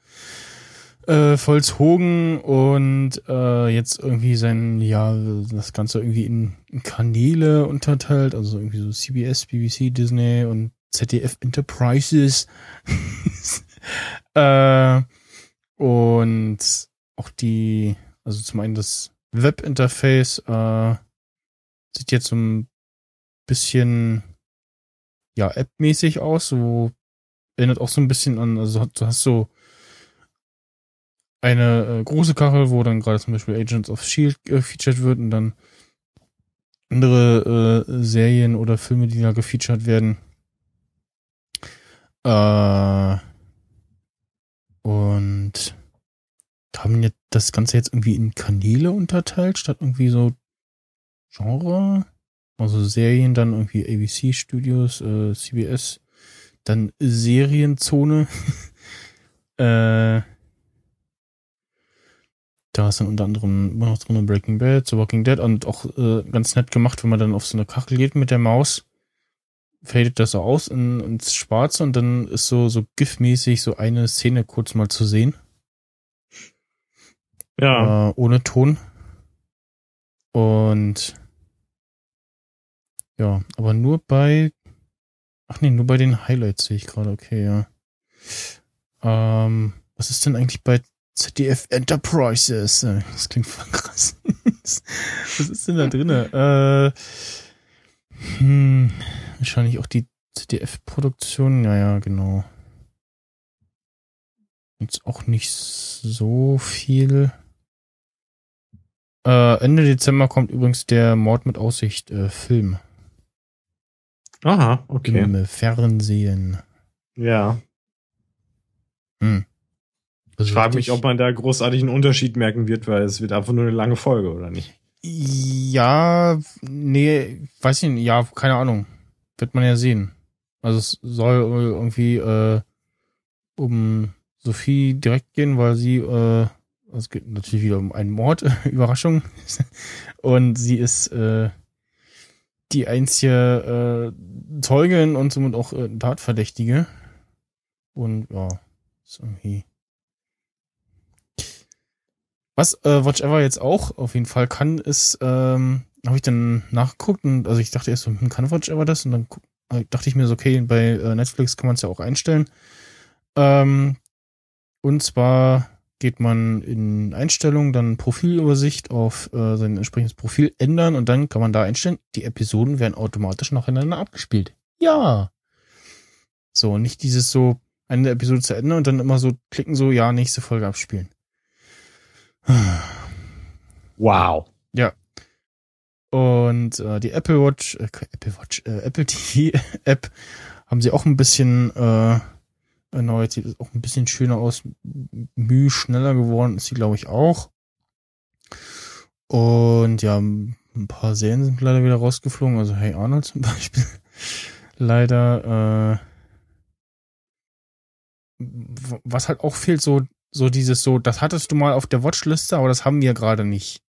äh, 1.07 1.37
Volkshogen 1.37 2.39
und 2.39 3.21
äh, 3.27 3.67
jetzt 3.69 3.99
irgendwie 3.99 4.35
sein, 4.35 4.79
ja, 4.79 5.15
das 5.51 5.73
Ganze 5.73 5.99
irgendwie 5.99 6.25
in, 6.25 6.55
in 6.67 6.83
Kanäle 6.83 7.65
unterteilt, 7.65 8.35
also 8.35 8.59
irgendwie 8.59 8.77
so 8.77 8.91
CBS, 8.91 9.47
BBC, 9.47 9.91
Disney 9.91 10.45
und 10.45 10.71
ZDF 10.91 11.37
Enterprises. 11.39 12.47
äh, 14.35 15.01
und 15.77 16.57
auch 17.15 17.29
die, 17.31 17.95
also 18.23 18.43
zum 18.43 18.59
einen 18.59 18.75
das 18.75 19.11
Webinterface 19.31 20.43
äh, 20.47 20.95
sieht 21.95 22.11
jetzt 22.11 22.27
so 22.27 22.35
ein 22.35 22.69
bisschen 23.47 24.23
ja, 25.37 25.49
App-mäßig 25.51 26.19
aus, 26.19 26.49
so 26.49 26.91
erinnert 27.57 27.79
auch 27.79 27.89
so 27.89 28.01
ein 28.01 28.07
bisschen 28.07 28.39
an, 28.39 28.57
also 28.57 28.85
du 28.85 29.05
hast 29.05 29.21
so 29.21 29.49
eine 31.41 31.99
äh, 31.99 32.03
große 32.03 32.33
Kachel, 32.33 32.69
wo 32.69 32.83
dann 32.83 32.99
gerade 32.99 33.19
zum 33.19 33.33
Beispiel 33.33 33.55
Agents 33.55 33.89
of 33.89 34.03
Shield 34.03 34.37
äh, 34.49 34.61
featured 34.61 35.01
wird 35.01 35.19
und 35.19 35.29
dann 35.31 35.53
andere 36.89 37.85
äh, 37.87 38.03
Serien 38.03 38.55
oder 38.55 38.77
Filme, 38.77 39.07
die 39.07 39.21
da 39.21 39.31
gefeatured 39.31 39.85
werden. 39.85 40.17
Äh, 42.23 43.17
und 44.81 45.75
haben 46.75 47.03
jetzt 47.03 47.17
das 47.29 47.51
Ganze 47.51 47.77
jetzt 47.77 47.93
irgendwie 47.93 48.15
in 48.15 48.33
Kanäle 48.33 48.91
unterteilt, 48.91 49.57
statt 49.57 49.77
irgendwie 49.81 50.09
so 50.09 50.31
Genre. 51.31 52.05
Also 52.57 52.83
Serien, 52.83 53.33
dann 53.33 53.53
irgendwie 53.53 53.85
ABC 53.85 54.33
Studios, 54.33 55.01
äh, 55.01 55.33
CBS, 55.33 56.01
dann 56.65 56.91
Serienzone. 56.99 58.27
äh, 59.57 60.21
da 62.73 62.87
ist 62.89 62.99
dann 62.99 63.07
unter 63.07 63.23
anderem 63.25 63.71
immer 63.71 63.87
noch 63.87 63.97
drin 63.97 64.25
Breaking 64.25 64.57
Bad, 64.57 64.87
The 64.87 64.97
Walking 64.97 65.23
Dead 65.23 65.39
und 65.39 65.65
auch 65.65 65.85
äh, 65.97 66.23
ganz 66.29 66.55
nett 66.55 66.71
gemacht, 66.71 67.03
wenn 67.03 67.09
man 67.09 67.19
dann 67.19 67.33
auf 67.33 67.45
so 67.45 67.57
eine 67.57 67.65
Kachel 67.65 67.97
geht 67.97 68.15
mit 68.15 68.29
der 68.31 68.37
Maus, 68.39 68.85
fadet 69.83 70.19
das 70.19 70.31
so 70.31 70.41
aus 70.41 70.67
in, 70.67 70.99
ins 70.99 71.33
Schwarze 71.33 71.83
und 71.83 71.95
dann 71.95 72.27
ist 72.27 72.47
so, 72.47 72.69
so 72.69 72.85
GIF-mäßig 72.95 73.61
so 73.61 73.77
eine 73.77 74.07
Szene 74.07 74.43
kurz 74.43 74.75
mal 74.75 74.87
zu 74.89 75.05
sehen, 75.05 75.33
Ja. 77.59 78.09
äh, 78.09 78.13
ohne 78.15 78.43
Ton. 78.43 78.77
Und 80.31 81.15
ja, 83.17 83.41
aber 83.57 83.73
nur 83.73 83.99
bei, 83.99 84.51
ach 85.47 85.61
nee, 85.61 85.69
nur 85.69 85.85
bei 85.85 85.97
den 85.97 86.27
Highlights 86.27 86.65
sehe 86.65 86.77
ich 86.77 86.85
gerade, 86.87 87.09
okay, 87.09 87.43
ja. 87.43 87.67
Ähm, 89.01 89.73
was 89.95 90.09
ist 90.09 90.25
denn 90.25 90.35
eigentlich 90.35 90.63
bei 90.63 90.81
ZDF 91.15 91.65
Enterprises? 91.69 92.83
Äh, 92.83 93.01
Das 93.11 93.27
klingt 93.29 93.47
voll 93.47 93.69
krass. 93.71 94.15
was 94.63 95.49
ist 95.49 95.67
denn 95.67 95.77
da 95.77 95.87
drinne? 95.87 96.93
Äh, 96.95 98.37
hm, 98.37 98.91
wahrscheinlich 99.37 99.79
auch 99.79 99.87
die 99.87 100.07
ZDF-Produktion, 100.35 101.65
ja, 101.65 101.75
ja, 101.75 101.99
genau. 101.99 102.45
Jetzt 104.79 105.05
auch 105.05 105.27
nicht 105.27 105.51
so 105.51 106.57
viel. 106.57 107.33
Äh, 109.25 109.63
Ende 109.63 109.83
Dezember 109.83 110.27
kommt 110.27 110.51
übrigens 110.51 110.85
der 110.85 111.15
Mord 111.15 111.45
mit 111.45 111.57
Aussicht 111.57 112.09
äh, 112.11 112.29
Film 112.29 112.77
Aha, 114.43 114.83
okay. 114.87 115.19
im 115.19 115.45
Fernsehen. 115.45 116.57
Ja. 117.15 117.59
Hm. 119.21 119.45
Ich 120.39 120.53
frage 120.53 120.75
mich, 120.75 120.89
ob 120.91 121.03
man 121.03 121.17
da 121.17 121.29
großartig 121.29 121.81
einen 121.81 121.93
Unterschied 121.93 122.37
merken 122.37 122.69
wird, 122.69 122.87
weil 122.87 123.03
es 123.03 123.19
wird 123.19 123.33
einfach 123.33 123.51
nur 123.51 123.65
eine 123.65 123.75
lange 123.75 123.97
Folge, 123.97 124.33
oder 124.33 124.49
nicht? 124.49 124.73
Ja, 125.01 126.39
nee, 126.61 127.41
weiß 127.61 127.83
ich 127.83 127.89
nicht, 127.89 128.05
ja, 128.05 128.25
keine 128.35 128.55
Ahnung. 128.55 128.85
Wird 129.37 129.53
man 129.53 129.65
ja 129.65 129.75
sehen. 129.75 130.11
Also 130.61 130.79
es 130.79 130.99
soll 131.01 131.35
irgendwie 131.35 132.17
äh, 132.17 132.61
um 133.57 134.13
Sophie 134.37 134.93
direkt 134.93 135.33
gehen, 135.33 135.57
weil 135.57 135.75
sie, 135.75 135.97
äh, 135.97 136.47
es 136.93 137.09
geht 137.09 137.27
natürlich 137.27 137.63
wieder 137.63 137.77
um 137.77 137.91
einen 137.91 138.11
Mord, 138.11 138.43
Überraschung. 138.65 139.21
Und 140.21 140.55
sie 140.55 140.77
ist 140.77 141.07
äh, 141.07 141.49
die 142.71 142.87
einzige 142.87 144.13
äh, 144.13 144.61
Zeugin 144.61 145.15
und 145.15 145.33
somit 145.33 145.55
auch 145.55 145.73
äh, 145.73 145.89
Tatverdächtige. 145.89 146.87
Und 147.93 148.27
ja, 148.31 148.47
ist 149.05 149.19
irgendwie. 149.19 149.65
Was 152.55 152.73
äh, 152.83 153.05
Watch 153.05 153.21
Ever 153.21 153.41
jetzt 153.41 153.61
auch 153.61 153.97
auf 153.97 154.13
jeden 154.13 154.25
Fall 154.25 154.47
kann, 154.47 154.79
ist, 154.79 155.17
ähm, 155.21 155.83
habe 156.05 156.17
ich 156.17 156.21
dann 156.21 156.63
nachgeguckt 156.71 157.23
und 157.23 157.47
also 157.47 157.61
ich 157.61 157.71
dachte 157.71 157.89
erst 157.89 158.03
so, 158.03 158.11
hm, 158.11 158.29
kann 158.29 158.51
Watch 158.51 158.69
Ever 158.69 158.85
das? 158.85 159.05
Und 159.05 159.11
dann 159.11 159.27
äh, 159.69 159.85
dachte 159.89 160.09
ich 160.09 160.15
mir 160.15 160.27
so, 160.27 160.33
okay, 160.33 160.59
bei 160.61 160.89
äh, 160.89 161.15
Netflix 161.15 161.55
kann 161.55 161.67
man 161.67 161.75
es 161.75 161.81
ja 161.81 161.89
auch 161.89 162.01
einstellen. 162.01 162.49
Ähm, 163.37 163.95
und 164.81 165.01
zwar 165.01 165.69
geht 165.99 166.19
man 166.19 166.61
in 166.61 167.13
Einstellungen, 167.13 167.73
dann 167.73 167.97
Profilübersicht 167.97 168.91
auf 168.91 169.31
äh, 169.33 169.57
sein 169.57 169.77
entsprechendes 169.77 170.13
Profil 170.13 170.53
ändern 170.57 170.95
und 170.95 171.09
dann 171.09 171.29
kann 171.29 171.41
man 171.41 171.53
da 171.53 171.63
einstellen, 171.63 171.99
die 172.15 172.23
Episoden 172.23 172.79
werden 172.79 172.95
automatisch 172.95 173.51
nacheinander 173.51 173.97
abgespielt. 173.97 174.55
Ja. 174.79 175.31
So, 176.53 176.77
nicht 176.77 177.03
dieses 177.03 177.31
so, 177.31 177.59
eine 177.87 178.09
Episode 178.09 178.41
zu 178.41 178.55
Ende 178.55 178.75
und 178.75 178.87
dann 178.87 178.99
immer 178.99 179.19
so 179.19 179.33
klicken, 179.51 179.75
so, 179.75 179.91
ja, 179.91 180.11
nächste 180.11 180.41
Folge 180.41 180.67
abspielen. 180.67 181.09
Wow. 183.97 184.49
Und 186.11 186.79
äh, 186.79 186.99
die 186.99 187.11
Apple 187.11 187.41
Watch, 187.41 187.75
äh, 187.75 187.87
Apple 188.11 188.37
Watch, 188.37 188.63
äh, 188.65 188.79
Apple 188.79 189.05
TV 189.05 189.57
App 189.83 190.09
haben 190.65 190.81
sie 190.81 190.91
auch 190.91 191.05
ein 191.05 191.17
bisschen 191.17 191.75
äh, 191.75 192.19
erneuert. 192.91 193.31
Sieht 193.31 193.59
auch 193.59 193.73
ein 193.73 193.81
bisschen 193.81 194.07
schöner 194.07 194.37
aus. 194.37 194.63
Mühe 195.35 195.69
schneller 195.69 196.13
geworden 196.13 196.57
ist 196.57 196.65
sie, 196.67 196.75
glaube 196.75 196.95
ich, 196.95 197.07
auch. 197.07 197.49
Und 199.27 200.01
ja, 200.01 200.17
ein 200.17 200.55
paar 200.87 201.15
Serien 201.15 201.45
sind 201.45 201.61
leider 201.61 201.83
wieder 201.83 201.95
rausgeflogen. 201.95 202.57
Also 202.57 202.75
Hey 202.75 202.93
Arnold 202.93 203.25
zum 203.25 203.41
Beispiel. 203.41 203.85
leider. 204.77 205.99
Äh, 206.01 206.05
was 209.03 209.27
halt 209.27 209.41
auch 209.41 209.55
fehlt, 209.55 209.81
so 209.81 210.01
so 210.31 210.49
dieses 210.49 210.83
so, 210.83 210.99
das 210.99 211.21
hattest 211.21 211.51
du 211.51 211.55
mal 211.55 211.73
auf 211.73 211.87
der 211.87 212.03
Watchliste, 212.03 212.57
aber 212.57 212.67
das 212.67 212.85
haben 212.85 213.01
wir 213.01 213.13
gerade 213.13 213.45
nicht. 213.45 213.81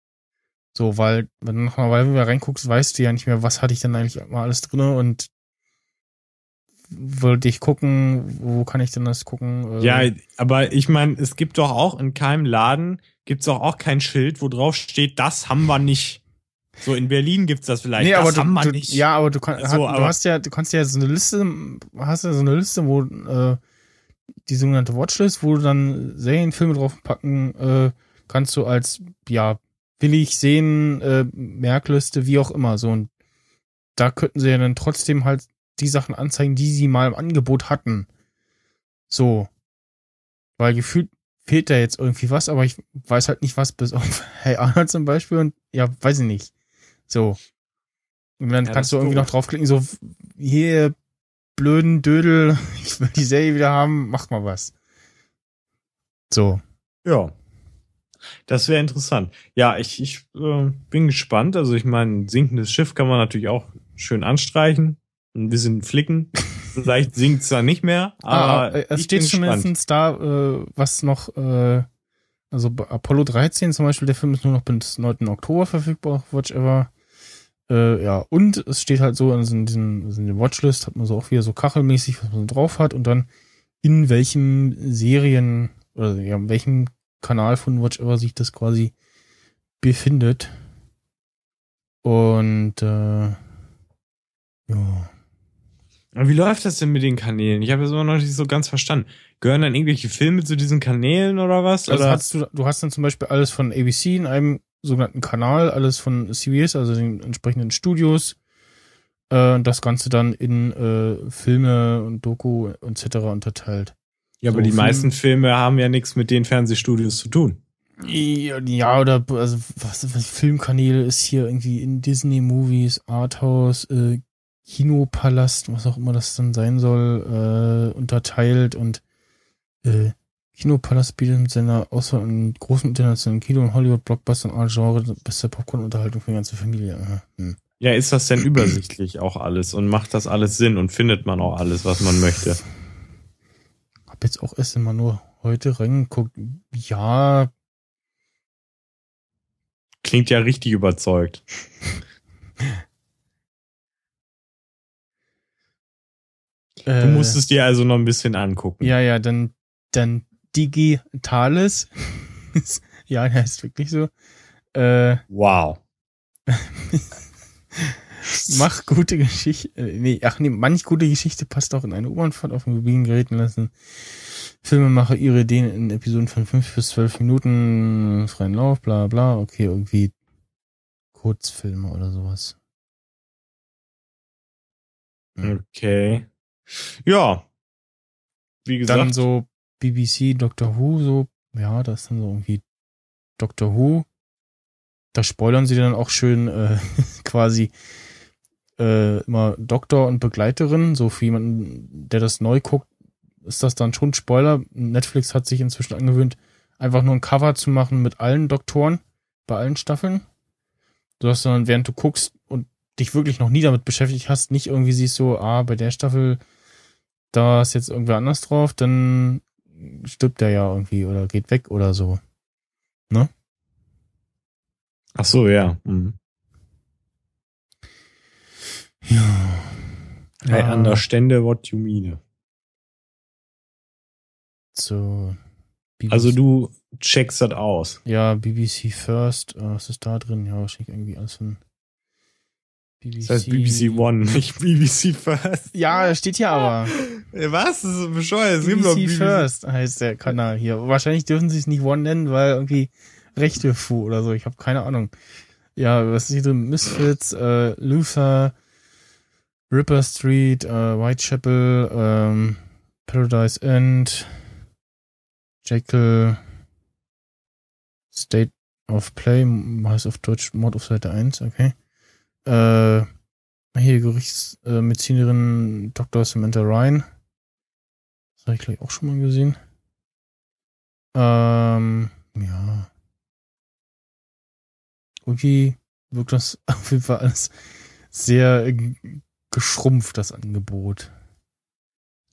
So, 0.76 0.96
weil, 0.96 1.28
wenn 1.40 1.56
du 1.56 1.62
mal 1.76 2.08
wieder 2.08 2.26
reinguckst, 2.26 2.68
weißt 2.68 2.98
du 2.98 3.02
ja 3.02 3.12
nicht 3.12 3.26
mehr, 3.26 3.42
was 3.42 3.62
hatte 3.62 3.74
ich 3.74 3.80
denn 3.80 3.96
eigentlich 3.96 4.24
mal 4.28 4.42
alles 4.44 4.60
drin 4.60 4.80
und 4.80 5.26
wollte 6.90 7.48
ich 7.48 7.60
gucken, 7.60 8.38
wo 8.40 8.64
kann 8.64 8.80
ich 8.80 8.90
denn 8.90 9.04
das 9.04 9.24
gucken? 9.24 9.80
Äh, 9.80 9.84
Ja, 9.84 10.00
aber 10.36 10.72
ich 10.72 10.88
meine, 10.88 11.14
es 11.14 11.36
gibt 11.36 11.58
doch 11.58 11.70
auch 11.70 11.98
in 12.00 12.14
keinem 12.14 12.44
Laden, 12.46 13.00
gibt's 13.24 13.46
doch 13.46 13.60
auch 13.60 13.76
kein 13.78 14.00
Schild, 14.00 14.40
wo 14.40 14.48
drauf 14.48 14.74
steht, 14.76 15.18
das 15.18 15.48
haben 15.48 15.66
wir 15.66 15.78
nicht. 15.78 16.22
So 16.80 16.94
in 16.94 17.08
Berlin 17.08 17.46
gibt's 17.46 17.66
das 17.66 17.80
vielleicht. 17.82 18.04
Nee, 18.06 18.12
das 18.12 18.20
aber 18.20 18.32
du, 18.32 18.38
haben 18.40 18.52
wir 18.52 18.62
du, 18.62 18.70
nicht. 18.70 18.92
ja, 18.92 19.16
aber 19.16 19.30
du, 19.30 19.40
kann, 19.40 19.58
So, 19.58 19.64
hat, 19.66 19.74
aber- 19.74 19.98
du 19.98 20.04
hast 20.04 20.24
ja, 20.24 20.38
du 20.38 20.48
kannst 20.50 20.72
ja 20.72 20.84
so 20.84 20.98
eine 21.00 21.08
Liste, 21.08 21.44
hast 21.98 22.24
ja 22.24 22.32
so 22.32 22.40
eine 22.40 22.54
Liste, 22.54 22.86
wo 22.86 23.02
äh, 23.02 23.56
die 24.48 24.54
sogenannte 24.54 24.94
Watchlist, 24.96 25.42
wo 25.42 25.56
du 25.56 25.62
dann 25.62 26.12
Serienfilme 26.16 26.74
draufpacken 26.74 27.54
äh, 27.56 27.90
kannst 28.28 28.56
du 28.56 28.64
als 28.66 29.02
ja 29.28 29.58
will 30.00 30.14
ich 30.14 30.36
sehen 30.38 31.00
äh, 31.00 31.24
Merkliste, 31.32 32.26
wie 32.26 32.38
auch 32.38 32.50
immer 32.52 32.78
so 32.78 32.90
und 32.90 33.08
da 33.96 34.10
könnten 34.12 34.38
sie 34.38 34.48
ja 34.50 34.58
dann 34.58 34.76
trotzdem 34.76 35.24
halt 35.24 35.48
die 35.80 35.88
Sachen 35.88 36.14
anzeigen, 36.14 36.54
die 36.54 36.72
sie 36.72 36.88
mal 36.88 37.08
im 37.08 37.14
Angebot 37.14 37.70
hatten. 37.70 38.06
So, 39.08 39.48
weil 40.58 40.74
gefühlt 40.74 41.08
fehlt 41.46 41.70
da 41.70 41.78
jetzt 41.78 41.98
irgendwie 41.98 42.28
was, 42.28 42.48
aber 42.50 42.64
ich 42.64 42.76
weiß 42.92 43.28
halt 43.28 43.40
nicht 43.42 43.56
was 43.56 43.72
bis 43.72 43.92
auf 43.94 44.22
Hey 44.42 44.56
Arnold 44.56 44.90
zum 44.90 45.04
Beispiel 45.04 45.38
und 45.38 45.54
ja, 45.72 45.88
weiß 46.02 46.18
ich 46.20 46.26
nicht. 46.26 46.52
So. 47.06 47.36
Und 48.38 48.50
dann 48.50 48.66
Ja, 48.66 48.72
kannst 48.72 48.92
du 48.92 48.96
irgendwie 48.96 49.14
doof. 49.14 49.24
noch 49.24 49.30
draufklicken, 49.30 49.66
so, 49.66 49.84
hier, 50.36 50.94
blöden 51.56 52.02
Dödel, 52.02 52.58
ich 52.84 53.00
will 53.00 53.08
die 53.16 53.24
Serie 53.24 53.54
wieder 53.54 53.70
haben, 53.70 54.08
mach 54.10 54.30
mal 54.30 54.44
was. 54.44 54.74
So. 56.32 56.60
Ja. 57.06 57.32
Das 58.46 58.68
wäre 58.68 58.80
interessant. 58.80 59.32
Ja, 59.54 59.78
ich, 59.78 60.02
ich 60.02 60.26
äh, 60.34 60.70
bin 60.90 61.06
gespannt. 61.06 61.56
Also 61.56 61.74
ich 61.74 61.84
meine, 61.84 62.28
sinkendes 62.28 62.70
Schiff 62.72 62.94
kann 62.94 63.08
man 63.08 63.18
natürlich 63.18 63.48
auch 63.48 63.66
schön 63.94 64.24
anstreichen, 64.24 64.98
ein 65.44 65.48
bisschen 65.48 65.82
flicken. 65.82 66.30
Vielleicht 66.72 67.14
sinkt's 67.14 67.48
dann 67.48 67.64
nicht 67.64 67.82
mehr, 67.82 68.14
aber 68.22 68.74
Ah, 68.74 68.84
es 68.88 69.04
steht 69.04 69.24
zumindest 69.24 69.90
da, 69.90 70.10
äh, 70.14 70.66
was 70.74 71.02
noch, 71.02 71.34
äh, 71.36 71.82
also 72.50 72.70
bei 72.70 72.88
Apollo 72.88 73.24
13 73.24 73.72
zum 73.72 73.86
Beispiel, 73.86 74.06
der 74.06 74.14
Film 74.14 74.34
ist 74.34 74.44
nur 74.44 74.52
noch 74.54 74.62
bis 74.62 74.98
9. 74.98 75.28
Oktober 75.28 75.66
verfügbar, 75.66 76.24
Watch 76.30 76.50
Ever. 76.50 76.90
Äh, 77.70 78.02
ja, 78.02 78.24
und 78.30 78.66
es 78.66 78.80
steht 78.80 79.00
halt 79.00 79.16
so 79.16 79.32
also 79.32 79.54
in, 79.54 79.66
diesen, 79.66 80.04
also 80.06 80.20
in 80.20 80.26
der 80.26 80.38
Watchlist, 80.38 80.86
hat 80.86 80.96
man 80.96 81.06
so 81.06 81.16
auch 81.18 81.30
wieder 81.30 81.42
so 81.42 81.52
kachelmäßig, 81.52 82.22
was 82.22 82.32
man 82.32 82.46
drauf 82.46 82.78
hat 82.78 82.94
und 82.94 83.04
dann 83.04 83.28
in 83.82 84.08
welchem 84.08 84.74
Serien 84.78 85.70
oder 85.94 86.14
ja, 86.14 86.36
in 86.36 86.48
welchem 86.48 86.86
Kanal 87.20 87.56
von 87.56 87.82
Watch 87.82 88.00
Ever 88.00 88.16
sich 88.16 88.34
das 88.34 88.52
quasi 88.52 88.94
befindet. 89.80 90.50
Und 92.02 92.80
äh, 92.80 93.28
ja. 94.68 95.10
Aber 96.14 96.28
wie 96.28 96.34
läuft 96.34 96.64
das 96.64 96.78
denn 96.78 96.90
mit 96.90 97.02
den 97.02 97.16
Kanälen? 97.16 97.62
Ich 97.62 97.70
habe 97.70 97.82
das 97.82 97.90
immer 97.90 98.04
noch 98.04 98.16
nicht 98.16 98.32
so 98.32 98.46
ganz 98.46 98.68
verstanden. 98.68 99.06
Gehören 99.40 99.60
dann 99.62 99.74
irgendwelche 99.74 100.08
Filme 100.08 100.42
zu 100.42 100.56
diesen 100.56 100.80
Kanälen 100.80 101.38
oder 101.38 101.64
was? 101.64 101.88
Also 101.88 102.02
oder? 102.02 102.12
hast 102.12 102.34
du, 102.34 102.46
du 102.52 102.66
hast 102.66 102.82
dann 102.82 102.90
zum 102.90 103.02
Beispiel 103.02 103.28
alles 103.28 103.50
von 103.50 103.72
ABC 103.72 104.16
in 104.16 104.26
einem 104.26 104.60
sogenannten 104.82 105.20
Kanal, 105.20 105.70
alles 105.70 105.98
von 105.98 106.32
CBS, 106.32 106.76
also 106.76 106.94
den 106.94 107.22
entsprechenden 107.22 107.70
Studios. 107.70 108.36
Äh, 109.30 109.54
und 109.54 109.66
das 109.66 109.82
Ganze 109.82 110.08
dann 110.08 110.32
in 110.32 110.72
äh, 110.72 111.30
Filme 111.30 112.02
und 112.02 112.24
Doku 112.24 112.68
etc. 112.68 113.16
unterteilt. 113.16 113.94
ja, 114.40 114.50
aber 114.50 114.60
so 114.60 114.62
die 114.62 114.70
Film- 114.70 114.76
meisten 114.76 115.10
Filme 115.10 115.56
haben 115.56 115.78
ja 115.78 115.88
nichts 115.88 116.16
mit 116.16 116.30
den 116.30 116.44
Fernsehstudios 116.44 117.18
zu 117.18 117.28
tun. 117.28 117.62
Ja, 118.06 118.60
ja, 118.60 119.00
oder 119.00 119.24
also 119.28 119.58
was, 119.76 120.14
was 120.14 120.26
Filmkanäle 120.26 121.02
ist 121.02 121.24
hier 121.24 121.46
irgendwie 121.46 121.82
in 121.82 122.00
Disney 122.00 122.40
Movies, 122.40 123.00
Arthouse, 123.06 123.84
äh, 123.90 124.20
Kinopalast, 124.68 125.72
was 125.72 125.86
auch 125.86 125.96
immer 125.96 126.12
das 126.12 126.36
dann 126.36 126.52
sein 126.52 126.78
soll, 126.78 127.92
äh, 127.94 127.96
unterteilt 127.96 128.74
und 128.74 129.02
äh, 129.84 130.10
Kinopalast 130.54 131.16
bietet 131.16 131.38
mit 131.38 131.50
seiner 131.50 131.86
Auswahl 131.90 132.22
an 132.22 132.52
großen 132.54 132.90
internationalen 132.90 133.40
Kino- 133.40 133.62
und 133.62 133.74
Hollywood-Blockbustern 133.74 134.50
aller 134.50 134.68
Genre 134.68 135.02
beste 135.24 135.48
Popcorn-Unterhaltung 135.48 136.20
für 136.20 136.32
die 136.32 136.34
ganze 136.34 136.56
Familie. 136.56 137.22
Hm. 137.38 137.56
Ja, 137.78 137.94
ist 137.94 138.12
das 138.12 138.26
denn 138.26 138.42
übersichtlich 138.42 139.20
auch 139.20 139.36
alles 139.36 139.72
und 139.72 139.88
macht 139.88 140.12
das 140.12 140.26
alles 140.26 140.58
Sinn 140.58 140.76
und 140.76 140.90
findet 140.90 141.26
man 141.26 141.40
auch 141.40 141.58
alles, 141.58 141.84
was 141.84 142.00
man 142.00 142.18
möchte? 142.20 142.56
Hab 144.06 144.22
jetzt 144.24 144.42
auch 144.42 144.58
erst 144.58 144.76
mal 144.78 144.92
nur 144.92 145.22
heute 145.42 145.78
reingeguckt. 145.78 146.36
Ja, 146.74 147.52
Klingt 150.02 150.30
ja 150.30 150.38
richtig 150.38 150.72
überzeugt. 150.72 151.42
äh, 156.88 157.02
Du 157.02 157.08
musst 157.08 157.36
es 157.36 157.46
dir 157.46 157.64
also 157.64 157.84
noch 157.84 157.96
ein 157.96 158.04
bisschen 158.04 158.34
angucken. 158.34 158.84
Ja, 158.84 159.00
ja, 159.00 159.18
dann, 159.18 159.54
dann 159.92 160.24
Digitales. 160.56 161.88
ja, 163.06 163.28
der 163.28 163.44
ist 163.44 163.62
wirklich 163.62 163.90
so. 163.90 164.08
Äh, 164.74 165.16
Wow. 165.28 165.78
mach 168.58 168.86
gute 168.86 169.18
Geschichte. 169.18 169.68
Äh, 169.76 169.98
nee, 169.98 170.20
ach 170.22 170.38
nee, 170.38 170.50
manch 170.50 170.84
gute 170.84 171.08
Geschichte 171.08 171.46
passt 171.46 171.74
auch 171.74 171.84
in 171.84 171.92
eine 171.92 172.08
U-Bahnfahrt 172.08 172.52
auf 172.52 172.66
mobilen 172.66 173.04
Geräten 173.04 173.36
lassen. 173.36 173.70
Filmemacher 174.62 175.16
ihre 175.16 175.40
Ideen 175.40 175.70
in 175.70 175.90
Episoden 175.90 176.28
von 176.28 176.46
5 176.46 176.74
bis 176.74 176.88
12 176.88 177.20
Minuten, 177.20 178.28
freien 178.28 178.54
Lauf, 178.54 178.80
bla 178.80 179.06
bla. 179.06 179.36
Okay, 179.38 179.64
irgendwie 179.64 180.12
Kurzfilme 181.12 181.90
oder 181.90 182.10
sowas. 182.10 182.56
Okay. 185.38 186.26
Ja. 187.04 187.44
Wie 188.64 188.78
gesagt, 188.78 188.98
Dann 188.98 189.12
so 189.12 189.46
BBC, 189.80 190.36
Doctor 190.36 190.76
Who, 190.76 190.98
so, 190.98 191.28
ja, 191.56 191.82
das 191.82 192.02
ist 192.02 192.10
dann 192.10 192.20
so 192.20 192.28
irgendwie 192.28 192.62
Doctor 193.38 193.74
Who. 193.74 194.04
Da 195.12 195.22
spoilern 195.22 195.66
sie 195.66 195.76
dann 195.76 195.94
auch 195.94 196.10
schön 196.10 196.48
äh, 196.48 196.78
quasi 197.24 197.70
äh, 198.78 199.18
immer 199.24 199.56
Doktor 199.58 200.06
und 200.06 200.20
Begleiterin. 200.20 200.94
So 200.94 201.08
für 201.08 201.24
jemanden, 201.24 202.08
der 202.08 202.20
das 202.20 202.40
neu 202.40 202.60
guckt, 202.60 202.88
ist 203.44 203.62
das 203.62 203.74
dann 203.74 203.94
schon 203.94 204.12
Spoiler. 204.12 204.60
Netflix 204.70 205.34
hat 205.34 205.46
sich 205.46 205.60
inzwischen 205.60 205.94
angewöhnt, 205.94 206.36
einfach 206.78 207.02
nur 207.02 207.14
ein 207.14 207.20
Cover 207.20 207.54
zu 207.54 207.70
machen 207.70 208.02
mit 208.02 208.20
allen 208.20 208.48
Doktoren 208.48 209.00
bei 209.46 209.56
allen 209.56 209.76
Staffeln. 209.76 210.20
Du 211.18 211.28
hast 211.28 211.44
dann, 211.44 211.66
während 211.66 211.88
du 211.88 211.92
guckst 211.92 212.32
und 212.46 212.66
dich 213.00 213.14
wirklich 213.14 213.40
noch 213.40 213.48
nie 213.48 213.62
damit 213.62 213.84
beschäftigt 213.84 214.28
hast, 214.28 214.50
nicht 214.50 214.66
irgendwie 214.66 214.92
siehst 214.92 215.16
so, 215.16 215.38
ah, 215.38 215.62
bei 215.62 215.74
der 215.74 215.90
Staffel 215.90 216.38
da 217.32 217.62
ist 217.62 217.74
jetzt 217.74 217.88
irgendwer 217.90 218.16
anders 218.16 218.40
drauf, 218.40 218.72
dann 218.74 219.42
stirbt 220.04 220.40
der 220.40 220.50
ja 220.50 220.72
irgendwie 220.72 221.04
oder 221.04 221.26
geht 221.26 221.50
weg 221.50 221.70
oder 221.70 221.94
so. 221.94 222.18
ach 225.14 225.24
so, 225.24 225.48
ja. 225.48 225.78
Mhm. 225.84 226.14
Ja. 229.04 229.24
I 230.46 230.52
Ah, 230.52 230.74
understand 230.74 231.32
what 231.42 231.68
you 231.68 231.78
mean. 231.78 232.18
So. 234.78 235.34
BBC, 235.98 236.12
Also 236.12 236.30
du 236.30 236.70
checkst 237.00 237.40
das 237.40 237.50
aus. 237.50 238.00
Ja, 238.04 238.34
BBC 238.34 238.90
First. 238.92 239.56
äh, 239.56 239.60
Was 239.62 239.90
ist 239.90 240.06
da 240.06 240.18
drin? 240.18 240.46
Ja, 240.46 240.56
wahrscheinlich 240.60 240.88
irgendwie 240.88 241.16
alles 241.18 241.34
von 241.34 241.56
BBC. 243.00 243.20
Das 243.20 243.30
heißt 243.30 243.50
BBC 243.50 243.96
One, 243.96 244.24
nicht 244.32 244.58
BBC 244.58 245.14
First. 245.14 245.70
Ja, 245.74 246.14
steht 246.14 246.36
hier 246.36 246.50
aber. 246.50 246.88
Was? 247.32 247.82
Das 247.82 247.96
ist 247.96 248.14
bescheuert. 248.14 248.60
Es 248.60 248.66
gibt 248.66 248.84
doch 248.84 248.94
BBC 248.94 249.16
First 249.16 249.66
heißt 249.66 250.00
der 250.00 250.16
Kanal 250.16 250.56
hier. 250.56 250.88
Wahrscheinlich 250.88 251.24
dürfen 251.24 251.50
sie 251.50 251.58
es 251.58 251.66
nicht 251.66 251.82
One 251.82 252.02
nennen, 252.02 252.30
weil 252.30 252.52
irgendwie 252.52 252.90
Rechte 253.36 253.74
fu 253.74 254.04
oder 254.04 254.22
so. 254.22 254.32
Ich 254.32 254.46
habe 254.46 254.56
keine 254.56 254.82
Ahnung. 254.82 255.10
Ja, 255.76 256.10
was 256.10 256.24
ist 256.24 256.34
hier 256.34 256.42
drin? 256.42 256.68
Misfits, 256.68 257.32
äh, 257.32 257.74
Luther, 257.80 258.52
Ripper 259.72 260.02
Street, 260.02 260.64
äh, 260.64 260.98
Whitechapel, 260.98 261.90
ähm, 261.92 262.56
Paradise 263.06 263.62
End, 263.62 264.26
Jekyll, 265.64 266.36
State 268.12 268.50
of 268.90 269.14
Play, 269.14 269.46
heißt 269.84 270.08
auf 270.08 270.18
Deutsch 270.18 270.52
Mord 270.52 270.74
auf 270.74 270.84
Seite 270.84 271.10
1, 271.10 271.42
okay. 271.42 271.74
Äh, 272.48 273.04
hier 273.76 274.00
Gerichtsmedizinerin 274.00 274.88
Medizinerin 274.88 275.94
Dr. 275.94 276.24
Samantha 276.24 276.60
Ryan. 276.62 277.04
Das 278.36 278.46
habe 278.46 278.54
ich 278.54 278.60
gleich 278.60 278.80
auch 278.80 278.90
schon 278.90 279.08
mal 279.08 279.18
gesehen. 279.18 279.56
Ähm, 281.14 282.10
ja. 282.34 282.90
Irgendwie 285.26 285.76
wirkt 286.10 286.32
das 286.32 286.58
auf 286.66 286.90
jeden 286.90 287.02
Fall 287.02 287.18
alles 287.18 287.50
sehr 288.10 288.72
geschrumpft, 289.50 290.16
das 290.16 290.32
Angebot. 290.32 291.12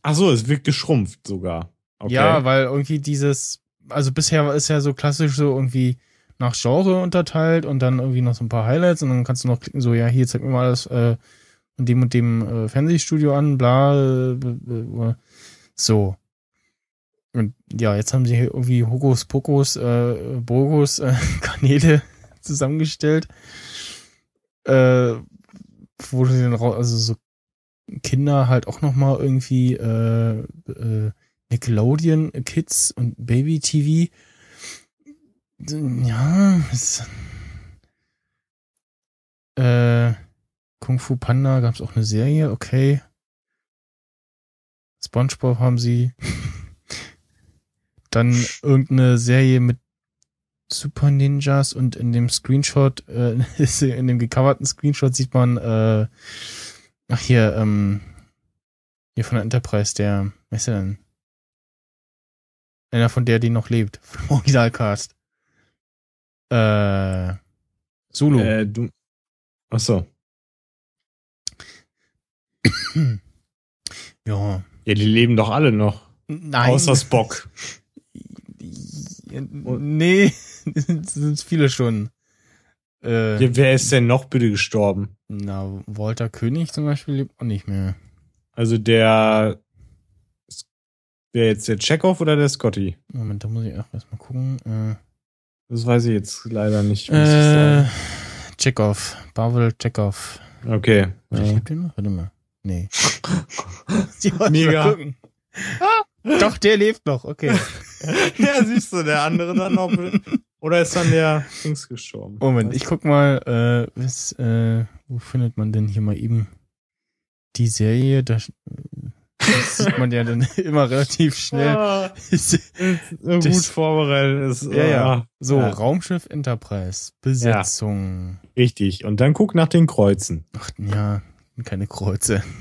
Ach 0.01 0.15
so, 0.15 0.31
es 0.31 0.47
wird 0.47 0.63
geschrumpft 0.63 1.27
sogar. 1.27 1.73
Okay. 1.99 2.13
Ja, 2.13 2.45
weil 2.45 2.63
irgendwie 2.63 2.99
dieses, 2.99 3.61
also 3.89 4.13
bisher 4.13 4.53
ist 4.53 4.69
ja 4.69 4.79
so 4.79 4.93
klassisch 4.93 5.35
so 5.35 5.53
irgendwie 5.55 5.97
nach 6.39 6.55
Genre 6.55 7.01
unterteilt 7.01 7.65
und 7.65 7.79
dann 7.79 7.99
irgendwie 7.99 8.21
noch 8.21 8.35
so 8.35 8.43
ein 8.43 8.49
paar 8.49 8.65
Highlights 8.65 9.03
und 9.03 9.09
dann 9.09 9.23
kannst 9.23 9.43
du 9.43 9.47
noch 9.47 9.59
klicken, 9.59 9.81
so, 9.81 9.93
ja, 9.93 10.07
hier 10.07 10.27
zeig 10.27 10.41
mir 10.43 10.49
mal 10.49 10.69
das 10.69 10.85
äh, 10.87 11.17
von 11.75 11.85
dem 11.85 12.01
und 12.01 12.13
dem 12.13 12.65
äh, 12.65 12.69
Fernsehstudio 12.69 13.35
an, 13.35 13.57
bla, 13.57 13.95
äh, 13.95 14.31
äh, 14.33 15.13
so. 15.75 16.15
Und 17.33 17.53
ja, 17.71 17.95
jetzt 17.95 18.13
haben 18.13 18.25
sie 18.25 18.35
hier 18.35 18.45
irgendwie 18.53 18.85
Hokus 18.85 19.25
Pokus, 19.25 19.75
äh, 19.75 20.15
Bogus 20.41 20.99
äh, 20.99 21.13
Kanäle 21.41 22.01
zusammengestellt. 22.41 23.27
äh, 24.65 25.15
wo 26.09 26.25
du 26.25 26.31
den 26.33 26.53
raus, 26.53 26.75
also 26.75 26.97
so 26.97 27.15
Kinder 28.03 28.47
halt 28.47 28.67
auch 28.67 28.81
noch 28.81 28.95
mal 28.95 29.19
irgendwie 29.19 29.75
äh, 29.75 30.39
äh, 30.39 31.11
Nickelodeon 31.49 32.31
Kids 32.43 32.91
und 32.91 33.15
Baby 33.17 33.59
TV. 33.59 34.11
Ja, 35.59 36.57
ist, 36.71 37.07
äh, 39.57 40.13
Kung 40.79 40.99
Fu 40.99 41.15
Panda 41.15 41.61
gab 41.61 41.75
es 41.75 41.81
auch 41.81 41.95
eine 41.95 42.03
Serie, 42.03 42.51
okay. 42.51 43.01
SpongeBob 45.03 45.59
haben 45.59 45.77
sie. 45.77 46.13
Dann 48.11 48.45
irgendeine 48.61 49.17
Serie 49.17 49.59
mit 49.59 49.79
Super 50.71 51.11
Ninjas 51.11 51.73
und 51.73 51.95
in 51.95 52.11
dem 52.11 52.29
Screenshot, 52.29 53.07
äh, 53.07 53.33
in 53.97 54.07
dem 54.07 54.19
gecoverten 54.19 54.65
Screenshot 54.65 55.15
sieht 55.15 55.33
man, 55.33 55.57
äh, 55.57 56.07
ach 57.07 57.19
hier, 57.19 57.55
ähm, 57.55 58.01
hier 59.15 59.25
von 59.25 59.35
der 59.35 59.43
Enterprise, 59.43 59.95
der, 59.95 60.31
wer 60.49 60.57
ist 60.57 60.67
der 60.67 60.79
denn? 60.79 60.97
Einer 62.91 63.09
von 63.09 63.25
der, 63.25 63.39
die 63.39 63.49
noch 63.49 63.69
lebt, 63.69 63.97
vom 64.03 64.37
Originalcast. 64.37 65.14
Äh, 66.49 67.33
Solo. 68.11 68.39
Äh, 68.39 68.65
du. 68.67 68.89
Ach 69.69 69.79
so. 69.79 70.05
ja. 74.27 74.63
Ja, 74.85 74.93
die 74.93 75.05
leben 75.05 75.35
doch 75.35 75.49
alle 75.49 75.71
noch. 75.71 76.09
Nein. 76.27 76.71
Außer 76.71 76.95
Spock. 76.95 77.49
Nee, 79.27 80.31
das 80.65 80.85
sind 81.13 81.41
viele 81.41 81.67
schon. 81.69 82.09
Äh, 83.03 83.43
Ja, 83.43 83.55
wer 83.57 83.73
ist 83.73 83.91
denn 83.91 84.07
noch 84.07 84.25
bitte 84.25 84.49
gestorben? 84.49 85.17
Na, 85.27 85.83
Walter 85.87 86.29
König 86.29 86.71
zum 86.71 86.85
Beispiel 86.85 87.15
lebt 87.15 87.37
auch 87.37 87.43
nicht 87.43 87.67
mehr. 87.67 87.95
Also 88.53 88.77
der. 88.77 89.59
Wer 91.33 91.47
jetzt 91.47 91.67
der 91.67 91.77
Chekhov 91.77 92.21
oder 92.21 92.37
der 92.37 92.47
Scotty? 92.47 92.95
Moment, 93.11 93.43
da 93.43 93.49
muss 93.49 93.65
ich 93.65 93.77
auch 93.77 93.91
erstmal 93.91 94.19
gucken. 94.19 94.57
Äh, 94.63 94.95
Das 95.67 95.85
weiß 95.85 96.05
ich 96.05 96.11
jetzt 96.11 96.45
leider 96.45 96.83
nicht. 96.83 97.09
ich 97.09 97.15
äh. 97.15 97.85
Chekhov. 98.57 99.17
Pavel 99.33 99.73
Chekhov. 99.73 100.39
Okay. 100.67 101.07
Ja. 101.31 101.39
Ja. 101.39 101.51
Lebt 101.53 101.69
der 101.69 101.75
noch? 101.75 101.97
Warte 101.97 102.09
mal. 102.09 102.31
Nee. 102.63 102.89
Mega. 104.49 104.95
Doch, 106.23 106.57
der 106.57 106.77
lebt 106.77 107.05
noch, 107.05 107.23
okay. 107.23 107.51
ja, 108.37 108.63
siehst 108.63 108.91
du, 108.91 109.03
der 109.03 109.21
andere 109.21 109.53
dann 109.53 109.75
noch. 109.75 109.91
Oder 110.59 110.81
ist 110.81 110.95
dann 110.95 111.11
der 111.11 111.45
Dings 111.63 111.87
gestorben? 111.87 112.37
Moment, 112.39 112.73
ich 112.75 112.85
guck 112.85 113.05
mal, 113.05 113.37
äh, 113.45 113.91
was, 113.95 114.31
äh, 114.33 114.85
wo 115.07 115.19
findet 115.19 115.57
man 115.57 115.71
denn 115.71 115.87
hier 115.87 116.01
mal 116.01 116.17
eben 116.17 116.47
die 117.55 117.67
Serie? 117.67 118.23
Da 118.23 118.37
das 119.45 119.77
sieht 119.77 119.97
man 119.97 120.11
ja 120.11 120.23
dann 120.23 120.41
immer 120.57 120.89
relativ 120.89 121.35
schnell. 121.37 121.67
Ah, 121.75 122.13
gut 123.23 123.45
Das- 123.45 123.67
vorbereitet. 123.67 124.51
Ist, 124.51 124.63
Ja, 124.73 124.85
ja. 124.85 125.05
ah, 125.05 125.27
So, 125.39 125.59
Ja. 125.59 125.69
Raumschiff 125.69 126.25
Enterprise, 126.29 127.11
Besetzung. 127.21 128.39
Richtig. 128.57 129.05
Und 129.05 129.19
dann 129.19 129.33
guck 129.33 129.55
nach 129.55 129.67
den 129.67 129.87
Kreuzen. 129.87 130.45
Ach 130.57 130.69
ja, 130.77 131.21
keine 131.63 131.87
Kreuze. 131.87 132.43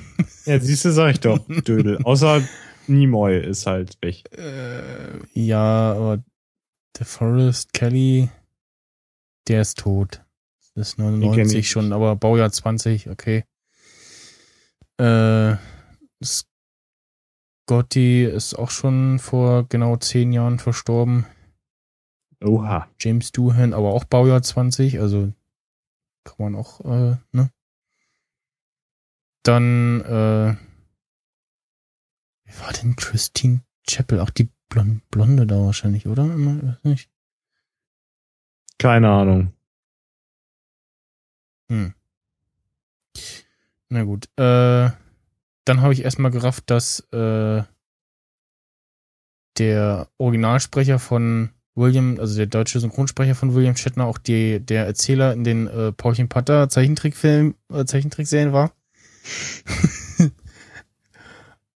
Ja, 0.47 0.61
siehst 0.61 0.85
du, 0.85 0.93
sag 0.93 1.13
ich 1.13 1.21
doch, 1.21 1.39
Dödel. 1.67 1.99
Außer 2.05 2.43
Nimoy 2.87 3.39
ist 3.43 3.67
halt 3.67 3.97
weg. 4.03 4.25
Äh, 4.37 4.83
ja, 5.33 5.93
aber 5.95 6.23
der 6.99 7.07
Forrest 7.07 7.73
Kelly, 7.73 8.29
der 9.49 9.63
ist 9.63 9.79
tot. 9.79 10.23
Das 10.75 10.89
ist 10.91 10.99
Den 10.99 11.05
kenn 11.07 11.21
99 11.21 11.59
ich 11.61 11.71
schon, 11.71 11.95
aber 11.95 12.15
Baujahr 12.15 12.53
20, 12.53 13.09
okay. 13.09 13.45
Äh, 14.99 15.57
Scotty 17.65 18.25
ist 18.25 18.55
auch 18.55 18.69
schon 18.69 19.19
vor 19.19 19.67
genau 19.71 19.97
zehn 19.97 20.33
Jahren 20.33 20.59
verstorben. 20.59 21.25
Oha. 22.43 22.89
James 23.01 23.33
Doohan, 23.33 23.73
aber 23.73 23.95
auch 23.95 24.05
Baujahr 24.05 24.43
20, 24.43 25.01
also 25.01 25.33
kann 26.25 26.37
man 26.39 26.57
auch, 26.57 26.81
äh, 26.85 27.17
ne? 27.33 27.51
Dann, 29.45 30.03
äh, 30.03 30.57
wie 32.45 32.61
war 32.61 32.73
denn 32.75 32.97
Christine 32.97 33.63
Chappell? 33.89 34.21
Auch 34.21 34.31
die 34.31 34.51
Blon 34.69 35.01
Blonde 35.11 35.47
da 35.47 35.57
wahrscheinlich, 35.57 36.07
oder? 36.07 36.25
Immer, 36.25 36.63
weiß 36.63 36.85
nicht. 36.85 37.11
Keine 38.79 39.09
Ahnung. 39.09 39.55
Hm. 41.71 41.95
Na 43.89 44.03
gut. 44.03 44.29
Äh, 44.37 44.91
dann 45.65 45.81
habe 45.81 45.93
ich 45.93 46.05
erstmal 46.05 46.31
gerafft, 46.31 46.71
dass 46.71 47.01
äh, 47.13 47.63
der 49.59 50.09
Originalsprecher 50.19 50.99
von 50.99 51.51
William, 51.75 52.19
also 52.21 52.37
der 52.37 52.47
deutsche 52.47 52.81
Synchronsprecher 52.81 53.35
von 53.35 53.55
William 53.55 53.77
Shatner, 53.77 54.07
auch 54.07 54.19
die, 54.19 54.61
der 54.61 54.87
Erzähler 54.87 55.33
in 55.33 55.45
den 55.45 55.67
äh, 55.67 55.93
Paulchen 55.93 56.29
Patter 56.29 56.69
Zeichentrickfilm, 56.69 57.55
äh, 57.73 57.85
Zeichentrickserien 57.85 58.53
war. 58.53 58.73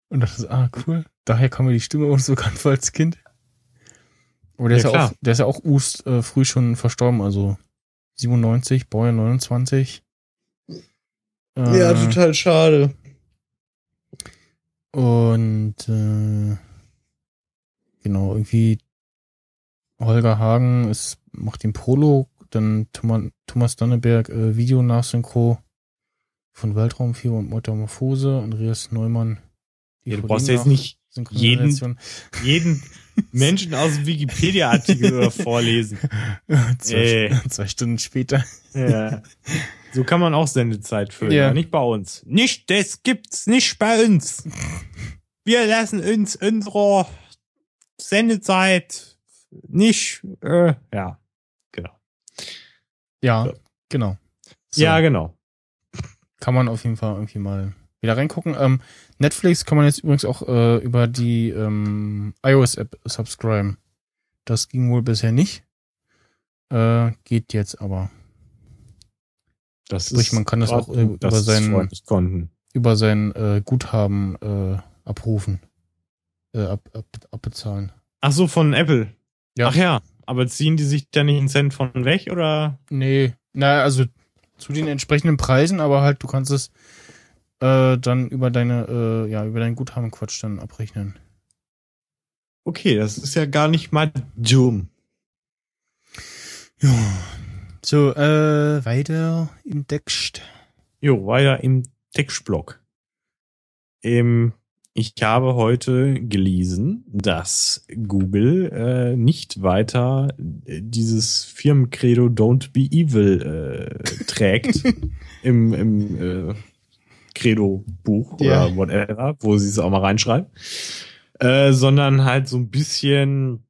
Und 0.09 0.19
das 0.19 0.39
ist, 0.39 0.49
ah, 0.49 0.69
cool. 0.85 1.05
Daher 1.25 1.49
kam 1.49 1.65
mir 1.65 1.73
die 1.73 1.79
Stimme 1.79 2.05
uns 2.07 2.25
so 2.25 2.35
bekannt 2.35 2.57
vor 2.57 2.71
als 2.71 2.91
Kind. 2.91 3.17
Aber 4.57 4.69
der, 4.69 4.77
Ja, 4.77 4.79
ist, 4.79 4.83
ja 4.85 4.89
klar. 4.91 5.09
auch, 5.09 5.13
der 5.21 5.33
ist 5.33 5.39
ja 5.39 5.45
auch 5.45 5.63
Ust 5.63 6.05
äh, 6.07 6.21
früh 6.21 6.45
schon 6.45 6.75
verstorben, 6.75 7.21
also 7.21 7.57
97, 8.15 8.89
Baujahr 8.89 9.13
29. 9.13 10.03
Äh, 10.69 11.93
total 11.93 12.33
schade. 12.33 12.93
Und 14.95 15.75
äh, 15.89 16.55
genau, 18.01 18.31
irgendwie 18.31 18.77
Holger 19.99 20.39
Hagen 20.39 20.89
ist, 20.89 21.17
macht 21.33 21.63
den 21.63 21.73
Prolog, 21.73 22.29
dann 22.49 22.87
Thomas, 22.93 23.75
Danneberg 23.75 24.29
äh, 24.29 24.55
Video 24.55 24.81
nachsynchro 24.81 25.57
von 26.53 26.75
Weltraumfieber 26.75 27.35
und 27.35 27.49
Metamorphose, 27.49 28.39
Andreas 28.41 28.93
Neumann. 28.93 29.39
die 30.05 30.11
Ja, 30.11 30.15
du 30.15 30.27
brauchst 30.27 30.47
ja 30.47 30.53
jetzt 30.53 30.65
nicht 30.65 30.97
Synchronisation. 31.09 31.99
jeden 32.41 32.81
Menschen 33.33 33.73
aus 33.73 33.95
dem 33.95 34.05
Wikipedia-Artikel 34.05 35.29
vorlesen. 35.31 35.97
zwei, 36.79 36.95
Ey. 36.95 37.49
zwei 37.49 37.67
Stunden 37.67 37.97
später. 37.97 38.45
Ja. 38.73 39.21
So 39.95 40.03
kann 40.03 40.19
man 40.19 40.33
auch 40.33 40.47
Sendezeit 40.47 41.13
füllen, 41.13 41.31
Ja. 41.31 41.53
nicht 41.53 41.71
bei 41.71 41.79
uns. 41.79 42.21
Nicht, 42.25 42.69
das 42.69 43.01
gibt's 43.01 43.47
nicht 43.47 43.79
bei 43.79 44.03
uns. 44.05 44.43
Wir 45.45 45.65
lassen 45.65 46.01
uns 46.01 46.35
unsere 46.35 47.05
Sendezeit 47.99 49.17
nicht, 49.69 50.21
äh, 50.41 50.73
ja, 50.93 51.17
genau. 51.71 51.97
Ja, 53.21 53.45
So. 53.45 53.53
genau. 53.89 54.17
So. 54.69 54.81
Ja, 54.83 54.99
genau. 54.99 55.33
kann 56.41 56.53
man 56.53 56.67
auf 56.67 56.83
jeden 56.83 56.97
Fall 56.97 57.13
irgendwie 57.15 57.39
mal 57.39 57.73
wieder 58.01 58.17
reingucken. 58.17 58.55
Ähm, 58.59 58.81
Netflix 59.17 59.65
kann 59.65 59.77
man 59.77 59.85
jetzt 59.87 59.99
übrigens 59.99 60.25
auch 60.25 60.41
äh, 60.47 60.77
über 60.77 61.07
die 61.07 61.49
ähm, 61.49 62.33
iOS-App 62.45 62.99
subscriben. 63.05 63.77
Das 64.43 64.67
ging 64.67 64.91
wohl 64.91 65.01
bisher 65.01 65.31
nicht. 65.31 65.63
Äh, 66.69 67.11
geht 67.23 67.53
jetzt 67.53 67.81
aber. 67.81 68.11
Das 69.87 70.09
Sprich, 70.09 70.33
man 70.33 70.45
kann 70.45 70.59
das 70.59 70.71
auch, 70.71 70.87
über 70.89 71.31
seinen- 71.31 71.89
konnten. 72.05 72.49
Über 72.73 72.95
sein 72.95 73.33
äh, 73.35 73.61
Guthaben 73.63 74.35
äh, 74.41 74.77
abrufen. 75.05 75.61
Äh, 76.53 76.63
ab, 76.63 76.89
ab, 76.93 77.05
abbezahlen. 77.31 77.91
Ach 78.21 78.31
so, 78.31 78.47
von 78.47 78.73
Apple. 78.73 79.13
Ja. 79.57 79.67
Ach 79.69 79.75
ja, 79.75 80.01
aber 80.25 80.47
ziehen 80.47 80.75
die 80.75 80.83
sich 80.83 81.09
da 81.11 81.23
nicht 81.23 81.37
einen 81.37 81.47
Cent 81.47 81.73
von 81.73 82.05
weg 82.05 82.27
oder? 82.31 82.79
Nee, 82.89 83.33
na, 83.53 83.81
also 83.83 84.05
zu 84.57 84.73
den 84.73 84.87
entsprechenden 84.87 85.37
Preisen, 85.37 85.79
aber 85.79 86.01
halt, 86.01 86.21
du 86.23 86.27
kannst 86.27 86.51
es 86.51 86.71
äh, 87.59 87.97
dann 87.97 88.27
über 88.29 88.51
deine, 88.51 88.85
äh, 89.27 89.31
ja, 89.31 89.45
über 89.45 89.59
dein 89.59 89.75
Guthabenquatsch 89.75 90.43
dann 90.43 90.59
abrechnen. 90.59 91.17
Okay, 92.65 92.95
das 92.97 93.17
ist 93.17 93.35
ja 93.35 93.45
gar 93.45 93.67
nicht 93.67 93.91
mal 93.91 94.11
dumm. 94.35 94.89
Ja. 96.81 96.89
So, 97.85 98.15
äh, 98.15 98.83
weiter 98.83 99.49
im 99.63 99.85
Text. 99.85 100.41
Jo, 101.01 101.27
weiter 101.27 101.63
im 101.63 101.83
Textblock. 102.13 102.83
Ähm, 104.01 104.53
ich 104.95 105.13
habe 105.21 105.53
heute 105.53 106.19
gelesen, 106.19 107.03
dass 107.13 107.85
Google 108.07 108.71
äh, 108.71 109.15
nicht 109.15 109.61
weiter 109.61 110.29
äh, 110.65 110.81
dieses 110.81 111.43
Firmencredo 111.45 112.25
Don't 112.25 112.71
Be 112.73 112.87
Evil 112.89 113.43
äh, 113.43 114.03
trägt 114.23 114.81
im, 115.43 115.71
im 115.75 116.49
äh, 116.49 116.55
Credo-Buch 117.35 118.39
Ja. 118.41 118.65
oder 118.65 118.75
whatever, 118.77 119.35
wo 119.41 119.59
sie 119.59 119.69
es 119.69 119.77
auch 119.77 119.91
mal 119.91 120.01
reinschreiben, 120.01 120.49
äh, 121.39 121.71
sondern 121.71 122.25
halt 122.25 122.47
so 122.47 122.57
ein 122.57 122.71
bisschen, 122.71 123.63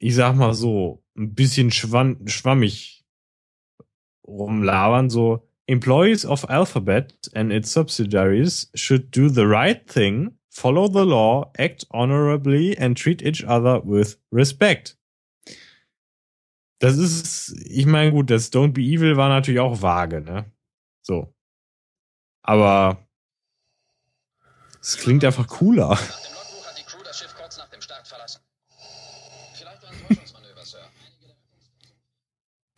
ich 0.00 0.16
sag 0.16 0.34
mal 0.34 0.52
so, 0.52 1.04
ein 1.18 1.34
bisschen 1.34 1.70
schwamm, 1.70 2.26
schwammig 2.26 3.04
rumlabern, 4.26 5.10
so 5.10 5.46
Employees 5.66 6.24
of 6.24 6.48
Alphabet 6.48 7.28
and 7.34 7.52
its 7.52 7.70
subsidiaries 7.70 8.70
should 8.74 9.10
do 9.10 9.28
the 9.28 9.46
right 9.46 9.86
thing, 9.86 10.38
follow 10.48 10.88
the 10.88 11.04
law, 11.04 11.50
act 11.58 11.84
honorably 11.90 12.76
and 12.78 12.96
treat 12.96 13.22
each 13.22 13.44
other 13.44 13.82
with 13.84 14.18
respect. 14.32 14.96
Das 16.80 16.96
ist, 16.96 17.54
ich 17.66 17.86
meine, 17.86 18.12
gut, 18.12 18.30
das 18.30 18.52
Don't 18.52 18.72
Be 18.72 18.80
Evil 18.82 19.16
war 19.16 19.28
natürlich 19.28 19.60
auch 19.60 19.82
vage, 19.82 20.20
ne? 20.20 20.50
So. 21.02 21.34
Aber 22.42 23.04
es 24.80 24.96
klingt 24.96 25.24
einfach 25.24 25.48
cooler. 25.48 25.88
Nach 25.88 25.98
dem 25.98 26.32
Logbuch 26.34 26.66
hat 26.66 26.78
die 26.78 26.84
Crew 26.84 27.02
das 27.04 27.18
Schiff 27.18 27.34
kurz 27.34 27.58
nach 27.58 27.68
dem 27.68 27.80
Start 27.80 28.06
verlassen. 28.06 28.40
Vielleicht 29.54 29.82
war 29.82 29.90
ein 29.90 29.98
Täuschungsmanöver, 30.06 30.64
Sir. 30.64 30.78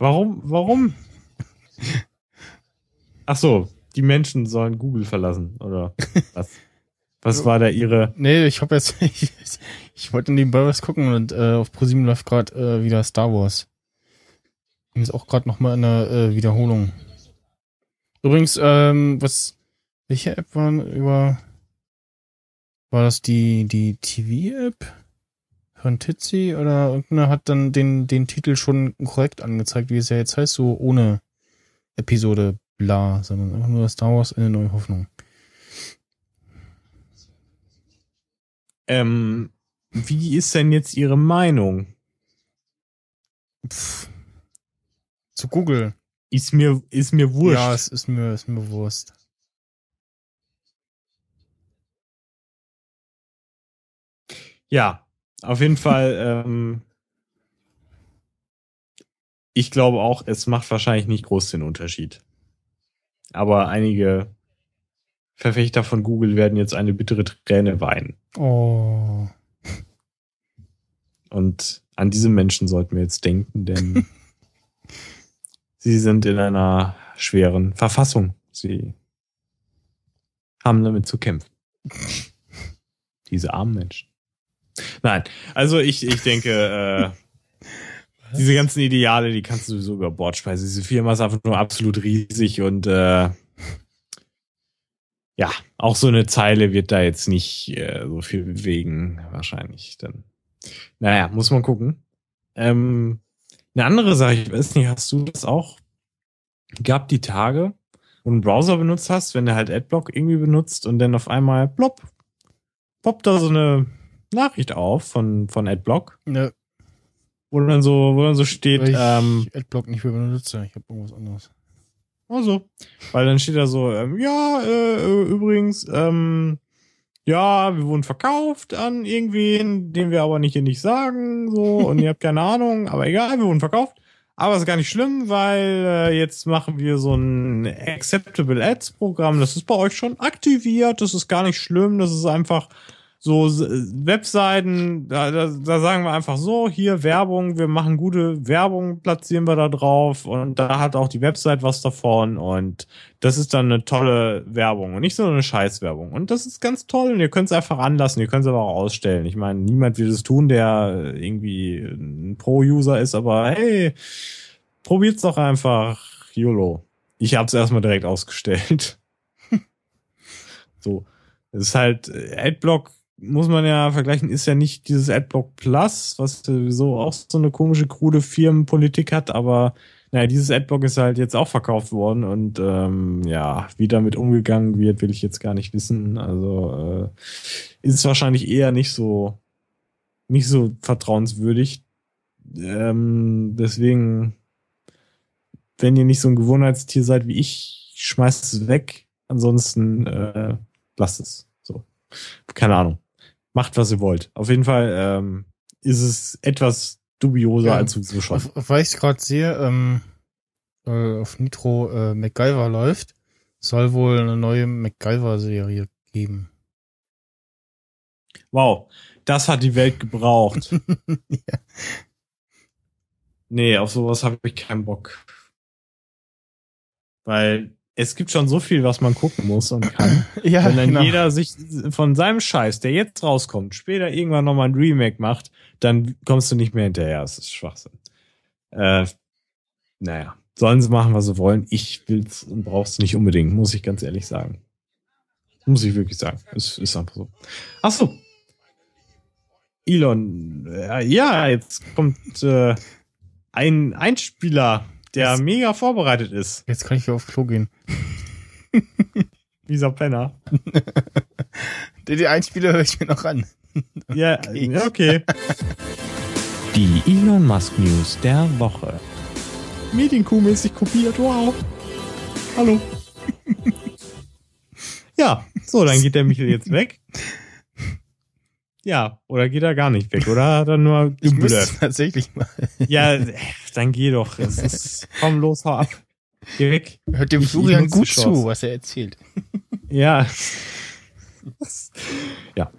Warum? 0.00 0.40
Warum? 0.44 0.94
Ach 3.26 3.36
so, 3.36 3.68
die 3.96 4.02
Menschen 4.02 4.46
sollen 4.46 4.78
Google 4.78 5.04
verlassen, 5.04 5.56
oder 5.60 5.94
was? 6.32 6.48
Was 7.20 7.44
war 7.44 7.58
da 7.58 7.68
ihre? 7.68 8.14
Nee, 8.16 8.46
ich 8.46 8.62
hab 8.62 8.72
jetzt, 8.72 8.96
ich, 9.02 9.30
ich 9.94 10.12
wollte 10.14 10.32
nebenbei 10.32 10.64
was 10.64 10.80
gucken 10.80 11.12
und 11.12 11.32
äh, 11.32 11.52
auf 11.52 11.70
ProSieben 11.70 12.06
läuft 12.06 12.24
gerade 12.24 12.54
äh, 12.54 12.82
wieder 12.82 13.04
Star 13.04 13.30
Wars. 13.30 13.68
Ist 14.94 15.12
auch 15.12 15.26
gerade 15.26 15.46
nochmal 15.46 15.74
in 15.74 15.82
der 15.82 16.10
äh, 16.10 16.34
Wiederholung. 16.34 16.92
Übrigens, 18.22 18.58
ähm, 18.60 19.20
was, 19.20 19.58
welche 20.08 20.34
App 20.36 20.54
war 20.54 20.72
über, 20.72 21.38
war 22.90 23.02
das 23.04 23.20
die, 23.20 23.66
die 23.66 23.96
TV-App 23.96 24.76
von 25.80 25.98
Titsi 25.98 26.54
oder 26.54 26.88
irgendeine 26.88 27.28
hat 27.28 27.48
dann 27.48 27.72
den, 27.72 28.06
den 28.06 28.26
Titel 28.26 28.56
schon 28.56 28.94
korrekt 28.98 29.42
angezeigt, 29.42 29.90
wie 29.90 29.96
es 29.96 30.10
ja 30.10 30.16
jetzt 30.16 30.36
heißt, 30.36 30.52
so 30.52 30.76
ohne 30.78 31.22
Episode 31.96 32.58
bla, 32.76 33.22
sondern 33.22 33.54
einfach 33.54 33.68
nur 33.68 33.88
Star 33.88 34.14
Wars 34.14 34.32
eine 34.32 34.50
neue 34.50 34.72
Hoffnung. 34.72 35.06
Ähm, 38.86 39.52
wie 39.90 40.36
ist 40.36 40.54
denn 40.54 40.72
jetzt 40.72 40.96
ihre 40.96 41.16
Meinung? 41.16 41.94
Pff. 43.66 44.08
Zu 45.34 45.48
Google. 45.48 45.94
Ist 46.30 46.52
mir, 46.52 46.82
ist 46.90 47.12
mir 47.12 47.32
wurscht. 47.32 47.58
Ja, 47.58 47.74
es 47.74 47.88
ist 47.88 48.08
mir, 48.08 48.32
ist 48.32 48.48
mir 48.48 48.60
bewusst. 48.60 49.14
Ja, 54.68 55.06
auf 55.42 55.60
jeden 55.60 55.76
Fall. 55.76 56.44
Ähm, 56.44 56.82
ich 59.52 59.70
glaube 59.70 60.00
auch, 60.00 60.22
es 60.26 60.46
macht 60.46 60.70
wahrscheinlich 60.70 61.06
nicht 61.06 61.24
groß 61.24 61.50
den 61.50 61.62
Unterschied. 61.62 62.22
Aber 63.32 63.68
einige 63.68 64.34
Verfechter 65.34 65.84
von 65.84 66.02
Google 66.02 66.36
werden 66.36 66.56
jetzt 66.56 66.74
eine 66.74 66.92
bittere 66.92 67.24
Träne 67.24 67.80
weinen. 67.80 68.16
Oh. 68.36 69.28
Und 71.30 71.82
an 71.96 72.10
diese 72.10 72.28
Menschen 72.28 72.68
sollten 72.68 72.96
wir 72.96 73.02
jetzt 73.02 73.24
denken, 73.24 73.64
denn 73.64 74.06
sie 75.78 75.98
sind 75.98 76.26
in 76.26 76.38
einer 76.38 76.96
schweren 77.16 77.74
Verfassung. 77.74 78.34
Sie 78.52 78.94
haben 80.62 80.84
damit 80.84 81.06
zu 81.06 81.18
kämpfen. 81.18 81.50
Diese 83.30 83.54
armen 83.54 83.74
Menschen. 83.74 84.09
Nein, 85.02 85.24
also 85.54 85.78
ich, 85.78 86.06
ich 86.06 86.22
denke, 86.22 87.14
äh, 87.62 87.66
diese 88.36 88.54
ganzen 88.54 88.80
Ideale, 88.80 89.32
die 89.32 89.42
kannst 89.42 89.68
du 89.68 89.72
sowieso 89.72 89.94
über 89.94 90.10
Bord 90.10 90.36
speisen. 90.36 90.66
Diese 90.66 90.82
Firma 90.82 91.12
ist 91.12 91.20
einfach 91.20 91.40
nur 91.44 91.58
absolut 91.58 92.02
riesig 92.02 92.60
und 92.60 92.86
äh, 92.86 93.30
ja, 95.36 95.50
auch 95.78 95.96
so 95.96 96.08
eine 96.08 96.26
Zeile 96.26 96.72
wird 96.72 96.92
da 96.92 97.00
jetzt 97.00 97.28
nicht 97.28 97.76
äh, 97.76 98.04
so 98.06 98.20
viel 98.20 98.44
bewegen, 98.44 99.20
wahrscheinlich. 99.32 99.96
Dann, 99.98 100.24
naja, 100.98 101.28
muss 101.28 101.50
man 101.50 101.62
gucken. 101.62 102.02
Ähm, 102.54 103.20
eine 103.74 103.86
andere 103.86 104.14
Sache, 104.14 104.34
ich 104.34 104.52
weiß 104.52 104.74
nicht, 104.74 104.86
hast 104.86 105.10
du 105.12 105.24
das 105.24 105.44
auch 105.44 105.78
gab 106.82 107.08
die 107.08 107.20
Tage, 107.20 107.74
wo 108.22 108.30
du 108.30 108.34
einen 108.34 108.40
Browser 108.40 108.76
benutzt 108.76 109.10
hast, 109.10 109.34
wenn 109.34 109.46
du 109.46 109.54
halt 109.54 109.70
Adblock 109.70 110.14
irgendwie 110.14 110.36
benutzt 110.36 110.86
und 110.86 110.98
dann 110.98 111.14
auf 111.14 111.28
einmal 111.28 111.68
plopp, 111.68 112.00
poppt 113.02 113.26
da 113.26 113.38
so 113.38 113.48
eine 113.48 113.86
Nachricht 114.32 114.72
auf 114.72 115.04
von, 115.04 115.48
von 115.48 115.68
Adblock, 115.68 116.18
Ne, 116.24 116.52
wo 117.50 117.60
dann 117.60 117.82
so, 117.82 118.12
wo 118.14 118.22
dann 118.22 118.34
so 118.34 118.44
steht, 118.44 118.82
weil 118.82 118.90
ich 118.90 118.96
ähm, 118.98 119.48
Adblock 119.54 119.88
nicht 119.88 120.04
mehr 120.04 120.12
benutze. 120.12 120.64
Ich 120.66 120.74
habe 120.74 120.84
irgendwas 120.88 121.12
anderes. 121.12 121.50
Also, 122.28 122.68
weil 123.10 123.26
dann 123.26 123.40
steht 123.40 123.56
da 123.56 123.66
so, 123.66 123.92
ähm, 123.92 124.18
ja, 124.18 124.60
äh, 124.62 124.94
äh, 124.96 125.22
übrigens, 125.24 125.86
ähm, 125.92 126.58
ja, 127.26 127.76
wir 127.76 127.84
wurden 127.84 128.04
verkauft 128.04 128.72
an 128.72 129.04
irgendwen, 129.04 129.92
den 129.92 130.12
wir 130.12 130.22
aber 130.22 130.38
nicht 130.38 130.52
hier 130.52 130.62
nicht 130.62 130.80
sagen, 130.80 131.50
so, 131.50 131.62
und 131.88 131.98
ihr 131.98 132.10
habt 132.10 132.20
keine 132.20 132.40
Ahnung, 132.40 132.88
aber 132.88 133.06
egal, 133.06 133.38
wir 133.38 133.46
wurden 133.46 133.60
verkauft. 133.60 134.00
Aber 134.36 134.56
ist 134.56 134.64
gar 134.64 134.76
nicht 134.76 134.88
schlimm, 134.88 135.28
weil 135.28 135.84
äh, 135.86 136.18
jetzt 136.18 136.46
machen 136.46 136.78
wir 136.78 136.96
so 136.96 137.14
ein 137.14 137.66
Acceptable 137.66 138.64
Ads 138.64 138.92
Programm. 138.92 139.38
Das 139.38 139.54
ist 139.54 139.66
bei 139.66 139.74
euch 139.74 139.94
schon 139.94 140.18
aktiviert. 140.18 141.02
Das 141.02 141.12
ist 141.12 141.28
gar 141.28 141.42
nicht 141.42 141.58
schlimm. 141.58 141.98
Das 141.98 142.10
ist 142.10 142.24
einfach 142.24 142.70
so 143.22 143.46
S- 143.46 143.62
Webseiten. 143.94 145.06
Da, 145.06 145.30
da, 145.30 145.46
da 145.46 145.78
sagen 145.80 146.04
wir 146.04 146.12
einfach 146.12 146.38
so: 146.38 146.68
Hier 146.70 147.02
Werbung. 147.02 147.58
Wir 147.58 147.68
machen 147.68 147.98
gute 147.98 148.48
Werbung, 148.48 149.00
platzieren 149.00 149.46
wir 149.46 149.56
da 149.56 149.68
drauf. 149.68 150.24
Und 150.24 150.58
da 150.58 150.78
hat 150.80 150.96
auch 150.96 151.06
die 151.08 151.20
Website 151.20 151.62
was 151.62 151.82
davon. 151.82 152.38
Und 152.38 152.88
das 153.20 153.36
ist 153.36 153.52
dann 153.52 153.66
eine 153.66 153.84
tolle 153.84 154.42
Werbung 154.46 154.94
und 154.94 155.02
nicht 155.02 155.14
so 155.16 155.26
eine 155.26 155.42
Scheißwerbung. 155.42 156.12
Und 156.12 156.30
das 156.30 156.46
ist 156.46 156.60
ganz 156.60 156.86
toll. 156.86 157.12
Und 157.12 157.20
ihr 157.20 157.28
könnt 157.28 157.46
es 157.46 157.52
einfach 157.52 157.78
anlassen. 157.78 158.20
Ihr 158.20 158.26
könnt 158.26 158.44
es 158.44 158.48
aber 158.48 158.62
auch 158.62 158.76
ausstellen. 158.76 159.26
Ich 159.26 159.36
meine, 159.36 159.60
niemand 159.60 159.98
will 159.98 160.08
es 160.08 160.22
tun, 160.22 160.48
der 160.48 161.12
irgendwie 161.14 161.76
ein 161.76 162.36
Pro-User 162.38 163.00
ist. 163.00 163.14
Aber 163.14 163.50
hey, 163.50 163.92
probiert's 164.82 165.22
doch 165.22 165.36
einfach. 165.36 166.00
YOLO. 166.32 166.86
Ich 167.18 167.34
habe 167.34 167.46
es 167.46 167.52
erstmal 167.54 167.82
direkt 167.82 168.06
ausgestellt. 168.06 168.98
so. 170.78 171.04
Es 171.52 171.62
ist 171.62 171.74
halt, 171.74 172.08
äh, 172.08 172.36
Adblock 172.38 172.92
muss 173.20 173.48
man 173.48 173.64
ja 173.64 173.90
vergleichen, 173.92 174.30
ist 174.30 174.46
ja 174.46 174.54
nicht 174.54 174.88
dieses 174.88 175.10
Adblock 175.10 175.56
Plus, 175.56 176.14
was 176.18 176.42
sowieso 176.42 176.98
auch 176.98 177.12
so 177.12 177.38
eine 177.38 177.50
komische, 177.50 177.86
krude 177.86 178.22
Firmenpolitik 178.22 179.12
hat, 179.12 179.30
aber 179.30 179.74
naja, 180.12 180.26
dieses 180.26 180.50
Adblock 180.50 180.84
ist 180.84 180.98
halt 180.98 181.18
jetzt 181.18 181.36
auch 181.36 181.48
verkauft 181.48 181.92
worden 181.92 182.24
und 182.24 182.58
ähm, 182.58 183.22
ja, 183.24 183.68
wie 183.76 183.86
damit 183.88 184.16
umgegangen 184.16 184.78
wird, 184.78 185.02
will 185.02 185.10
ich 185.10 185.22
jetzt 185.22 185.38
gar 185.38 185.54
nicht 185.54 185.72
wissen. 185.72 186.18
Also 186.18 187.10
äh, 187.12 187.86
ist 187.86 187.94
es 187.94 188.04
wahrscheinlich 188.04 188.48
eher 188.48 188.72
nicht 188.72 188.92
so 188.92 189.38
nicht 190.30 190.48
so 190.48 190.76
vertrauenswürdig. 190.80 191.84
Ähm, 192.56 193.56
deswegen, 193.56 194.36
wenn 195.78 195.96
ihr 195.96 196.04
nicht 196.04 196.20
so 196.20 196.28
ein 196.28 196.36
Gewohnheitstier 196.36 197.04
seid 197.04 197.26
wie 197.26 197.38
ich, 197.38 197.92
schmeißt 197.96 198.44
es 198.44 198.68
weg. 198.68 199.06
Ansonsten 199.28 200.06
äh, 200.06 200.56
lasst 200.96 201.20
es. 201.20 201.48
So, 201.62 201.84
keine 202.54 202.76
Ahnung. 202.76 202.98
Macht 203.52 203.76
was 203.76 203.90
ihr 203.90 204.00
wollt. 204.00 204.30
Auf 204.34 204.48
jeden 204.48 204.64
Fall 204.64 204.92
ähm, 204.94 205.44
ist 205.82 206.00
es 206.00 206.38
etwas 206.42 207.00
dubioser 207.18 207.68
Ja. 207.68 207.76
als 207.76 207.92
sowieso 207.92 208.20
schon. 208.20 208.40
Weil 208.54 208.82
ich 208.82 208.92
gerade 208.92 209.20
sehe, 209.20 209.56
ähm, 209.58 210.00
äh, 210.86 211.20
auf 211.20 211.38
Nitro 211.38 211.90
äh, 211.90 212.14
MacGyver 212.14 212.68
läuft, 212.68 213.14
soll 213.58 213.92
wohl 213.92 214.18
eine 214.20 214.36
neue 214.36 214.66
MacGyver-Serie 214.66 215.88
geben. 216.12 216.50
Wow, 218.52 218.90
das 219.24 219.48
hat 219.48 219.62
die 219.62 219.74
Welt 219.74 220.00
gebraucht. 220.00 220.70
ja. 221.28 221.58
Nee, 223.48 223.76
auf 223.78 223.90
sowas 223.90 224.22
habe 224.22 224.38
ich 224.44 224.54
keinen 224.54 224.84
Bock. 224.84 225.18
Weil 227.24 227.76
es 228.00 228.16
gibt 228.16 228.30
schon 228.30 228.48
so 228.48 228.60
viel, 228.60 228.82
was 228.82 229.00
man 229.00 229.14
gucken 229.14 229.46
muss 229.46 229.70
und 229.72 229.92
kann. 229.94 230.24
ja, 230.42 230.64
Wenn 230.64 230.76
dann 230.76 230.88
genau. 230.88 231.02
jeder 231.02 231.30
sich 231.30 231.54
von 231.90 232.14
seinem 232.14 232.40
Scheiß, 232.40 232.80
der 232.80 232.92
jetzt 232.92 233.22
rauskommt, 233.22 233.74
später 233.74 234.10
irgendwann 234.10 234.44
nochmal 234.44 234.68
ein 234.68 234.74
Remake 234.74 235.16
macht, 235.18 235.50
dann 235.80 236.16
kommst 236.24 236.50
du 236.50 236.56
nicht 236.56 236.74
mehr 236.74 236.84
hinterher. 236.84 237.20
Das 237.20 237.38
ist 237.38 237.52
Schwachsinn. 237.52 237.92
Äh, 238.70 239.06
naja, 239.98 240.34
sollen 240.58 240.80
sie 240.80 240.88
machen, 240.88 241.14
was 241.14 241.26
sie 241.26 241.38
wollen. 241.38 241.66
Ich 241.70 242.08
will's 242.08 242.42
und 242.42 242.64
brauch's 242.64 242.98
nicht 242.98 243.16
unbedingt, 243.16 243.52
muss 243.52 243.74
ich 243.74 243.82
ganz 243.82 244.02
ehrlich 244.02 244.26
sagen. 244.26 244.62
Muss 245.66 245.84
ich 245.84 245.94
wirklich 245.94 246.18
sagen. 246.18 246.38
Es 246.52 246.78
ist 246.78 246.96
einfach 246.96 247.14
so. 247.14 247.28
Ach 247.82 247.90
so. 247.90 248.14
Elon, 249.86 250.66
äh, 250.72 251.04
ja, 251.04 251.48
jetzt 251.48 251.82
kommt 251.94 252.42
äh, 252.42 252.74
ein 253.52 253.94
Einspieler, 253.94 254.86
der 255.14 255.32
Was? 255.32 255.40
mega 255.40 255.72
vorbereitet 255.74 256.32
ist. 256.32 256.64
Jetzt 256.66 256.84
kann 256.84 256.96
ich 256.98 257.04
wieder 257.06 257.14
auf 257.16 257.26
Klo 257.26 257.44
gehen. 257.44 257.68
Dieser 259.68 259.90
Penner. 259.92 260.34
Die, 262.08 262.16
die 262.16 262.26
Einspieler 262.26 262.72
höre 262.72 262.80
ich 262.80 262.98
mir 262.98 263.06
noch 263.06 263.24
an. 263.24 263.44
Ja, 264.12 264.38
Okay. 264.48 264.68
ja, 264.72 264.84
okay. 264.86 265.22
Die 266.74 267.02
Elon 267.06 267.46
Musk 267.46 267.78
News 267.78 268.18
der 268.20 268.48
Woche. 268.58 268.98
Medienkuh-mäßig 269.92 270.74
kopiert. 270.74 271.16
Wow. 271.20 271.54
Hallo. 272.56 272.80
ja, 275.16 275.44
so, 275.64 275.84
dann 275.84 276.00
geht 276.02 276.16
der 276.16 276.24
Michel 276.24 276.48
jetzt 276.48 276.70
weg. 276.72 276.98
Ja, 278.84 279.20
oder 279.26 279.48
geht 279.48 279.62
er 279.62 279.74
gar 279.74 279.90
nicht 279.90 280.12
weg, 280.12 280.26
oder 280.28 280.58
hat 280.60 280.68
er 280.68 280.78
nur 280.78 281.10
geblufft? 281.20 281.80
tatsächlich 281.80 282.34
mal. 282.34 282.48
Ja, 282.88 283.18
dann 283.74 283.92
geh 283.92 284.10
doch. 284.10 284.38
Es 284.38 284.58
ist, 284.58 285.08
komm 285.20 285.40
los, 285.40 285.64
hau 285.64 285.76
ab. 285.76 285.88
Geh 286.56 286.70
weg. 286.70 287.00
Hört 287.12 287.32
dem 287.32 287.42
Florian 287.42 287.88
gut 287.88 288.08
zu, 288.08 288.44
was 288.44 288.62
er 288.62 288.72
erzählt. 288.72 289.16
Ja. 289.92 290.24
ja. 292.54 292.70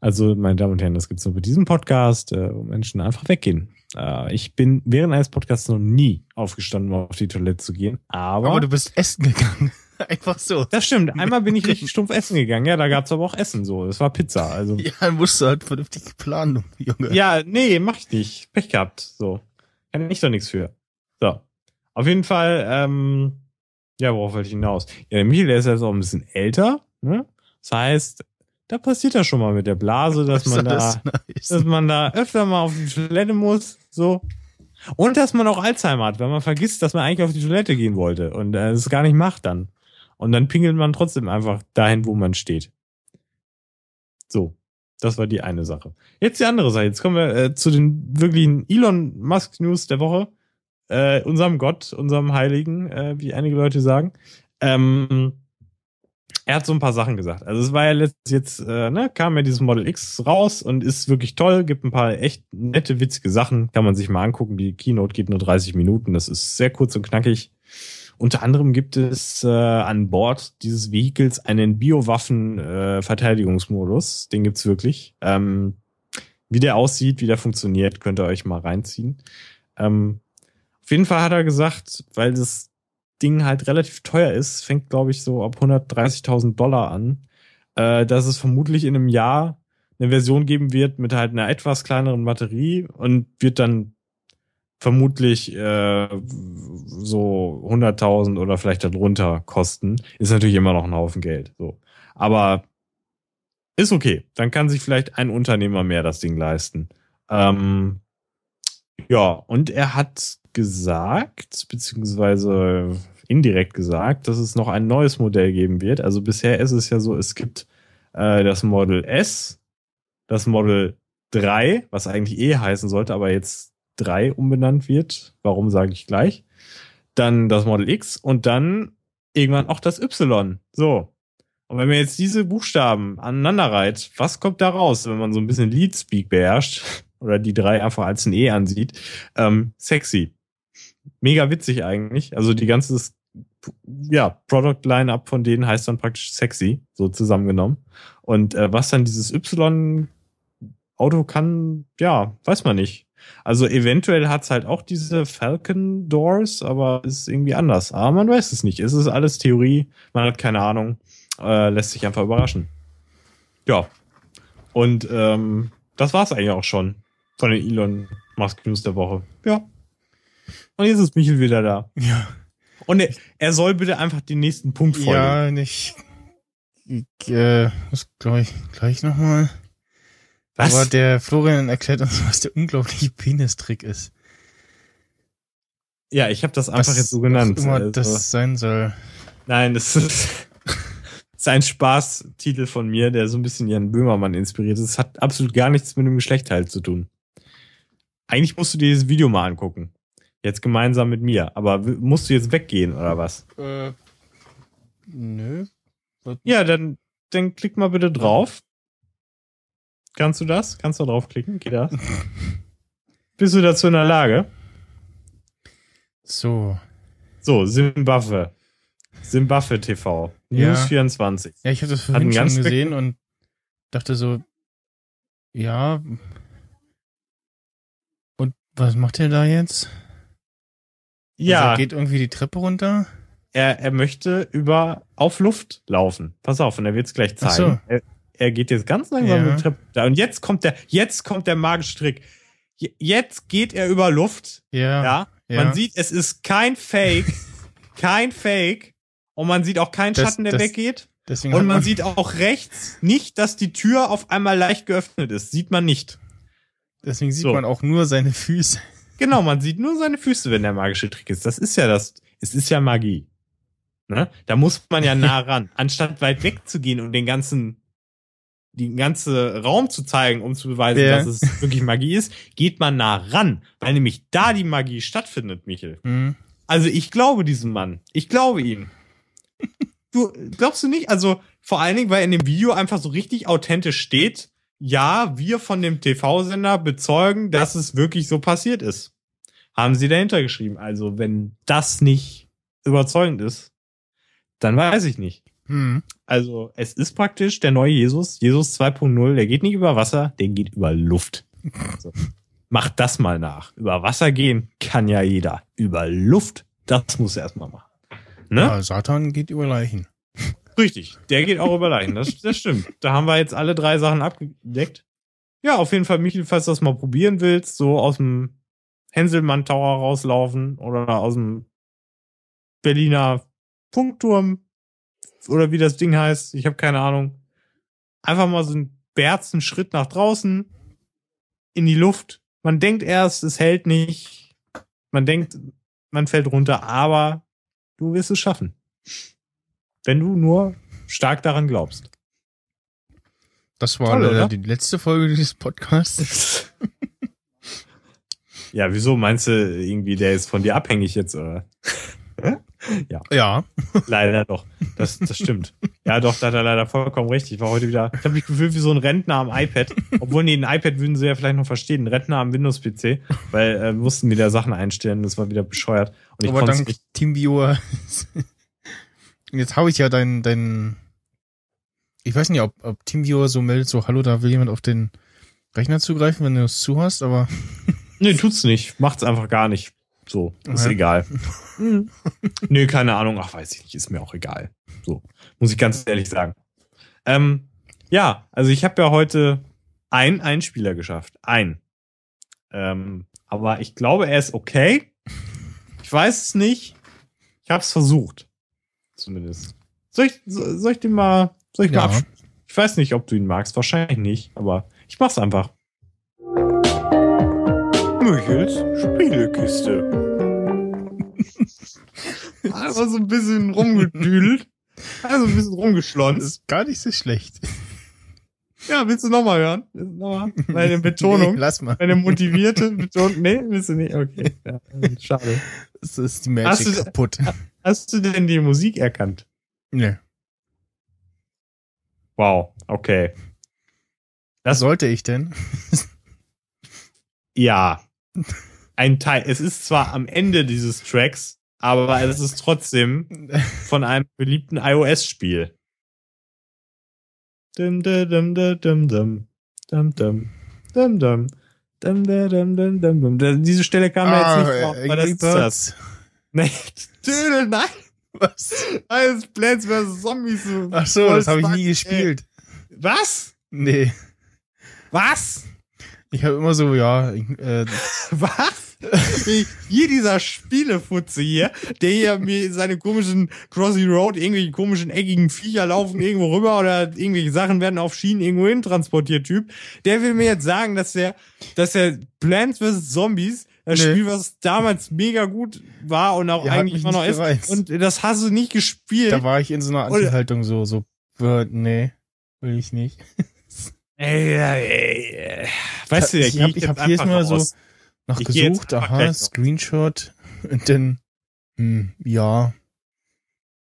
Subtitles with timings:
[0.00, 3.28] Also, meine Damen und Herren, das gibt's nur bei diesem Podcast, äh, wo Menschen einfach
[3.28, 3.74] weggehen.
[3.94, 7.98] Äh, ich bin während eines Podcasts noch nie aufgestanden, um auf die Toilette zu gehen.
[8.08, 9.70] Aber, Aber du bist essen gegangen.
[10.08, 10.64] Einfach so.
[10.64, 11.18] das stimmt.
[11.18, 12.66] Einmal bin ich richtig stumpf essen gegangen.
[12.66, 13.86] Ja, da gab's aber auch Essen so.
[13.86, 14.50] Es war Pizza.
[14.50, 17.12] Also Ja, dann musst du halt vernünftig planen, Junge.
[17.14, 18.52] Ja, nee, mach ich nicht.
[18.52, 19.00] Pech gehabt.
[19.00, 19.40] So.
[19.92, 20.74] Kann ich doch nichts für.
[21.20, 21.40] So.
[21.94, 23.32] Auf jeden Fall, ähm,
[24.00, 24.86] ja, worauf wollte ich hinaus?
[25.08, 27.24] Ja, der Michael, der ist jetzt auch ein bisschen älter, ne?
[27.62, 28.24] Das heißt,
[28.68, 31.48] da passiert das schon mal mit der Blase, dass man da, das nice.
[31.48, 34.22] dass man da öfter mal auf die Toilette muss, so.
[34.96, 37.76] Und dass man auch Alzheimer hat, weil man vergisst, dass man eigentlich auf die Toilette
[37.76, 39.68] gehen wollte und äh, es gar nicht macht dann.
[40.16, 42.72] Und dann pingelt man trotzdem einfach dahin, wo man steht.
[44.28, 44.56] So.
[45.00, 45.94] Das war die eine Sache.
[46.20, 46.84] Jetzt die andere Sache.
[46.84, 50.28] Jetzt kommen wir äh, zu den wirklichen Elon Musk News der Woche.
[50.88, 54.12] Äh, unserem Gott, unserem Heiligen, äh, wie einige Leute sagen.
[54.60, 55.32] Ähm,
[56.46, 57.44] er hat so ein paar Sachen gesagt.
[57.44, 60.84] Also es war ja letztes jetzt, äh, ne, kam ja dieses Model X raus und
[60.84, 64.56] ist wirklich toll, gibt ein paar echt nette, witzige Sachen, kann man sich mal angucken.
[64.56, 67.50] Die Keynote geht nur 30 Minuten, das ist sehr kurz und knackig.
[68.18, 74.28] Unter anderem gibt es äh, an Bord dieses Vehikels einen Biowaffen-Verteidigungsmodus.
[74.28, 75.14] Den gibt's wirklich.
[75.20, 75.74] Ähm,
[76.48, 79.18] wie der aussieht, wie der funktioniert, könnt ihr euch mal reinziehen.
[79.76, 80.20] Ähm,
[80.82, 82.70] auf jeden Fall hat er gesagt, weil das
[83.20, 87.26] Ding halt relativ teuer ist, fängt glaube ich so ab 130.000 Dollar an,
[87.74, 89.60] äh, dass es vermutlich in einem Jahr
[89.98, 93.95] eine Version geben wird mit halt einer etwas kleineren Batterie und wird dann
[94.86, 96.08] vermutlich äh,
[96.86, 99.96] so 100.000 oder vielleicht darunter kosten.
[100.20, 101.52] Ist natürlich immer noch ein Haufen Geld.
[101.58, 101.80] So,
[102.14, 102.62] aber
[103.76, 104.26] ist okay.
[104.34, 106.88] Dann kann sich vielleicht ein Unternehmer mehr das Ding leisten.
[107.28, 107.98] Ähm,
[109.08, 115.80] ja, und er hat gesagt, beziehungsweise indirekt gesagt, dass es noch ein neues Modell geben
[115.80, 116.00] wird.
[116.00, 117.66] Also bisher ist es ja so, es gibt
[118.12, 119.58] äh, das Model S,
[120.28, 120.96] das Model
[121.32, 125.34] 3, was eigentlich E heißen sollte, aber jetzt 3 umbenannt wird.
[125.42, 126.44] Warum sage ich gleich?
[127.14, 128.92] Dann das Model X und dann
[129.32, 130.58] irgendwann auch das Y.
[130.72, 131.12] So.
[131.68, 135.40] Und wenn man jetzt diese Buchstaben aneinander reiht, was kommt da raus, wenn man so
[135.40, 136.82] ein bisschen Lead-Speak beherrscht
[137.18, 138.98] oder die drei einfach als ein E ansieht?
[139.36, 140.34] Ähm, sexy.
[141.20, 142.36] Mega witzig eigentlich.
[142.36, 143.00] Also die ganze,
[143.84, 147.78] ja, Product-Line-Up von denen heißt dann praktisch sexy, so zusammengenommen.
[148.22, 153.05] Und äh, was dann dieses Y-Auto kann, ja, weiß man nicht.
[153.44, 157.92] Also eventuell hat's halt auch diese Falcon Doors, aber ist irgendwie anders.
[157.92, 158.80] Aber man weiß es nicht.
[158.80, 160.98] Es ist alles Theorie, man hat keine Ahnung,
[161.40, 162.68] äh, lässt sich einfach überraschen.
[163.66, 163.88] Ja.
[164.72, 166.96] Und ähm, das war's eigentlich auch schon
[167.38, 169.22] von den Elon Musk News der Woche.
[169.44, 169.62] Ja.
[170.76, 171.90] Und jetzt ist Michel wieder da.
[171.96, 172.28] Ja.
[172.86, 175.12] Und er, er soll bitte einfach den nächsten Punkt folgen.
[175.12, 175.96] Ja, nicht.
[176.84, 179.50] Ich äh, muss gleich, gleich nochmal.
[180.56, 180.74] Was?
[180.74, 184.12] Aber der Florian erklärt uns, was der unglaubliche Penistrick ist.
[186.10, 187.58] ja, ich habe das einfach was jetzt so genannt.
[187.58, 188.94] auch immer Also- das sein soll.
[189.46, 190.76] Nein, das ist, das
[191.36, 194.84] ist ein Spaßtitel von mir, der so ein bisschen Jan Böhmermann inspiriert ist.
[194.84, 197.08] Es hat absolut gar nichts mit dem Geschlechtteil zu tun.
[198.28, 199.92] Eigentlich musst du dir dieses Video mal angucken.
[200.42, 201.56] Jetzt gemeinsam mit mir.
[201.56, 203.46] Aber musst du jetzt weggehen oder was?
[203.58, 203.92] Äh,
[205.06, 205.66] nö.
[206.42, 206.98] Ja, dann,
[207.30, 208.62] dann klick mal bitte drauf.
[210.16, 210.76] Kannst du das?
[210.78, 211.58] Kannst du draufklicken?
[211.60, 211.92] Geht das?
[213.36, 214.46] Bist du dazu in der Lage?
[216.24, 216.78] So.
[217.40, 218.52] So, Zimbabwe.
[219.22, 220.32] Zimbabwe TV.
[220.50, 220.70] Ja.
[220.70, 221.54] News 24.
[221.62, 223.16] Ja, ich habe das vorhin schon gesehen und
[223.90, 224.42] dachte so,
[225.54, 226.02] ja.
[228.38, 229.84] Und was macht er da jetzt?
[231.38, 231.72] Also Ja.
[231.72, 233.06] er geht irgendwie die Treppe runter.
[233.52, 236.34] er, er möchte über auf Luft laufen.
[236.42, 237.54] Pass auf, und er wird es gleich zeigen.
[237.54, 237.78] so.
[237.86, 238.02] Er,
[238.38, 239.42] er geht jetzt ganz langsam Ja.
[239.42, 239.78] mit der Treppe.
[239.92, 240.04] da.
[240.06, 242.22] Und jetzt kommt der, jetzt kommt der magische Trick.
[242.76, 244.62] Je- Jetzt geht er über Luft.
[244.70, 245.02] Ja.
[245.02, 245.28] Ja.
[245.48, 245.64] ja.
[245.64, 247.26] Man sieht, es ist kein Fake.
[247.96, 248.94] kein Fake.
[249.34, 251.08] Und man sieht auch keinen Das- Schatten, der das- weggeht.
[251.28, 255.50] Und hat man sieht auch rechts nicht, dass die Tür auf einmal leicht geöffnet ist.
[255.50, 256.18] Sieht man nicht.
[257.04, 257.52] deswegen sieht so.
[257.52, 258.78] man auch nur seine Füße.
[259.18, 261.44] Genau, man sieht nur seine Füße, wenn der magische Trick ist.
[261.44, 263.26] Das ist ja das, es ist ja Magie.
[264.08, 264.28] Ne?
[264.46, 265.68] Da muss man ja nah ran.
[265.74, 267.80] Anstatt weit weg zu gehen und den ganzen,
[268.76, 271.16] den ganzen Raum zu zeigen, um zu beweisen, Ja.
[271.16, 275.66] dass es wirklich Magie ist, geht man nah ran, weil nämlich da die Magie stattfindet,
[275.66, 275.98] Michel.
[276.04, 276.36] Hm.
[276.66, 278.00] Also ich glaube diesem Mann.
[278.12, 278.90] Ich glaube ihm.
[280.12, 281.10] Du glaubst du nicht?
[281.10, 284.48] Also vor allen Dingen, weil in dem Video einfach so richtig authentisch steht,
[284.78, 289.12] ja, wir von dem TV-Sender bezeugen, dass es wirklich so passiert ist.
[289.74, 290.78] Haben sie dahinter geschrieben.
[290.78, 292.48] Also wenn das nicht
[292.86, 293.72] überzeugend ist,
[294.58, 295.44] dann weiß ich nicht.
[295.66, 296.02] Hm.
[296.26, 300.48] Also es ist praktisch der neue Jesus, Jesus 2.0, der geht nicht über Wasser, der
[300.48, 301.44] geht über Luft.
[301.98, 302.12] So.
[302.68, 303.76] Macht das mal nach.
[303.76, 305.62] Über Wasser gehen kann ja jeder.
[305.76, 307.90] Über Luft, das muss er erstmal machen.
[308.48, 308.60] Ne?
[308.60, 310.06] Ja, Satan geht über Leichen.
[310.78, 312.92] Richtig, der geht auch über Leichen, das, das stimmt.
[313.00, 315.06] Da haben wir jetzt alle drei Sachen abgedeckt.
[315.62, 318.60] Ja, auf jeden Fall, Michael, falls du das mal probieren willst, so aus dem
[319.10, 321.64] Henselmann Tower rauslaufen oder aus dem
[322.82, 323.46] Berliner
[323.92, 324.65] Funkturm
[325.48, 327.40] oder wie das Ding heißt, ich habe keine Ahnung.
[328.22, 330.68] Einfach mal so einen berzen Schritt nach draußen
[331.74, 332.42] in die Luft.
[332.62, 334.56] Man denkt erst, es hält nicht.
[335.10, 335.58] Man denkt,
[336.10, 337.44] man fällt runter, aber
[337.96, 338.74] du wirst es schaffen.
[340.04, 340.74] Wenn du nur
[341.06, 342.10] stark daran glaubst.
[343.78, 346.72] Das war Toll, die letzte Folge dieses Podcasts.
[348.72, 351.66] Ja, wieso meinst du irgendwie, der ist von dir abhängig jetzt, oder?
[353.30, 353.64] Ja.
[354.06, 354.64] Leider doch.
[354.96, 355.74] Das, das stimmt.
[356.04, 357.50] Ja, doch, da hat er leider vollkommen recht.
[357.50, 359.94] Ich war heute wieder, ich habe mich gefühlt wie so ein Rentner am iPad.
[360.20, 362.04] Obwohl, nee, ein iPad würden sie ja vielleicht noch verstehen.
[362.04, 363.20] Ein Rentner am Windows-PC,
[363.50, 365.22] weil äh, mussten wieder Sachen einstellen.
[365.22, 366.12] Das war wieder bescheuert.
[366.38, 367.00] Und ich Aber dank nicht.
[367.12, 367.78] Teamviewer.
[369.52, 370.96] Jetzt habe ich ja dein, dein.
[372.24, 375.10] Ich weiß nicht, ob, ob Teamviewer so meldet, so, hallo, da will jemand auf den
[375.76, 377.46] Rechner zugreifen, wenn du es zu hast, aber
[378.18, 378.98] Nee, tut's nicht.
[378.98, 379.92] Macht's einfach gar nicht.
[380.28, 380.90] So, ist Ja.
[380.90, 381.26] egal.
[381.78, 382.10] Mhm.
[382.70, 383.38] nee, keine Ahnung.
[383.38, 383.94] Ach, weiß ich nicht.
[383.94, 384.70] Ist mir auch egal.
[385.04, 385.22] So,
[385.58, 386.54] muss ich ganz ehrlich sagen.
[387.26, 387.68] Ähm,
[388.08, 389.62] ja, also ich habe ja heute
[390.08, 391.34] ein Einspieler geschafft.
[391.42, 391.82] Ein.
[392.72, 395.12] Ähm, aber ich glaube, er ist okay.
[396.02, 396.96] Ich weiß es nicht.
[397.64, 398.48] Ich habe es versucht.
[399.16, 399.74] Zumindest.
[400.10, 402.06] Soll ich, so- soll ich den mal, soll ich Ja.
[402.06, 402.24] mal absch-
[402.68, 403.76] Ich weiß nicht, ob du ihn magst.
[403.76, 405.72] Wahrscheinlich nicht, aber ich mach's einfach.
[408.30, 410.10] Michels Spielekiste.
[412.64, 414.68] Einfach so ein bisschen rumgedüdelt.
[415.22, 416.42] Also ein bisschen das rumgeschlonzt.
[416.46, 417.60] ist gar nicht so schlecht.
[418.88, 419.84] Ja, willst du nochmal hören?
[419.92, 420.52] Willst du Nochmal?
[420.68, 421.54] Meine Betonung.
[421.54, 421.96] Nee, lass mal.
[421.98, 423.40] Meine motivierte Betonung.
[423.42, 424.14] Nee, willst du nicht?
[424.14, 424.56] Okay.
[424.64, 424.80] Ja,
[425.20, 425.60] schade.
[426.00, 427.38] Das ist die Hast Magic du- kaputt.
[427.84, 429.46] Hast du denn die Musik erkannt?
[429.92, 430.16] Nee.
[432.36, 433.32] Wow, okay.
[434.64, 435.54] Was sollte ich denn?
[437.56, 438.02] Ja.
[438.96, 439.44] Ein Teil.
[439.46, 443.50] Es ist zwar am Ende dieses Tracks, aber es ist trotzdem
[443.86, 445.76] von einem beliebten iOS-Spiel.
[447.76, 449.46] Dum, dum, dum, dum, dum, dum.
[449.90, 450.50] Dum, dum.
[450.94, 451.46] Dum, dum.
[452.00, 453.38] Dum, dum, dum, dum, dum, dum.
[453.38, 455.94] Da- Diese Stelle kam mir jetzt nicht vor, aber das ist das.
[456.52, 456.70] Nee,
[457.26, 457.88] Dödel, nein,
[458.32, 458.72] Was?
[459.08, 460.22] das ist Plants vs.
[460.22, 460.66] Zombies.
[460.90, 462.44] Ach so, das habe ich nie gespielt.
[462.90, 463.54] Was?
[463.70, 464.12] Nee.
[465.10, 465.64] Was?
[466.32, 467.84] Ich habe immer so, ja, äh,
[468.30, 468.86] Was?
[469.90, 471.70] hier dieser Spielefutze hier,
[472.00, 477.02] der hier mir seine komischen Crossy Road, irgendwelche komischen eckigen Viecher laufen irgendwo rüber oder
[477.16, 479.70] irgendwelche Sachen werden auf Schienen irgendwo hin transportiert, Typ.
[480.06, 481.36] Der will mir jetzt sagen, dass der,
[481.74, 483.10] dass der Plants vs.
[483.10, 484.12] Zombies, das Nee.
[484.12, 487.70] Spiel, was damals mega gut war und auch Ja, eigentlich immer noch ist, gereizt.
[487.70, 489.30] und das hast du nicht gespielt.
[489.30, 491.04] da war ich in so einer Anti-Haltung so, so,
[491.40, 492.12] äh, nee,
[492.62, 493.18] will ich nicht.
[494.16, 495.68] Ey, ey, ey.
[496.08, 497.62] Weißt du, ich habe geht ich hab jetzt jedes Mal so
[498.26, 499.32] nach Ich gesucht, aha.
[499.32, 500.32] Screenshot
[500.70, 501.18] und dann,
[501.76, 502.72] hm, ja,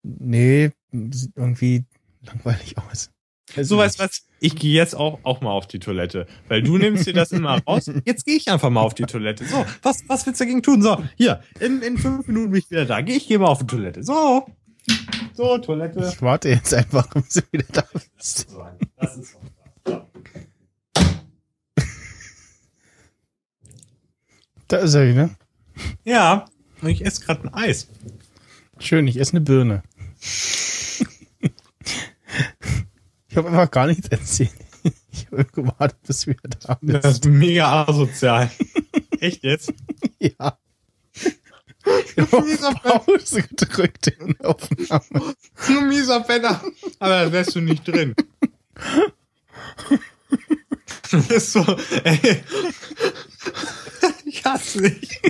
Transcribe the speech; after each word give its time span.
nee, 0.03 0.73
sieht 0.93 1.33
irgendwie 1.37 1.85
langweilig 2.23 2.77
aus. 2.79 3.11
Also 3.57 3.77
So 3.77 3.83
du 3.83 3.99
was, 3.99 4.27
ich 4.41 4.57
gehe 4.57 4.75
jetzt 4.75 4.97
auch, 4.97 5.21
auch 5.23 5.41
mal 5.41 5.53
auf 5.53 5.69
die 5.69 5.79
Toilette, 5.79 6.27
weil 6.49 6.63
du 6.63 6.77
nimmst 6.77 7.07
dir 7.07 7.13
das 7.13 7.31
immer 7.31 7.63
raus. 7.63 7.89
Jetzt 8.05 8.25
gehe 8.25 8.37
ich 8.37 8.49
einfach 8.49 8.71
mal 8.71 8.81
auf 8.81 8.95
die 8.95 9.05
Toilette. 9.05 9.45
So, 9.45 9.65
was, 9.83 10.03
was 10.09 10.27
willst 10.27 10.41
du 10.41 10.45
dagegen 10.45 10.63
tun? 10.63 10.83
So, 10.83 11.03
hier, 11.17 11.43
in, 11.61 11.81
in 11.83 11.97
fünf 11.97 12.27
Minuten 12.27 12.51
bin 12.51 12.59
ich 12.59 12.71
wieder 12.71 12.85
da. 12.85 13.01
Geh, 13.01 13.17
ich 13.17 13.29
gehe 13.29 13.39
mal 13.39 13.47
auf 13.47 13.61
die 13.61 13.67
Toilette. 13.67 14.03
So, 14.03 14.47
so, 15.35 15.59
Toilette. 15.59 16.11
Ich 16.13 16.21
warte 16.21 16.49
jetzt 16.49 16.75
einfach, 16.75 17.09
bis 17.15 17.29
du 17.29 17.41
wieder 17.53 17.67
da 17.73 17.85
bist. 17.93 18.49
Das 18.97 19.17
ist 19.17 19.33
so. 19.33 19.39
Da 24.69 24.79
ist 24.79 24.95
er 24.95 25.09
wieder. 25.09 25.31
Ja, 26.05 26.47
und 26.83 26.89
ich 26.89 27.05
esse 27.07 27.21
gerade 27.25 27.45
ein 27.45 27.55
Eis. 27.55 27.87
Schön, 28.79 29.07
ich 29.07 29.19
esse 29.21 29.33
eine 29.33 29.43
Birne. 29.43 29.83
ich 33.29 33.37
habe 33.37 33.49
einfach 33.49 33.71
gar 33.71 33.87
nichts 33.87 34.09
erzählt. 34.09 34.51
Ich 35.13 35.27
habe 35.31 35.45
gewartet, 35.47 36.03
bis 36.03 36.23
du 36.23 36.31
wieder 36.31 36.49
da 36.61 36.79
bist. 36.81 37.05
Das 37.05 37.13
ist 37.15 37.27
mega 37.27 37.85
asozial. 37.85 38.51
Echt 39.21 39.45
jetzt? 39.45 39.73
Ja. 40.19 40.59
Ich 41.15 42.15
Du 42.17 42.33
habe 42.33 42.47
mieser 42.47 42.75
Pause 42.75 43.43
gedrückt 43.43 44.09
in 44.09 44.35
der 44.41 44.49
Aufnahme. 44.49 45.35
Du 45.67 45.81
mieser 45.83 46.21
Penner. 46.21 46.61
Aber 46.99 47.25
da 47.25 47.33
wärst 47.33 47.55
du 47.55 47.61
nicht 47.61 47.87
drin. 47.87 48.15
Du 51.11 51.23
bist 51.23 51.53
so, 51.53 51.65
ey. 52.03 52.43
Ich 54.25 54.45
hasse 54.45 54.83
dich. 54.83 55.21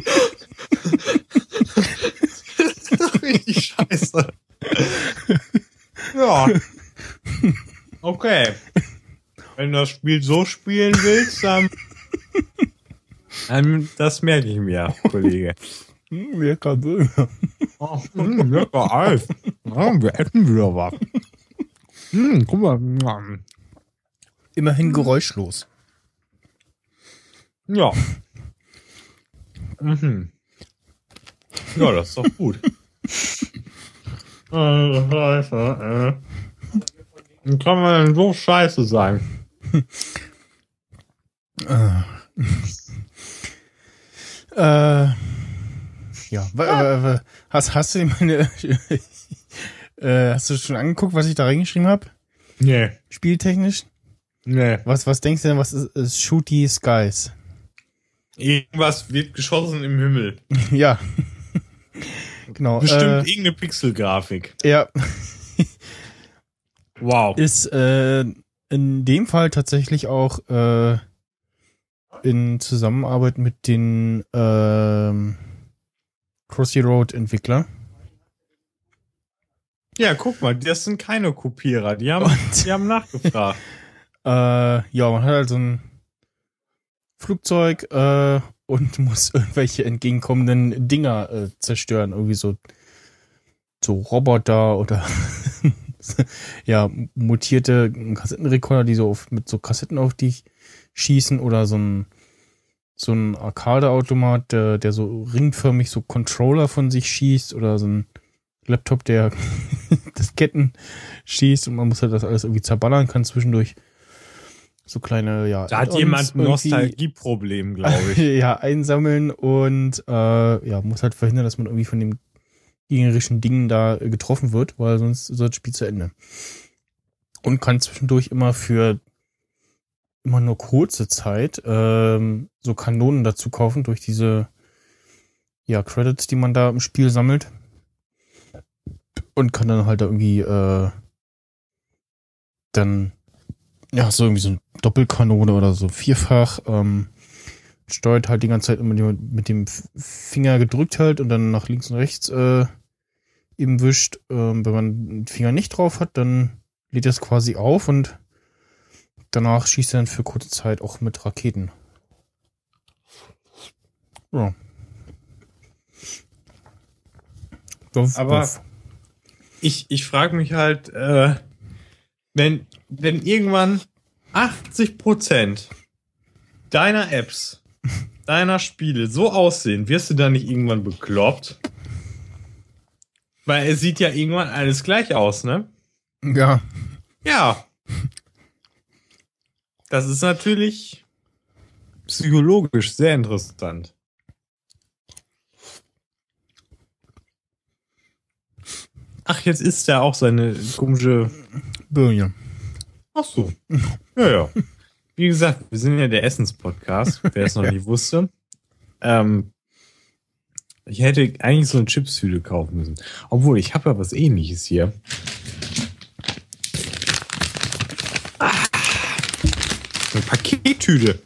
Das 2.56 2.76
ist 2.78 3.00
doch 3.00 3.22
richtig 3.22 3.74
scheiße. 3.76 4.32
Ja. 6.14 6.48
Okay. 8.00 8.54
Wenn 9.56 9.72
du 9.72 9.80
das 9.80 9.90
Spiel 9.90 10.22
so 10.22 10.44
spielen 10.46 10.94
willst, 11.02 11.44
dann, 11.44 11.68
dann 13.48 13.88
das 13.98 14.22
merke 14.22 14.48
ich 14.48 14.58
mir, 14.58 14.94
Kollege. 15.10 15.54
Hm, 16.08 16.40
lecker 16.40 16.76
Burger. 16.76 17.28
Oh, 17.78 18.00
lecker 18.14 18.94
Eis. 18.94 19.26
Ja, 19.64 20.00
wir 20.00 20.18
essen 20.18 20.48
wieder 20.48 20.74
was. 20.74 20.94
Mm, 22.12 22.42
guck 22.46 22.60
mal. 22.60 22.78
Immerhin 24.56 24.92
geräuschlos. 24.92 25.68
Ja. 27.68 27.92
Mhm. 29.80 30.32
Ja, 31.76 31.92
das 31.92 32.08
ist 32.08 32.16
doch 32.18 32.26
gut. 32.36 32.58
Scheiße, 34.50 36.18
äh. 37.46 37.56
Kann 37.58 37.80
man 37.80 38.06
denn 38.06 38.14
so 38.14 38.32
scheiße 38.32 38.84
sein? 38.84 39.20
Äh, 44.56 45.08
ja, 46.30 46.48
wa- 46.54 47.20
hast, 47.50 47.74
hast 47.74 47.94
du 47.94 48.04
meine, 48.06 48.50
äh, 49.96 50.32
hast 50.34 50.50
du 50.50 50.56
schon 50.56 50.76
angeguckt, 50.76 51.14
was 51.14 51.26
ich 51.26 51.34
da 51.34 51.44
reingeschrieben 51.44 51.88
habe? 51.88 52.06
Nee, 52.58 52.90
Spieltechnisch? 53.10 53.84
Nee. 54.46 54.78
Was, 54.84 55.06
was 55.06 55.20
denkst 55.20 55.42
du 55.42 55.48
denn, 55.48 55.58
was 55.58 55.72
ist, 55.74 55.94
ist 55.96 56.22
Shooty 56.22 56.66
Skies? 56.68 57.30
Irgendwas 58.36 59.12
wird 59.12 59.34
geschossen 59.34 59.84
im 59.84 59.98
Himmel. 59.98 60.36
ja. 60.70 60.98
genau. 62.54 62.80
Bestimmt 62.80 63.02
Äh, 63.02 63.18
irgendeine 63.30 63.52
Pixelgrafik. 63.52 64.54
ja, 64.64 64.88
Wow. 67.00 67.36
ist 67.36 67.66
äh, 67.72 68.24
in 68.70 69.04
dem 69.04 69.26
Fall 69.26 69.50
tatsächlich 69.50 70.06
auch 70.06 70.38
äh, 70.48 70.96
in 72.22 72.58
Zusammenarbeit 72.58 73.36
mit 73.36 73.66
den 73.66 74.24
ähm, 74.32 75.36
Crossy 76.48 76.80
Road 76.80 77.12
Entwickler. 77.12 77.66
Ja, 79.98 80.14
guck 80.14 80.42
mal, 80.42 80.54
das 80.54 80.84
sind 80.84 80.98
keine 80.98 81.32
Kopierer. 81.32 81.96
Die 81.96 82.12
haben, 82.12 82.30
die 82.64 82.72
haben 82.72 82.86
nachgefragt. 82.86 83.58
Äh, 84.26 84.82
ja, 84.90 85.10
man 85.10 85.22
hat 85.22 85.30
halt 85.30 85.48
so 85.48 85.56
ein 85.56 85.80
Flugzeug 87.18 87.86
äh, 87.92 88.40
und 88.66 88.98
muss 88.98 89.30
irgendwelche 89.32 89.84
entgegenkommenden 89.84 90.88
Dinger 90.88 91.30
äh, 91.30 91.48
zerstören. 91.60 92.10
Irgendwie 92.10 92.34
so, 92.34 92.56
so 93.84 93.94
Roboter 93.94 94.78
oder 94.78 95.06
ja, 96.64 96.90
mutierte 97.14 97.92
Kassettenrekorder, 98.14 98.82
die 98.82 98.96
so 98.96 99.08
auf, 99.08 99.30
mit 99.30 99.48
so 99.48 99.58
Kassetten 99.58 99.96
auf 99.96 100.12
dich 100.14 100.44
schießen 100.94 101.38
oder 101.38 101.66
so 101.66 101.78
ein 101.78 102.06
so 102.98 103.12
ein 103.12 103.36
Arcade-Automat, 103.36 104.52
der, 104.52 104.78
der 104.78 104.90
so 104.90 105.24
ringförmig 105.24 105.90
so 105.90 106.00
Controller 106.00 106.66
von 106.66 106.90
sich 106.90 107.10
schießt 107.10 107.52
oder 107.52 107.78
so 107.78 107.86
ein 107.86 108.06
Laptop, 108.66 109.04
der 109.04 109.32
Disketten 110.18 110.72
schießt 111.26 111.68
und 111.68 111.74
man 111.74 111.88
muss 111.88 112.00
halt 112.00 112.14
das 112.14 112.24
alles 112.24 112.44
irgendwie 112.44 112.62
zerballern 112.62 113.06
kann 113.06 113.22
zwischendurch. 113.22 113.74
So 114.88 115.00
kleine, 115.00 115.48
ja. 115.48 115.66
Da 115.66 115.80
hat 115.80 115.94
jemand 115.94 116.36
ein 116.36 116.44
Nostalgieproblem, 116.44 117.74
glaube 117.74 118.12
ich. 118.12 118.18
ja, 118.38 118.56
einsammeln 118.56 119.32
und 119.32 120.04
äh, 120.06 120.68
ja, 120.68 120.80
muss 120.82 121.02
halt 121.02 121.16
verhindern, 121.16 121.44
dass 121.44 121.58
man 121.58 121.66
irgendwie 121.66 121.84
von 121.84 121.98
dem 121.98 122.18
gegnerischen 122.88 123.40
Dingen 123.40 123.68
da 123.68 123.96
äh, 123.96 124.08
getroffen 124.08 124.52
wird, 124.52 124.78
weil 124.78 124.98
sonst 124.98 125.28
ist 125.28 125.40
das 125.40 125.56
Spiel 125.56 125.74
zu 125.74 125.86
Ende. 125.86 126.12
Und 127.42 127.60
kann 127.60 127.80
zwischendurch 127.80 128.28
immer 128.28 128.54
für 128.54 129.00
immer 130.22 130.40
nur 130.40 130.56
kurze 130.56 131.08
Zeit 131.08 131.62
ähm, 131.64 132.48
so 132.60 132.74
Kanonen 132.74 133.24
dazu 133.24 133.50
kaufen 133.50 133.82
durch 133.82 134.00
diese 134.00 134.48
ja, 135.64 135.82
Credits, 135.82 136.28
die 136.28 136.36
man 136.36 136.54
da 136.54 136.68
im 136.68 136.80
Spiel 136.80 137.10
sammelt. 137.10 137.50
Und 139.34 139.52
kann 139.52 139.68
dann 139.68 139.84
halt 139.84 140.00
da 140.00 140.06
irgendwie 140.06 140.40
äh, 140.40 140.90
dann 142.72 143.12
ja, 143.92 144.10
so 144.10 144.24
irgendwie 144.24 144.40
so 144.42 144.48
eine 144.50 144.58
Doppelkanone 144.82 145.52
oder 145.52 145.72
so 145.74 145.88
vierfach, 145.88 146.60
ähm, 146.66 147.08
steuert 147.86 148.28
halt 148.28 148.42
die 148.42 148.48
ganze 148.48 148.68
Zeit 148.68 148.80
immer 148.80 148.94
mit 149.12 149.48
dem 149.48 149.66
Finger 149.96 150.58
gedrückt 150.58 150.98
halt 150.98 151.20
und 151.20 151.28
dann 151.28 151.50
nach 151.50 151.68
links 151.68 151.90
und 151.90 151.96
rechts 151.96 152.28
äh, 152.28 152.66
eben 153.56 153.80
wischt. 153.80 154.18
Ähm, 154.28 154.64
wenn 154.66 154.72
man 154.72 155.08
den 155.08 155.26
Finger 155.26 155.52
nicht 155.52 155.70
drauf 155.70 156.00
hat, 156.00 156.16
dann 156.16 156.60
lädt 156.90 157.06
das 157.06 157.20
quasi 157.20 157.56
auf 157.56 157.88
und 157.88 158.18
danach 159.30 159.66
schießt 159.66 159.94
er 159.94 159.98
dann 159.98 160.06
für 160.06 160.22
kurze 160.24 160.48
Zeit 160.50 160.80
auch 160.80 161.00
mit 161.00 161.24
Raketen. 161.24 161.70
Ja. 164.32 164.52
Duff, 167.92 168.18
Aber- 168.18 168.40
duff. 168.40 168.60
ich, 169.60 169.86
ich 169.90 170.06
frage 170.06 170.36
mich 170.36 170.52
halt, 170.52 170.88
äh, 170.90 171.36
wenn, 172.34 172.66
wenn 172.88 173.22
irgendwann 173.22 173.80
80 174.32 174.98
Prozent 174.98 175.68
deiner 176.70 177.12
Apps, 177.12 177.62
deiner 178.26 178.58
Spiele 178.58 179.06
so 179.06 179.32
aussehen, 179.32 179.88
wirst 179.88 180.10
du 180.10 180.14
da 180.14 180.30
nicht 180.30 180.48
irgendwann 180.48 180.84
bekloppt? 180.84 181.58
Weil 183.44 183.68
es 183.68 183.80
sieht 183.80 184.00
ja 184.00 184.10
irgendwann 184.10 184.48
alles 184.48 184.82
gleich 184.82 185.14
aus, 185.14 185.44
ne? 185.44 185.68
ja, 186.22 186.60
Ja. 187.24 187.64
Das 189.88 190.08
ist 190.08 190.22
natürlich 190.22 191.04
psychologisch 192.06 192.94
sehr 192.94 193.14
interessant. 193.14 193.94
Ach, 199.24 199.40
jetzt 199.42 199.60
isst 199.60 199.88
er 199.88 200.02
auch 200.02 200.14
seine 200.14 200.54
komische 200.76 201.30
Birne. 201.90 202.32
Ach 203.18 203.24
so. 203.24 203.50
Ja, 204.14 204.30
ja. 204.30 204.48
Wie 205.16 205.28
gesagt, 205.28 205.64
wir 205.70 205.78
sind 205.78 205.98
ja 205.98 206.06
der 206.06 206.22
Essenspodcast, 206.22 207.22
wer 207.32 207.46
es 207.46 207.54
noch 207.54 207.62
nicht 207.62 207.86
wusste. 207.86 208.28
Ähm, 209.00 209.52
ich 210.84 211.00
hätte 211.00 211.32
eigentlich 211.38 211.68
so 211.68 211.78
eine 211.78 211.86
Chipstüte 211.86 212.42
kaufen 212.42 212.76
müssen. 212.76 212.96
Obwohl, 213.30 213.58
ich 213.58 213.74
habe 213.74 213.88
ja 213.88 213.98
was 213.98 214.12
ähnliches 214.12 214.66
hier. 214.66 214.92
Ah, 218.38 218.52
eine 220.12 220.22
Pakettüte. 220.22 221.22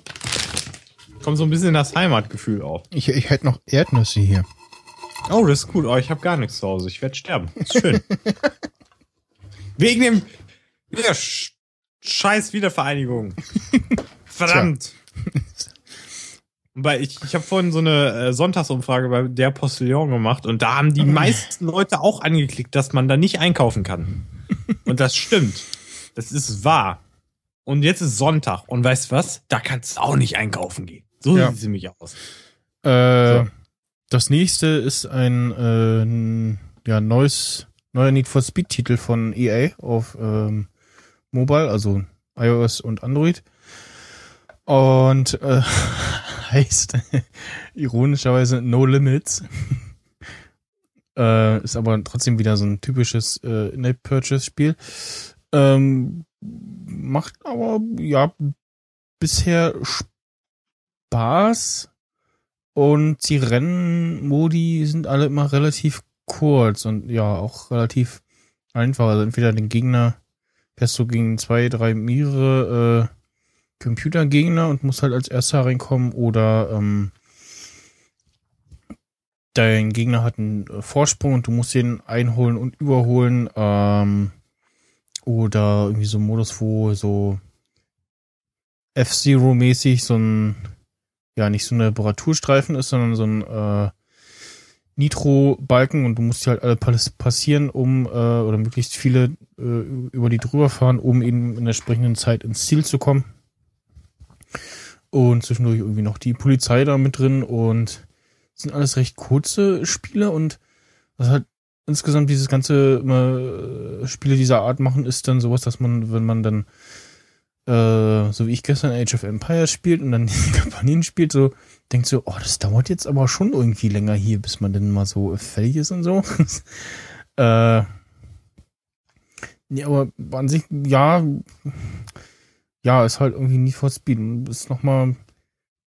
Kommt 1.24 1.38
so 1.38 1.44
ein 1.44 1.50
bisschen 1.50 1.74
das 1.74 1.96
Heimatgefühl 1.96 2.62
auf. 2.62 2.84
Ich, 2.94 3.08
ich 3.08 3.30
hätte 3.30 3.46
noch 3.46 3.60
Erdnüsse 3.66 4.20
hier. 4.20 4.44
Oh, 5.28 5.44
das 5.44 5.64
ist 5.64 5.66
gut. 5.66 5.86
Oh, 5.86 5.96
ich 5.96 6.08
habe 6.08 6.20
gar 6.20 6.36
nichts 6.36 6.58
zu 6.58 6.68
Hause. 6.68 6.88
Ich 6.88 7.02
werde 7.02 7.16
sterben. 7.16 7.48
Ist 7.56 7.72
schön. 7.80 8.00
Wegen 9.76 10.02
dem 10.02 10.22
ja, 10.92 11.14
Scheiß 12.00 12.52
Wiedervereinigung. 12.52 13.34
Verdammt. 14.24 14.92
Weil 16.74 17.02
ich, 17.02 17.18
ich 17.24 17.34
habe 17.34 17.44
vorhin 17.44 17.72
so 17.72 17.78
eine 17.80 18.28
äh, 18.28 18.32
Sonntagsumfrage 18.32 19.08
bei 19.08 19.22
der 19.24 19.50
Postillon 19.50 20.08
gemacht 20.10 20.46
und 20.46 20.62
da 20.62 20.76
haben 20.76 20.94
die 20.94 21.04
meisten 21.04 21.66
Leute 21.66 22.00
auch 22.00 22.20
angeklickt, 22.22 22.74
dass 22.74 22.92
man 22.92 23.08
da 23.08 23.16
nicht 23.16 23.38
einkaufen 23.40 23.82
kann. 23.82 24.24
Und 24.84 24.98
das 25.00 25.16
stimmt. 25.16 25.62
Das 26.16 26.32
ist 26.32 26.64
wahr. 26.64 27.00
Und 27.64 27.82
jetzt 27.84 28.00
ist 28.00 28.18
Sonntag 28.18 28.64
und 28.66 28.82
weißt 28.82 29.12
was? 29.12 29.42
Da 29.48 29.60
kannst 29.60 29.96
du 29.96 30.00
auch 30.00 30.16
nicht 30.16 30.36
einkaufen 30.36 30.86
gehen. 30.86 31.04
So 31.20 31.36
Ja. 31.38 31.48
sieht 31.48 31.58
es 31.58 31.62
nämlich 31.62 31.88
aus. 32.00 32.14
Äh, 32.82 33.38
So. 33.44 33.48
Das 34.08 34.28
nächste 34.30 34.66
ist 34.66 35.06
ein, 35.06 36.58
äh, 36.86 36.90
ja, 36.90 37.00
neues, 37.00 37.68
neuer 37.92 38.10
Need 38.10 38.26
for 38.26 38.42
Speed 38.42 38.68
Titel 38.70 38.96
von 38.96 39.32
EA 39.36 39.70
auf 39.78 40.16
ähm, 40.20 40.66
Mobile, 41.32 41.70
also 41.70 42.02
iOS 42.36 42.80
und 42.80 43.02
Android. 43.02 43.42
Und 44.64 45.40
äh, 45.42 45.62
heißt 46.50 46.98
ironischerweise 47.74 48.60
No 48.62 48.86
Limits. 48.86 49.44
äh, 51.18 51.62
ist 51.62 51.76
aber 51.76 52.02
trotzdem 52.04 52.38
wieder 52.38 52.56
so 52.56 52.64
ein 52.64 52.80
typisches 52.80 53.38
äh, 53.44 53.68
In-App-Purchase-Spiel. 53.74 54.76
Ähm, 55.52 56.24
macht 56.40 57.34
aber 57.44 57.80
ja 57.98 58.32
bisher 59.18 59.74
Spaß. 61.10 61.90
Und 62.72 63.28
die 63.28 63.36
Rennmodi 63.36 64.86
sind 64.86 65.06
alle 65.06 65.26
immer 65.26 65.52
relativ 65.52 66.02
kurz 66.24 66.84
und 66.84 67.10
ja, 67.10 67.34
auch 67.34 67.70
relativ 67.72 68.22
einfach. 68.72 69.08
Also 69.08 69.22
entweder 69.22 69.52
den 69.52 69.68
Gegner 69.68 70.16
fährst 70.80 70.98
du 70.98 71.06
gegen 71.06 71.36
zwei, 71.36 71.68
drei 71.68 71.92
mehrere 71.92 73.10
äh, 73.10 73.84
Computergegner 73.84 74.68
und 74.68 74.82
musst 74.82 75.02
halt 75.02 75.12
als 75.12 75.28
erster 75.28 75.66
reinkommen 75.66 76.12
oder 76.12 76.70
ähm, 76.72 77.12
dein 79.52 79.92
Gegner 79.92 80.22
hat 80.22 80.38
einen 80.38 80.66
äh, 80.68 80.80
Vorsprung 80.80 81.34
und 81.34 81.46
du 81.46 81.50
musst 81.50 81.74
den 81.74 82.00
einholen 82.06 82.56
und 82.56 82.80
überholen. 82.80 83.50
Ähm, 83.54 84.30
oder 85.26 85.84
irgendwie 85.84 86.06
so 86.06 86.16
ein 86.16 86.24
Modus, 86.24 86.62
wo 86.62 86.94
so 86.94 87.38
F-Zero-mäßig 88.94 90.02
so 90.02 90.16
ein 90.16 90.56
ja 91.36 91.50
nicht 91.50 91.66
so 91.66 91.74
ein 91.74 91.82
Reparaturstreifen 91.82 92.74
ist, 92.74 92.88
sondern 92.88 93.16
so 93.16 93.24
ein 93.24 93.42
äh, 93.42 93.90
Nitro-Balken 95.00 96.04
und 96.04 96.16
du 96.16 96.22
musst 96.22 96.44
die 96.44 96.50
halt 96.50 96.62
alle 96.62 96.76
pas- 96.76 97.10
passieren, 97.10 97.70
um, 97.70 98.06
äh, 98.06 98.08
oder 98.08 98.58
möglichst 98.58 98.96
viele 98.96 99.36
äh, 99.58 99.62
über 100.12 100.28
die 100.28 100.36
drüber 100.36 100.68
fahren, 100.68 100.98
um 100.98 101.22
eben 101.22 101.56
in 101.56 101.64
der 101.64 101.74
entsprechenden 101.74 102.14
Zeit 102.14 102.44
ins 102.44 102.66
Ziel 102.66 102.84
zu 102.84 102.98
kommen. 102.98 103.24
Und 105.10 105.44
zwischendurch 105.44 105.78
irgendwie 105.78 106.02
noch 106.02 106.18
die 106.18 106.34
Polizei 106.34 106.84
da 106.84 106.98
mit 106.98 107.18
drin 107.18 107.42
und 107.42 108.06
sind 108.54 108.74
alles 108.74 108.96
recht 108.96 109.16
kurze 109.16 109.84
Spiele 109.86 110.30
und 110.30 110.60
was 111.16 111.28
halt 111.28 111.46
insgesamt 111.86 112.30
dieses 112.30 112.48
ganze 112.48 113.00
immer, 113.02 114.02
äh, 114.02 114.06
Spiele 114.06 114.36
dieser 114.36 114.60
Art 114.60 114.78
machen, 114.80 115.06
ist 115.06 115.26
dann 115.26 115.40
sowas, 115.40 115.62
dass 115.62 115.80
man, 115.80 116.12
wenn 116.12 116.24
man 116.24 116.42
dann 116.42 116.66
äh, 117.66 118.32
so 118.32 118.46
wie 118.46 118.52
ich 118.52 118.62
gestern 118.62 118.92
Age 118.92 119.14
of 119.14 119.22
Empires 119.22 119.70
spielt 119.70 120.00
und 120.00 120.12
dann 120.12 120.26
die 120.46 120.52
Kampagnen 120.52 121.02
spielt, 121.02 121.32
so 121.32 121.52
denkt 121.92 122.06
so, 122.06 122.22
oh, 122.24 122.36
das 122.38 122.58
dauert 122.58 122.88
jetzt 122.88 123.06
aber 123.06 123.28
schon 123.28 123.52
irgendwie 123.52 123.88
länger 123.88 124.14
hier, 124.14 124.40
bis 124.40 124.60
man 124.60 124.72
denn 124.72 124.90
mal 124.90 125.06
so 125.06 125.36
fertig 125.36 125.76
ist 125.76 125.90
und 125.90 126.02
so. 126.02 126.22
äh, 127.36 127.82
ja, 129.72 129.86
aber 129.86 130.08
an 130.32 130.48
sich, 130.48 130.64
ja, 130.70 131.24
ja, 132.82 133.04
ist 133.04 133.20
halt 133.20 133.34
irgendwie 133.34 133.58
nie 133.58 133.72
for 133.72 133.90
Speed. 133.90 134.48
Ist 134.48 134.70
nochmal 134.70 135.08
ein 135.08 135.16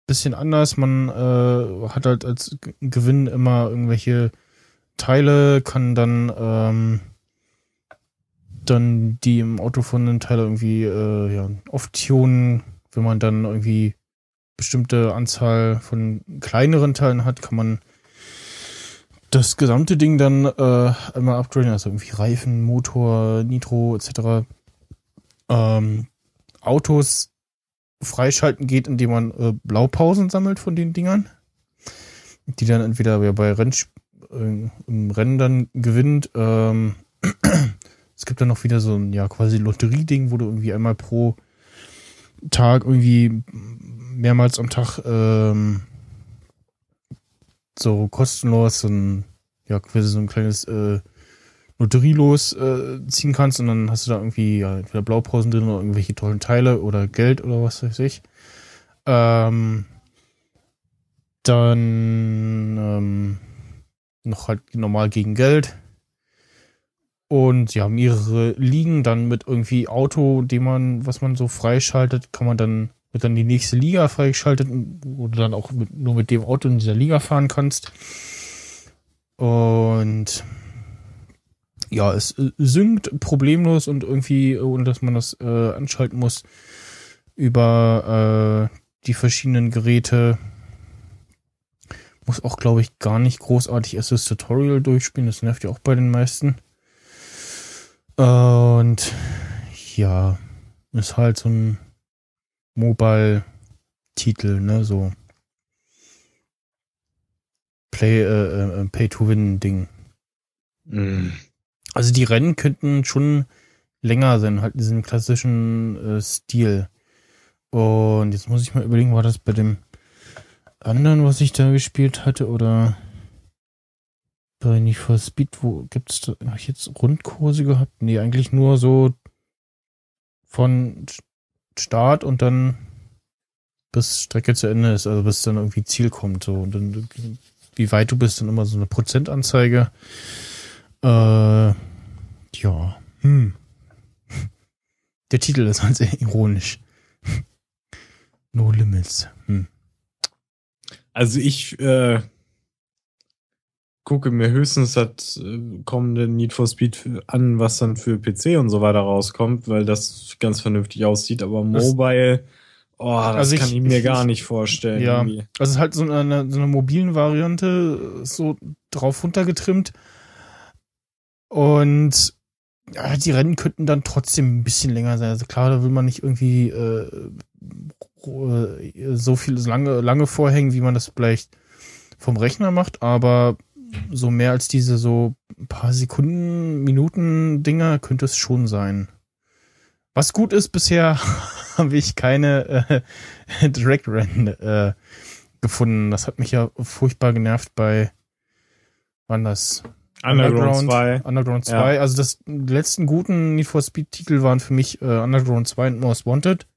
bisschen 0.08 0.34
anders. 0.34 0.78
Man 0.78 1.10
äh, 1.10 1.90
hat 1.90 2.06
halt 2.06 2.26
als 2.26 2.58
Gewinn 2.80 3.28
immer 3.28 3.70
irgendwelche 3.70 4.32
Teile, 4.98 5.62
kann 5.62 5.96
dann 5.96 6.32
ähm, 6.38 7.00
dann 8.66 9.20
die 9.24 9.40
im 9.40 9.60
Auto 9.60 9.82
fundenen 9.82 10.20
Teile 10.20 10.44
irgendwie 10.44 10.84
äh, 10.84 11.36
ja, 11.36 11.50
Optionen, 11.70 12.64
wenn 12.92 13.04
man 13.04 13.20
dann 13.20 13.46
irgendwie 13.46 13.96
bestimmte 14.58 15.14
Anzahl 15.14 15.80
von 15.80 16.22
kleineren 16.40 16.94
Teilen 16.94 17.26
hat, 17.26 17.42
kann 17.42 17.56
man 17.56 17.80
das 19.32 19.58
gesamte 19.58 19.98
Ding 19.98 20.18
dann 20.18 20.46
äh, 20.46 20.94
einmal 21.16 21.40
upgraden, 21.40 21.72
also 21.72 21.90
irgendwie 21.90 22.12
Reifen, 22.12 22.62
Motor, 22.62 23.44
Nitro 23.44 23.96
etc. 23.96 24.46
Ähm, 25.50 26.08
Autos 26.60 27.32
freischalten 28.04 28.68
geht, 28.68 28.88
indem 28.88 29.12
man 29.12 29.32
äh, 29.32 29.54
Blaupausen 29.64 30.30
sammelt 30.30 30.60
von 30.60 30.76
den 30.76 30.94
Dingern, 30.94 31.30
die 32.46 32.66
dann 32.66 32.82
entweder 32.82 33.20
bei 33.34 33.54
Renn, 33.54 33.72
äh, 34.32 34.70
im 34.88 35.12
Rennen 35.12 35.38
dann 35.38 35.70
gewinnt. 35.74 36.30
Ähm, 36.36 36.96
es 38.22 38.26
gibt 38.28 38.40
dann 38.40 38.50
noch 38.50 38.64
wieder 38.64 38.80
so 38.80 38.94
ein 38.96 39.14
ja 39.14 39.28
quasi 39.28 39.58
Lotterieding, 39.58 40.30
wo 40.30 40.38
du 40.38 40.46
irgendwie 40.46 40.74
einmal 40.74 40.94
pro 40.94 41.36
Tag 42.52 42.84
irgendwie 42.86 43.42
mehrmals 43.52 44.60
am 44.60 44.70
Tag 44.70 45.00
ähm, 45.04 45.82
so 47.80 48.08
kostenlos 48.10 48.82
so 48.82 48.90
ein 48.90 49.24
ja 49.68 49.80
quasi 49.80 50.10
so 50.10 50.20
ein 50.20 50.28
kleines 50.28 50.66
äh, 50.66 51.00
Lotterielos 51.80 52.54
äh, 52.54 53.00
ziehen 53.08 53.34
kannst 53.34 53.60
und 53.60 53.66
dann 53.66 53.90
hast 53.90 54.06
du 54.06 54.12
da 54.12 54.18
irgendwie 54.18 54.60
ja, 54.60 54.78
entweder 54.78 55.02
Blaupausen 55.02 55.50
drin 55.50 55.64
oder 55.64 55.80
irgendwelche 55.80 56.14
tollen 56.14 56.40
Teile 56.40 56.80
oder 56.82 57.08
Geld 57.08 57.44
oder 57.44 57.64
was 57.64 57.82
weiß 57.82 57.98
ich. 57.98 58.22
Ähm, 59.08 59.86
dann 61.42 62.78
ähm, 62.78 63.38
noch 64.24 64.48
halt 64.48 64.76
normal 64.76 65.10
gegen 65.10 65.34
Geld. 65.34 65.76
Und 67.32 67.74
ja, 67.76 67.88
mehrere 67.88 68.52
Ligen 68.58 69.04
dann 69.04 69.30
mit 69.30 69.46
irgendwie 69.48 69.88
Auto, 69.88 70.42
dem 70.42 70.66
man, 70.66 71.06
was 71.06 71.22
man 71.22 71.38
so 71.38 71.48
freischaltet, 71.48 72.34
kann 72.34 72.46
man 72.46 72.58
dann, 72.58 72.90
wird 73.14 73.24
dann 73.24 73.36
die 73.36 73.46
nächste 73.46 73.78
Liga 73.78 74.10
freigeschaltet, 74.10 74.68
wo 74.70 75.30
du 75.30 75.40
dann 75.40 75.54
auch 75.54 75.72
mit, 75.72 75.98
nur 75.98 76.16
mit 76.16 76.30
dem 76.30 76.44
Auto 76.44 76.68
in 76.68 76.80
dieser 76.80 76.94
Liga 76.94 77.22
fahren 77.22 77.48
kannst. 77.48 77.94
Und 79.38 80.44
ja, 81.90 82.12
es 82.12 82.38
äh, 82.38 82.52
synkt 82.58 83.18
problemlos 83.22 83.88
und 83.88 84.04
irgendwie, 84.04 84.60
ohne 84.60 84.84
dass 84.84 85.02
man 85.02 85.14
das 85.14 85.38
äh, 85.40 85.46
anschalten 85.46 86.20
muss, 86.20 86.44
über 87.38 88.70
äh, 88.70 88.78
die 89.08 89.14
verschiedenen 89.14 89.72
Geräte. 89.72 90.38
Muss 92.26 92.44
auch, 92.44 92.58
glaube 92.58 92.82
ich, 92.82 93.00
gar 93.00 93.20
nicht 93.20 93.40
großartig 93.40 93.96
erst 93.96 94.12
das 94.12 94.26
Tutorial 94.26 94.82
durchspielen. 94.82 95.28
Das 95.28 95.44
nervt 95.44 95.64
ja 95.64 95.70
auch 95.70 95.80
bei 95.80 95.96
den 95.96 96.12
meisten. 96.12 96.58
Und 98.22 99.16
ja, 99.96 100.38
ist 100.92 101.18
halt 101.18 101.38
so 101.38 101.50
ein 101.50 101.80
Mobile-Titel, 102.76 104.60
ne, 104.60 104.84
so 104.84 105.12
Play, 107.90 108.22
äh, 108.22 108.82
äh, 108.82 108.86
Pay-to-Win-Ding. 108.90 109.88
Mhm. 110.84 111.34
Also 111.96 112.14
die 112.14 112.24
Rennen 112.24 112.56
könnten 112.56 113.06
schon 113.06 113.46
länger 114.04 114.40
sein, 114.40 114.62
halt 114.62 114.76
in 114.76 114.82
diesem 114.82 115.02
klassischen 115.02 116.18
äh, 116.18 116.22
Stil. 116.22 116.90
Und 117.72 118.34
jetzt 118.34 118.50
muss 118.50 118.62
ich 118.62 118.76
mal 118.76 118.84
überlegen, 118.84 119.16
war 119.16 119.24
das 119.24 119.40
bei 119.40 119.54
dem 119.54 119.78
anderen, 120.80 121.26
was 121.26 121.42
ich 121.42 121.54
da 121.54 121.72
gespielt 121.72 122.24
hatte, 122.24 122.48
oder 122.48 122.96
bei 124.62 124.80
Need 124.80 124.96
for 124.96 125.18
Speed, 125.18 125.62
wo 125.62 125.86
gibt's 125.90 126.22
da, 126.22 126.36
hab 126.46 126.56
ich 126.56 126.68
jetzt 126.68 126.90
Rundkurse 127.02 127.66
gehabt? 127.66 128.02
Nee, 128.02 128.20
eigentlich 128.20 128.54
nur 128.54 128.78
so 128.78 129.14
von 130.46 131.06
Start 131.78 132.24
und 132.24 132.42
dann 132.42 132.78
bis 133.92 134.22
Strecke 134.22 134.56
zu 134.56 134.68
Ende 134.68 134.94
ist, 134.94 135.08
also 135.08 135.24
bis 135.24 135.42
dann 135.42 135.58
irgendwie 135.58 135.84
Ziel 135.84 136.10
kommt, 136.10 136.44
so. 136.44 136.54
Und 136.54 136.76
dann, 136.76 137.10
wie 137.76 137.92
weit 137.92 138.12
du 138.12 138.18
bist, 138.18 138.40
dann 138.40 138.48
immer 138.48 138.66
so 138.66 138.78
eine 138.78 138.86
Prozentanzeige. 138.86 139.92
Äh, 141.04 141.08
ja. 141.08 143.02
Hm. 143.22 143.56
Der 145.32 145.40
Titel 145.40 145.68
ist 145.68 145.84
halt 145.84 145.98
sehr 145.98 146.22
ironisch. 146.22 146.80
No 148.54 148.70
Limits. 148.70 149.30
Hm. 149.46 149.70
Also 151.14 151.40
ich 151.40 151.80
äh, 151.80 152.22
gucke 154.04 154.32
mir 154.32 154.50
höchstens 154.50 154.94
das 154.94 155.38
äh, 155.38 155.60
kommende 155.86 156.28
Need 156.28 156.54
for 156.54 156.68
Speed 156.68 157.22
an, 157.28 157.60
was 157.60 157.78
dann 157.78 157.96
für 157.98 158.18
PC 158.20 158.58
und 158.58 158.70
so 158.70 158.82
weiter 158.82 159.00
rauskommt, 159.02 159.68
weil 159.68 159.86
das 159.86 160.36
ganz 160.40 160.60
vernünftig 160.62 161.06
aussieht, 161.06 161.44
aber 161.44 161.64
Mobile, 161.64 162.44
oh, 162.98 163.16
das 163.16 163.36
Also 163.36 163.56
ich- 163.56 163.62
kann 163.62 163.70
ich 163.70 163.82
mir 163.82 163.98
ich- 164.00 164.04
gar 164.04 164.26
nicht 164.26 164.44
vorstellen. 164.44 165.02
Ja, 165.02 165.18
irgendwie. 165.20 165.44
also 165.60 165.70
es 165.70 165.76
ist 165.76 165.80
halt 165.80 165.94
so 165.94 166.04
eine, 166.04 166.50
so 166.50 166.58
eine 166.58 166.68
mobilen 166.68 167.14
Variante, 167.16 168.22
so 168.26 168.56
drauf 168.90 169.24
runtergetrimmt. 169.24 169.94
Und 171.50 172.34
ja, 172.94 173.16
die 173.16 173.32
Rennen 173.32 173.56
könnten 173.56 173.86
dann 173.86 174.04
trotzdem 174.04 174.60
ein 174.60 174.64
bisschen 174.64 174.92
länger 174.94 175.18
sein. 175.18 175.30
Also 175.30 175.46
klar, 175.46 175.70
da 175.70 175.84
will 175.84 175.90
man 175.90 176.06
nicht 176.06 176.24
irgendwie 176.24 176.70
äh, 176.70 177.30
äh, 178.26 179.16
so 179.16 179.36
viel 179.36 179.56
lange, 179.60 180.02
lange 180.02 180.28
vorhängen, 180.28 180.74
wie 180.74 180.82
man 180.82 180.94
das 180.94 181.12
vielleicht 181.16 181.56
vom 182.18 182.38
Rechner 182.38 182.72
macht, 182.72 183.02
aber 183.02 183.58
so 184.12 184.32
mehr 184.32 184.52
als 184.52 184.68
diese 184.68 184.98
so 184.98 185.36
ein 185.58 185.68
paar 185.68 185.94
Sekunden, 185.94 186.84
Minuten 186.84 187.64
Dinger 187.64 188.00
könnte 188.00 188.26
es 188.26 188.38
schon 188.38 188.68
sein. 188.68 189.08
Was 190.14 190.34
gut 190.34 190.54
ist, 190.54 190.70
bisher 190.70 191.20
habe 191.78 191.96
ich 191.96 192.16
keine 192.16 193.04
äh, 193.60 193.70
Direct 193.70 194.08
Run 194.08 194.48
äh, 194.48 194.94
gefunden. 195.62 196.12
Das 196.12 196.28
hat 196.28 196.40
mich 196.40 196.52
ja 196.52 196.72
furchtbar 196.78 197.34
genervt 197.34 197.74
bei 197.76 198.12
wann 199.32 199.44
das? 199.46 199.84
Underground 200.24 200.86
2. 200.86 201.22
Underground 201.24 201.66
2. 201.66 202.00
Also 202.00 202.18
das 202.18 202.38
die 202.46 202.74
letzten 202.74 203.08
guten 203.08 203.56
Need 203.56 203.66
for 203.66 203.82
Speed 203.82 204.12
Titel 204.12 204.44
waren 204.44 204.60
für 204.60 204.74
mich 204.74 205.02
äh, 205.02 205.06
Underground 205.06 205.68
2 205.68 205.88
und 205.88 206.00
Most 206.00 206.28
Wanted. 206.28 206.68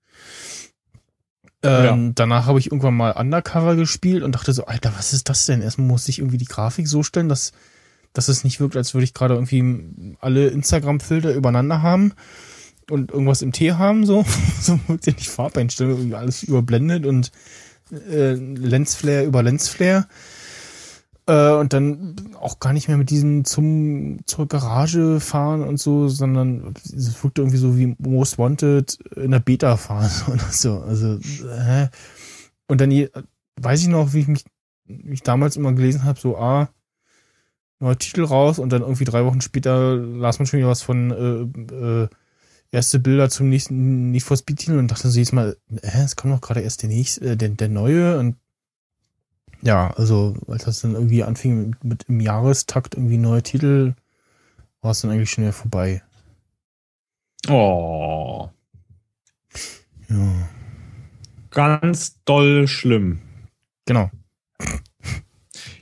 Ähm, 1.65 2.15
Danach 2.15 2.47
habe 2.47 2.59
ich 2.59 2.67
irgendwann 2.67 2.97
mal 2.97 3.13
Undercover 3.13 3.75
gespielt 3.77 4.23
und 4.23 4.33
dachte 4.33 4.53
so, 4.53 4.67
Alter, 4.67 4.93
was 4.97 5.13
ist 5.13 5.29
das 5.29 5.47
denn? 5.47 5.63
Erstmal 5.63 5.89
muss 5.89 6.09
ich 6.09 6.19
irgendwie 6.19 6.37
die 6.37 6.45
Grafik 6.45 6.87
so 6.87 7.03
stellen, 7.03 7.29
dass, 7.29 7.53
dass 8.13 8.29
es 8.29 8.45
nicht 8.45 8.61
wirkt, 8.61 8.77
als 8.77 8.95
würde 8.95 9.05
ich 9.05 9.15
gerade 9.15 9.35
irgendwie 9.35 10.17
alle 10.21 10.49
Instagram-Filter 10.49 11.33
übereinander 11.33 11.83
haben 11.83 12.13
und 12.91 13.11
irgendwas 13.11 13.43
im 13.43 13.53
Tee 13.53 13.73
haben, 13.73 14.05
so. 14.05 14.25
so 14.61 14.79
wirkt 14.87 15.07
ja 15.07 15.15
nicht 15.15 15.31
Farbeinstellung, 15.31 15.99
irgendwie 15.99 16.17
alles 16.17 16.43
überblendet 16.43 17.07
und 17.07 17.33
äh, 18.11 18.35
Lensflare 18.35 19.25
über 19.25 19.43
Lensflare. 19.43 20.07
Äh, 21.27 21.53
und 21.53 21.73
dann 21.73 22.17
auch 22.39 22.61
gar 22.61 22.73
nicht 22.75 22.89
mehr 22.89 22.99
mit 22.99 23.09
diesem 23.09 23.45
zum 23.45 24.19
zur 24.27 24.47
Garage 24.47 25.21
fahren 25.21 25.63
und 25.63 25.79
so, 25.79 26.09
sondern 26.09 26.75
es 26.85 27.23
wirkte 27.23 27.41
irgendwie 27.41 27.57
so 27.59 27.79
wie 27.79 27.97
Most 27.99 28.39
Wanted 28.39 28.99
in 29.17 29.31
der 29.31 29.41
Beta-Phase 29.41 30.27
oder 30.33 30.51
so. 30.51 30.81
Also, 30.81 31.19
hä? 31.19 31.89
Und 32.69 32.81
dann 32.81 32.91
weiß 33.61 33.83
ich 33.83 33.89
noch, 33.89 34.13
wie 34.13 34.21
ich 34.21 34.29
mich, 34.29 34.45
wie 34.87 35.15
ich 35.15 35.23
damals 35.23 35.57
immer 35.57 35.73
gelesen 35.73 36.05
habe, 36.05 36.21
so, 36.21 36.37
ah, 36.37 36.69
neuer 37.81 37.99
Titel 37.99 38.25
raus 38.25 38.59
und 38.59 38.71
dann 38.71 38.83
irgendwie 38.83 39.05
drei 39.05 39.25
Wochen 39.25 39.41
später 39.41 39.97
las 39.97 40.39
man 40.39 40.47
schon 40.47 40.59
wieder 40.59 40.69
was 40.69 40.83
von 40.83 41.11
äh, 41.11 41.75
äh, 41.75 42.09
erste 42.71 42.99
Bilder 42.99 43.31
zum 43.31 43.49
nächsten 43.49 44.11
Need 44.11 44.23
for 44.23 44.37
Speed 44.37 44.59
Titel 44.59 44.79
und 44.79 44.91
dachte 44.91 45.09
so 45.09 45.17
jedes 45.17 45.33
Mal, 45.33 45.57
äh, 45.83 46.05
es 46.05 46.17
kommt 46.17 46.35
doch 46.35 46.41
gerade 46.41 46.61
erst 46.61 46.83
der 46.83 46.89
nächste, 46.89 47.31
äh, 47.31 47.37
der, 47.37 47.51
der 47.51 47.69
neue 47.69 48.19
und 48.19 48.37
Ja, 49.65 49.91
also 49.97 50.37
als 50.47 50.65
das 50.65 50.83
dann 50.83 50.93
irgendwie 50.95 51.25
anfing 51.25 51.71
mit, 51.71 51.85
mit 51.85 52.05
im 52.09 52.21
Jahrestakt 52.21 52.95
irgendwie 52.95 53.17
neue 53.17 53.43
Titel, 53.43 53.95
war 54.83 54.91
es 54.91 55.01
dann 55.01 55.11
eigentlich 55.11 55.31
schon 55.31 55.45
wieder 55.45 55.55
vorbei. 55.55 56.03
Oh, 57.49 58.49
Ja. 60.09 60.49
ganz 61.51 62.23
doll 62.25 62.69
schlimm. 62.69 63.21
Genau. 63.87 64.11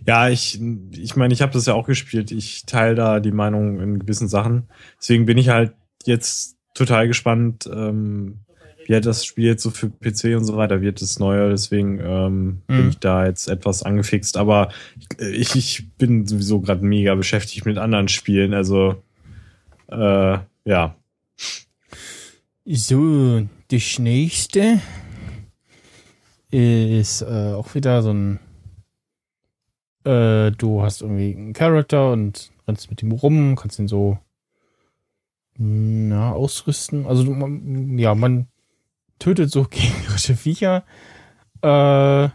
Ja, 0.05 0.29
ich, 0.29 0.61
ich 0.91 1.15
meine, 1.15 1.33
ich 1.33 1.43
habe 1.43 1.53
das 1.53 1.67
ja 1.67 1.75
auch 1.75 1.87
gespielt. 1.87 2.33
Ich 2.33 2.67
teile 2.67 2.97
da 2.97 3.21
die 3.21 3.31
Meinung 3.31 3.79
in 3.81 4.01
gewissen 4.01 4.27
Sachen. 4.27 4.69
Deswegen 4.99 5.27
bin 5.27 5.39
ich 5.39 5.49
halt 5.49 5.75
jetzt 6.05 6.57
total 6.75 7.07
gespannt, 7.07 7.71
ähm, 7.73 8.41
wie 8.87 8.95
halt 8.95 9.07
das 9.07 9.25
Spiel 9.25 9.47
jetzt 9.47 9.63
so 9.63 9.71
für 9.71 9.89
PC 9.91 10.37
und 10.37 10.45
so 10.45 10.57
weiter 10.57 10.81
wird, 10.81 11.01
das 11.03 11.19
Neue. 11.19 11.51
Deswegen 11.51 11.99
ähm, 12.01 12.63
bin 12.67 12.83
Mhm. 12.85 12.89
ich 12.91 12.99
da 12.99 13.27
jetzt 13.27 13.49
etwas 13.49 13.83
angefixt. 13.83 14.37
Aber 14.37 14.71
ich, 15.19 15.55
ich 15.55 15.89
bin 15.97 16.27
sowieso 16.27 16.61
gerade 16.61 16.85
mega 16.85 17.15
beschäftigt 17.15 17.67
mit 17.67 17.79
anderen 17.79 18.09
Spielen. 18.09 18.55
Also, 18.55 19.03
äh, 19.91 20.39
ja. 20.65 20.97
So, 22.65 23.47
das 23.69 23.99
nächste 23.99 24.81
ist 26.51 27.23
äh, 27.23 27.53
auch 27.55 27.75
wieder 27.75 28.03
so 28.03 28.13
ein 28.13 28.39
äh, 30.05 30.51
du 30.53 30.83
hast 30.83 31.01
irgendwie 31.03 31.35
einen 31.35 31.53
Charakter 31.53 32.13
und 32.13 32.51
rennst 32.67 32.91
mit 32.91 33.03
ihm 33.03 33.13
rum, 33.13 33.57
kannst 33.57 33.79
ihn 33.79 33.89
so 33.89 34.19
na, 35.57 36.33
ausrüsten. 36.33 37.07
Also 37.07 37.31
man, 37.33 37.99
ja, 37.99 38.15
man 38.15 38.49
tötet 39.23 39.51
so 39.51 39.65
gegnerische 39.71 40.37
Viecher. 40.37 40.85
Äh, 41.63 42.29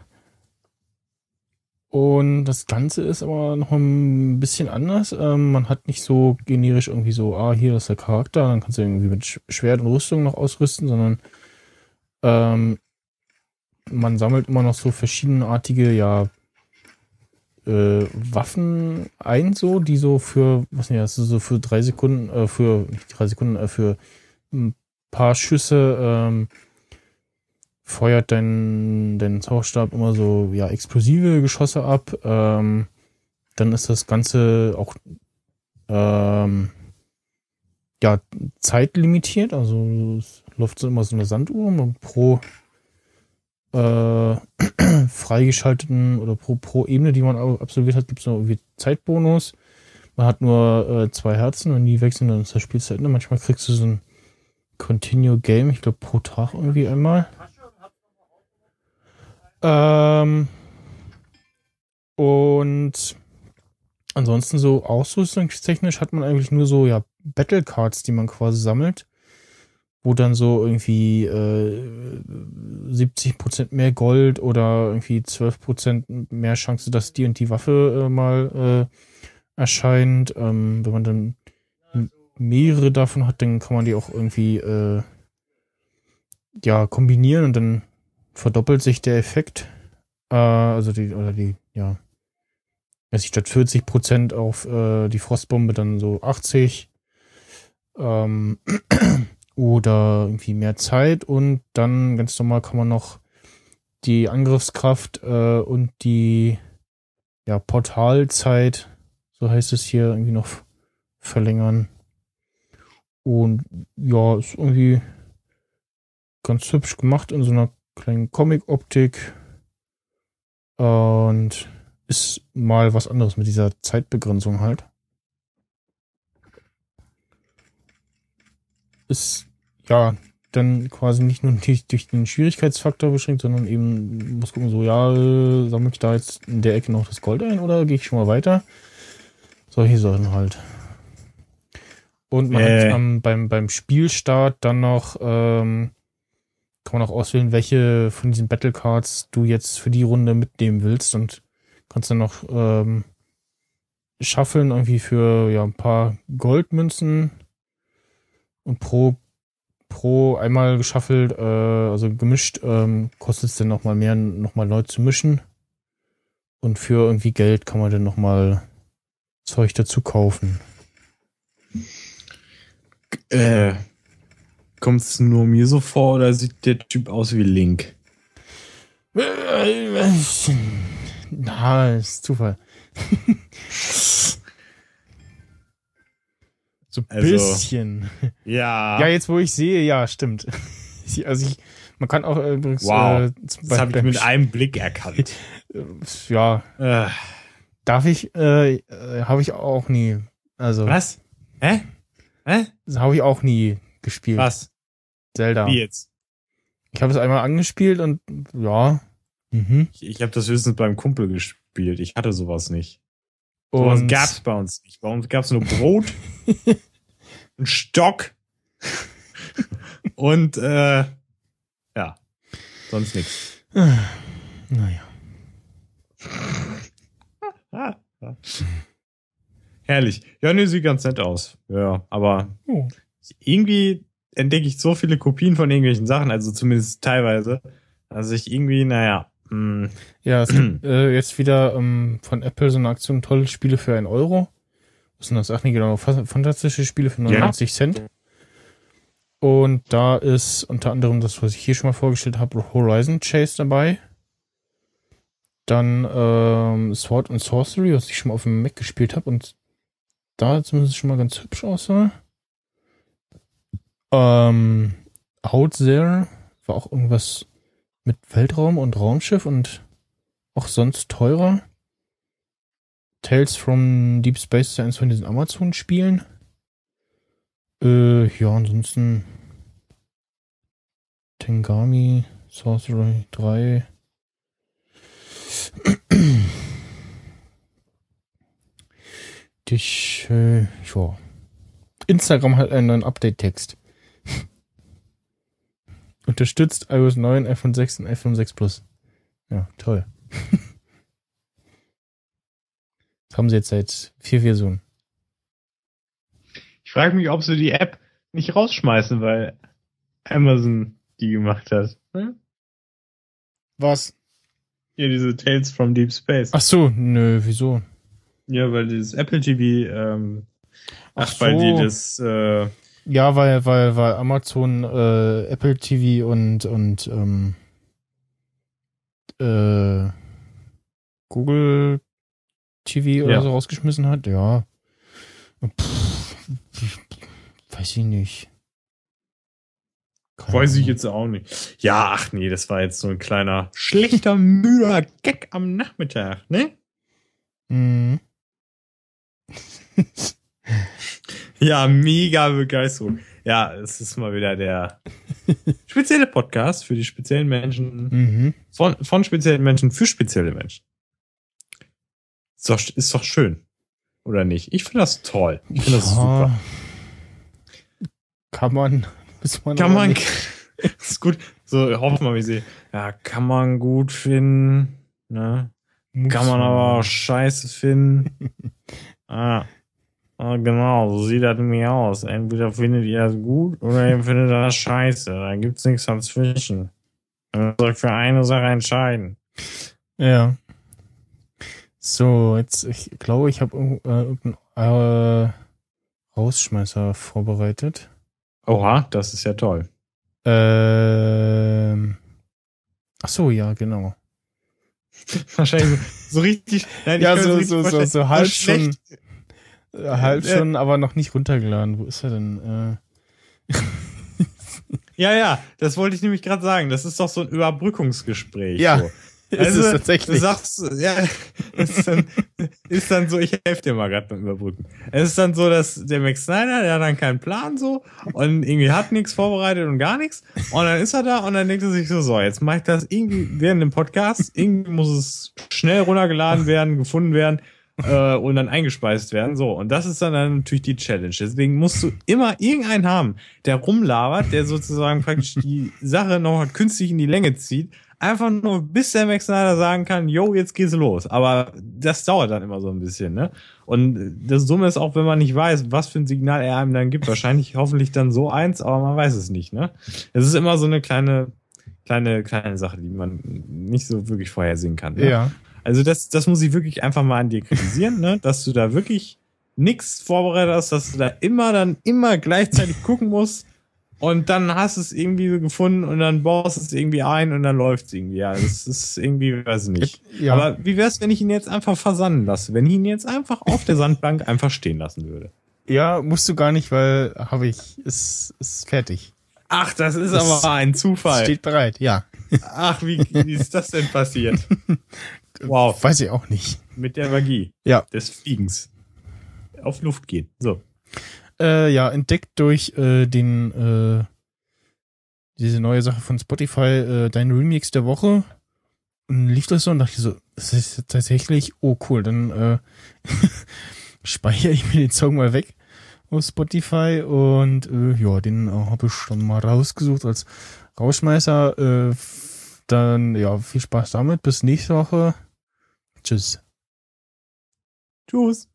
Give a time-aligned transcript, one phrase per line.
[1.89, 5.13] und das Ganze ist aber noch ein bisschen anders.
[5.17, 8.77] Ähm, man hat nicht so generisch irgendwie so, ah, hier ist der Charakter, dann kannst
[8.77, 11.19] du irgendwie mit Sch- Schwert und Rüstung noch ausrüsten, sondern
[12.23, 12.77] ähm,
[13.89, 16.29] man sammelt immer noch so verschiedenartige, ja,
[17.65, 22.47] äh, Waffen ein, so, die so für, was nicht, das so für drei Sekunden, äh,
[22.47, 23.97] für, nicht drei Sekunden, äh, für
[24.53, 24.75] ein
[25.09, 26.47] paar Schüsse, ähm,
[27.87, 32.13] feuert dein, dein Zauberstab immer so, ja, explosive Geschosse ab.
[32.23, 32.87] Ähm,
[33.55, 34.95] dann ist das Ganze auch,
[35.87, 36.69] ähm,
[38.03, 38.19] ja,
[38.59, 42.41] zeitlimitiert, also es läuft so immer so eine Sanduhr und pro
[43.71, 44.35] äh,
[45.07, 49.53] freigeschalteten oder pro, pro Ebene, die man absolviert hat, gibt es noch irgendwie Zeitbonus.
[50.17, 53.07] Man hat nur äh, zwei Herzen, wenn die wechseln, dann ist das Spiel zu Ende.
[53.07, 54.01] Manchmal kriegst du so ein
[54.77, 57.27] Continue Game, ich glaube pro Tag irgendwie einmal.
[59.67, 60.47] Ähm,
[62.15, 63.15] und
[64.13, 69.07] ansonsten so ausrüstungstechnisch hat man eigentlich nur so ja Battle Cards, die man quasi sammelt,
[70.03, 71.83] wo dann so irgendwie äh,
[72.89, 78.87] 70% mehr Gold oder irgendwie 12% mehr Chance, dass die und die Waffe äh, mal
[78.87, 80.33] äh, erscheint.
[80.37, 81.35] Ähm, wenn man dann
[82.37, 85.01] mehrere davon hat, dann kann man die auch irgendwie äh,
[86.63, 87.81] ja kombinieren und dann
[88.37, 89.67] verdoppelt sich der Effekt.
[90.29, 91.97] Äh, also die, oder die, ja.
[93.09, 96.89] Also statt 40% auf äh, die Frostbombe dann so 80.
[97.97, 98.59] Ähm,
[99.55, 103.19] oder irgendwie mehr Zeit und dann ganz normal kann man noch
[104.03, 106.59] die Angriffskraft äh, und die
[107.47, 108.87] ja, Portalzeit,
[109.31, 110.47] so heißt es hier, irgendwie noch
[111.19, 111.87] verlängern.
[113.23, 113.63] Und
[113.95, 115.01] ja, ist irgendwie
[116.43, 119.33] ganz hübsch gemacht in so einer kleinen Comic-Optik.
[120.77, 121.69] Und
[122.07, 124.85] ist mal was anderes mit dieser Zeitbegrenzung halt.
[129.07, 129.47] Ist
[129.89, 130.15] ja
[130.51, 135.11] dann quasi nicht nur durch, durch den Schwierigkeitsfaktor beschränkt, sondern eben muss gucken, so, ja,
[135.69, 138.19] sammle ich da jetzt in der Ecke noch das Gold ein oder gehe ich schon
[138.19, 138.63] mal weiter?
[139.69, 140.57] Solche Sachen halt.
[142.29, 142.85] Und man Äh.
[142.87, 145.91] hat am, beim, beim Spielstart dann noch, ähm,
[146.87, 150.83] kann man auch auswählen, welche von diesen Battle Cards du jetzt für die Runde mitnehmen
[150.83, 151.43] willst und
[151.89, 153.03] kannst dann noch ähm,
[154.21, 157.31] schaffeln irgendwie für ja ein paar Goldmünzen
[158.63, 159.17] und pro
[159.89, 165.01] pro einmal geschaffelt, äh, also gemischt, ähm, kostet es dann nochmal mehr, nochmal neu zu
[165.01, 165.41] mischen.
[166.59, 168.67] Und für irgendwie Geld kann man dann nochmal
[169.43, 170.59] Zeug dazu kaufen.
[173.29, 173.73] Äh,
[174.79, 177.95] Kommt es nur mir so vor oder sieht der Typ aus wie Link?
[181.31, 182.57] Na, ist Zufall.
[186.89, 188.09] so ein Also- bisschen.
[188.45, 188.99] Ja.
[188.99, 190.45] Ja, jetzt wo ich sehe, ja, stimmt.
[191.23, 191.57] Also ich,
[191.99, 193.29] man kann auch übrigens Wow.
[193.29, 195.31] äh, das habe ich mit einem Blick erkannt.
[196.29, 197.07] Ja, äh,
[197.85, 200.17] darf ich, äh, äh, habe ich auch nie.
[200.57, 201.19] Also, was?
[201.61, 201.81] Hä?
[202.45, 202.65] Hä?
[202.95, 203.77] habe ich auch nie
[204.07, 204.37] gespielt.
[204.37, 204.71] Was?
[205.35, 205.67] Zelda.
[205.67, 206.09] Wie jetzt?
[206.91, 208.21] Ich habe es einmal angespielt und
[208.53, 209.01] ja.
[209.51, 209.89] Mhm.
[209.91, 211.99] Ich, ich habe das höchstens beim Kumpel gespielt.
[211.99, 213.01] Ich hatte sowas nicht.
[213.73, 215.01] Sowas Und gab's bei uns nicht.
[215.01, 216.05] Bei uns gab's nur Brot,
[217.57, 218.33] einen Stock
[220.15, 221.03] und äh,
[221.97, 222.15] ja,
[222.89, 223.57] sonst nichts.
[223.73, 225.03] naja.
[227.73, 227.97] Ja.
[229.83, 230.21] Herrlich.
[230.41, 231.57] Ja, nee, sieht ganz nett aus.
[231.67, 232.87] Ja, aber Oh.
[233.39, 234.05] Irgendwie
[234.35, 237.61] entdecke ich so viele Kopien von irgendwelchen Sachen, also zumindest teilweise,
[238.09, 239.89] dass ich irgendwie, naja, Hm,
[240.23, 243.95] Ja, es gibt äh, jetzt wieder ähm, von Apple so eine Aktion, tolle Spiele für
[243.97, 244.49] einen Euro.
[245.17, 245.49] Was sind das?
[245.51, 248.01] Ach nee, genau, fa- fantastische Spiele für 99 Cent.
[249.39, 253.57] Und da ist unter anderem das, was ich hier schon mal vorgestellt habe, Horizon Chase
[253.57, 253.99] dabei.
[255.65, 259.55] Dann ähm, Sword and Sorcery, was ich schon mal auf dem Mac gespielt habe und
[260.37, 262.11] da zumindest schon mal ganz hübsch aussah.
[264.11, 264.93] Ähm,
[265.41, 266.27] Out There
[266.65, 267.45] war auch irgendwas
[268.03, 269.83] mit Weltraum und Raumschiff und
[270.55, 271.61] auch sonst teurer.
[273.21, 276.23] Tales from Deep Space ist eins von diesen Amazon-Spielen.
[277.83, 279.25] Äh, ja, ansonsten
[281.39, 283.85] Tengami, Sorcery 3.
[289.69, 291.17] Dich, äh, ja.
[292.07, 293.77] Instagram hat einen neuen Update-Text.
[296.27, 298.83] Unterstützt iOS 9, iPhone 6 und iPhone 6 Plus.
[299.49, 300.05] Ja, toll.
[303.29, 304.81] Das haben sie jetzt seit vier Versionen.
[306.85, 307.99] Ich frage mich, ob sie die App
[308.31, 309.57] nicht rausschmeißen, weil
[310.23, 311.97] Amazon die gemacht hat.
[312.13, 312.35] Hm?
[313.77, 314.15] Was?
[314.95, 316.51] Ja, diese Tales from Deep Space.
[316.53, 317.81] Ach so, nö, wieso?
[318.47, 320.47] Ja, weil dieses Apple TV, ähm,
[321.13, 321.59] ach, Ach weil so.
[321.59, 322.67] die das, äh,
[323.09, 327.55] Ja, weil, weil, weil Amazon äh, Apple TV und, und ähm,
[329.39, 330.09] äh,
[331.29, 332.01] Google
[332.83, 333.41] TV oder Ja.
[333.41, 334.65] so rausgeschmissen hat, ja.
[335.79, 336.47] Pff,
[337.69, 338.49] weiß ich nicht.
[340.35, 341.81] Keine weiß ich jetzt auch nicht.
[341.81, 346.77] Ja, ach nee, das war jetzt so ein kleiner, schlechter, müder Gag am Nachmittag, ne?
[347.69, 348.19] Mhm.
[351.59, 353.19] Ja, mega Begeisterung.
[353.43, 355.01] Ja, es ist mal wieder der
[355.87, 358.53] spezielle Podcast für die speziellen Menschen, Mhm.
[358.71, 360.83] von, von speziellen Menschen für spezielle Menschen.
[362.57, 363.65] Ist doch, ist doch schön.
[364.25, 364.73] Oder nicht?
[364.73, 365.61] Ich finde das toll.
[365.69, 366.59] Ich finde das super.
[368.51, 369.07] Kann man.
[369.41, 370.15] Muss man Kann man,
[370.99, 371.37] ist gut.
[371.63, 372.63] So, hoffen wir, wie sie,
[372.93, 374.97] ja, kann man gut finden,
[375.29, 375.71] ne?
[376.13, 378.51] Muss Kann man aber auch scheiße finden.
[379.27, 379.65] ah,
[380.37, 382.23] ah, genau, so sieht das nämlich aus.
[382.23, 385.31] Entweder findet ihr das gut oder ihr findet das scheiße.
[385.31, 386.89] Da gibt's nichts dazwischen.
[387.55, 389.37] Ihr müsst euch für eine Sache entscheiden.
[390.17, 390.55] Ja.
[391.99, 395.49] So, jetzt, ich glaube, ich habe äh, irgendeinen äh,
[396.37, 398.09] Rausschmeißer vorbereitet.
[398.65, 399.89] Oha, das ist ja toll.
[400.45, 402.17] Ähm.
[403.23, 404.15] Ach so, ja, genau.
[405.55, 405.99] Wahrscheinlich
[406.29, 406.85] so, richtig.
[407.05, 408.99] Nein, Ja, mir so- so- so- so halb schlecht.
[410.03, 411.99] Halb Äh, schon, aber noch nicht runtergeladen.
[411.99, 412.97] Wo ist er denn?
[413.69, 413.73] Äh,
[415.17, 416.89] Ja, ja, das wollte ich nämlich gerade sagen.
[416.89, 418.79] Das ist doch so ein Überbrückungsgespräch.
[418.79, 419.09] Ja, so.
[419.49, 420.35] ist Also, es tatsächlich.
[420.37, 421.15] Du sagst, ja,
[421.75, 422.27] es ist dann,
[422.87, 424.85] ist dann so, ich helfe dir mal gerade beim Überbrücken.
[425.11, 428.03] Es ist dann so, dass der Max Snyder, der hat dann keinen Plan so
[428.33, 430.43] und irgendwie hat nichts vorbereitet und gar nichts.
[430.71, 432.83] Und dann ist er da und dann denkt er sich so, so, jetzt mache ich
[432.83, 434.51] das irgendwie während dem Podcast.
[434.53, 437.59] Irgendwie muss es schnell runtergeladen werden, gefunden werden
[438.03, 439.55] äh, und dann eingespeist werden.
[439.55, 441.35] So, und das ist dann, dann natürlich die Challenge.
[441.37, 447.11] Deswegen musst du immer irgendeinen haben, der rumlabert, der sozusagen praktisch die Sache noch künstlich
[447.11, 447.91] in die Länge zieht.
[448.19, 451.27] Einfach nur, bis der Max Snyder sagen kann, yo, jetzt geht's los.
[451.27, 453.51] Aber das dauert dann immer so ein bisschen, ne?
[453.85, 456.93] Und das Dumme ist auch, wenn man nicht weiß, was für ein Signal er einem
[456.93, 457.27] dann gibt.
[457.27, 459.91] Wahrscheinlich hoffentlich dann so eins, aber man weiß es nicht, ne?
[460.33, 461.51] Es ist immer so eine kleine,
[462.05, 465.13] kleine, kleine Sache, die man nicht so wirklich vorhersehen kann.
[465.13, 465.29] Ne?
[465.29, 465.51] ja.
[465.87, 468.39] Also das, das muss ich wirklich einfach mal an dir kritisieren, ne?
[468.41, 469.37] dass du da wirklich
[469.77, 473.65] nichts vorbereitet hast, dass du da immer dann immer gleichzeitig gucken musst
[474.19, 477.53] und dann hast du es irgendwie so gefunden und dann baust du es irgendwie ein
[477.53, 478.35] und dann läuft es irgendwie.
[478.35, 480.21] Ja, das ist irgendwie, weiß ich nicht.
[480.41, 480.55] Ja.
[480.55, 482.73] Aber wie wär's, wenn ich ihn jetzt einfach versanden lasse?
[482.73, 485.51] Wenn ich ihn jetzt einfach auf der Sandbank einfach stehen lassen würde?
[485.87, 487.97] ja, musst du gar nicht, weil habe ich.
[487.99, 489.33] Ist, ist fertig.
[489.69, 491.43] Ach, das ist Das aber ein Zufall.
[491.43, 492.25] Steht bereit, ja.
[492.73, 494.59] Ach, wie, wie ist das denn passiert?
[495.61, 496.01] Wow.
[496.03, 496.79] Weiß ich auch nicht.
[496.95, 498.01] Mit der Magie Ja.
[498.13, 498.89] des Fliegens.
[499.83, 500.49] Auf Luft gehen.
[500.59, 500.81] So.
[501.59, 504.23] Äh, ja, entdeckt durch äh, den äh,
[505.59, 506.81] diese neue Sache von Spotify,
[507.25, 508.43] äh, dein Remix der Woche.
[509.27, 512.77] Und lief das so und dachte ich so, das ist tatsächlich, oh cool, dann äh,
[514.23, 515.73] speichere ich mir den Song mal weg
[516.29, 520.45] auf Spotify und äh, ja, den habe ich dann mal rausgesucht als
[520.99, 522.13] Rausschmeißer.
[522.87, 524.41] Dann ja, viel Spaß damit.
[524.41, 525.33] Bis nächste Woche.
[526.27, 526.59] Tschüss.
[528.29, 528.67] Tschüss.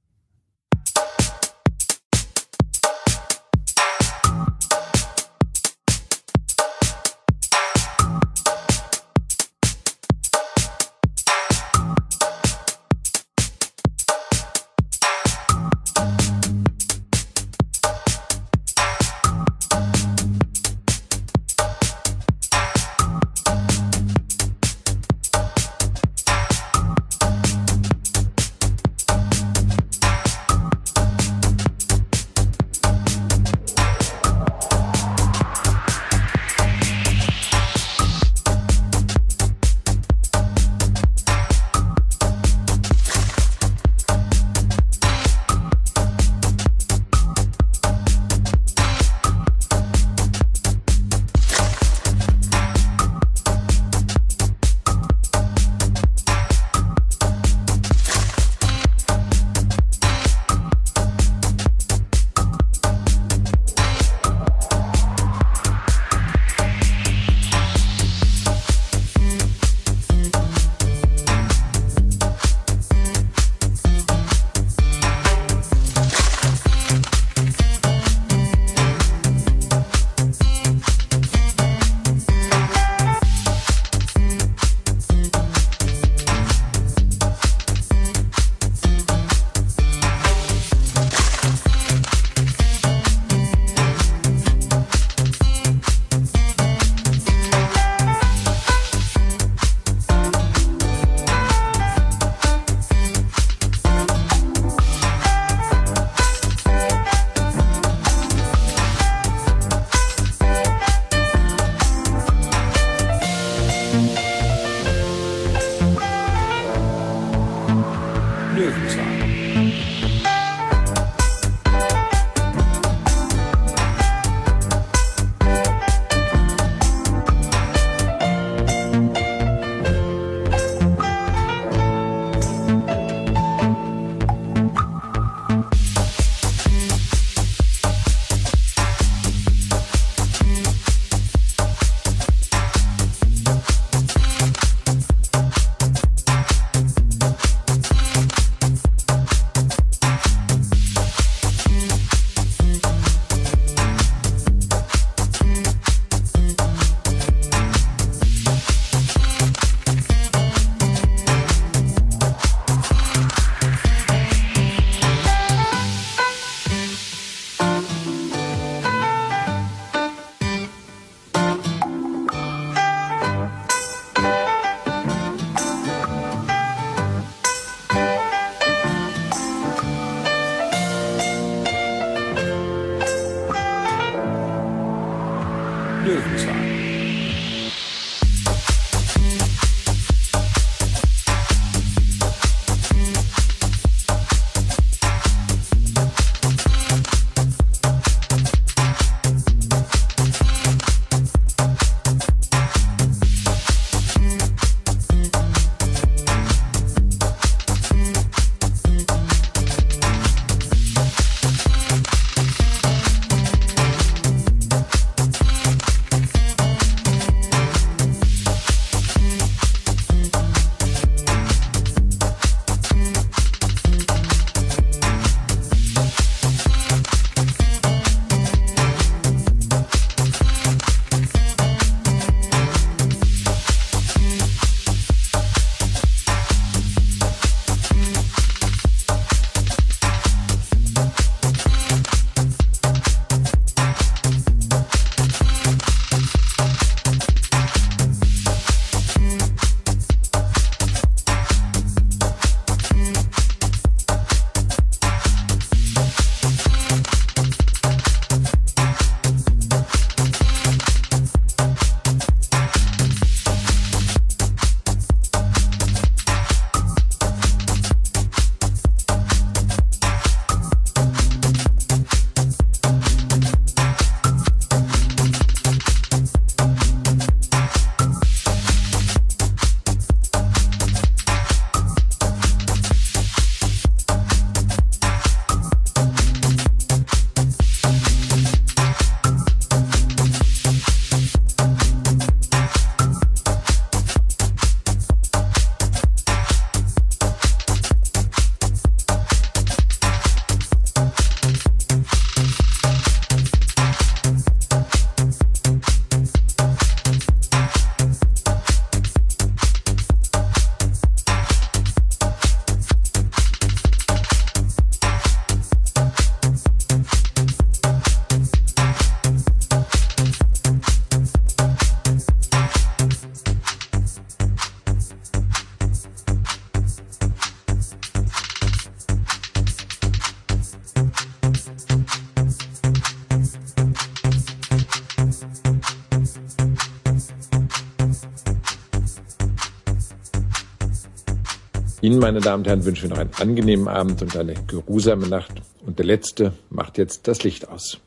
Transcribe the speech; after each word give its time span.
Ihnen, 342.12 342.20
meine 342.20 342.40
Damen 342.40 342.62
und 342.62 342.68
Herren, 342.68 342.84
wünschen 342.84 343.04
wir 343.04 343.10
noch 343.10 343.18
einen 343.18 343.32
angenehmen 343.40 343.88
Abend 343.88 344.20
und 344.20 344.36
eine 344.36 344.52
geruhsame 344.66 345.28
Nacht. 345.28 345.62
Und 345.86 345.98
der 345.98 346.04
Letzte 346.04 346.52
macht 346.68 346.98
jetzt 346.98 347.26
das 347.26 347.42
Licht 347.42 347.70
aus. 347.70 348.01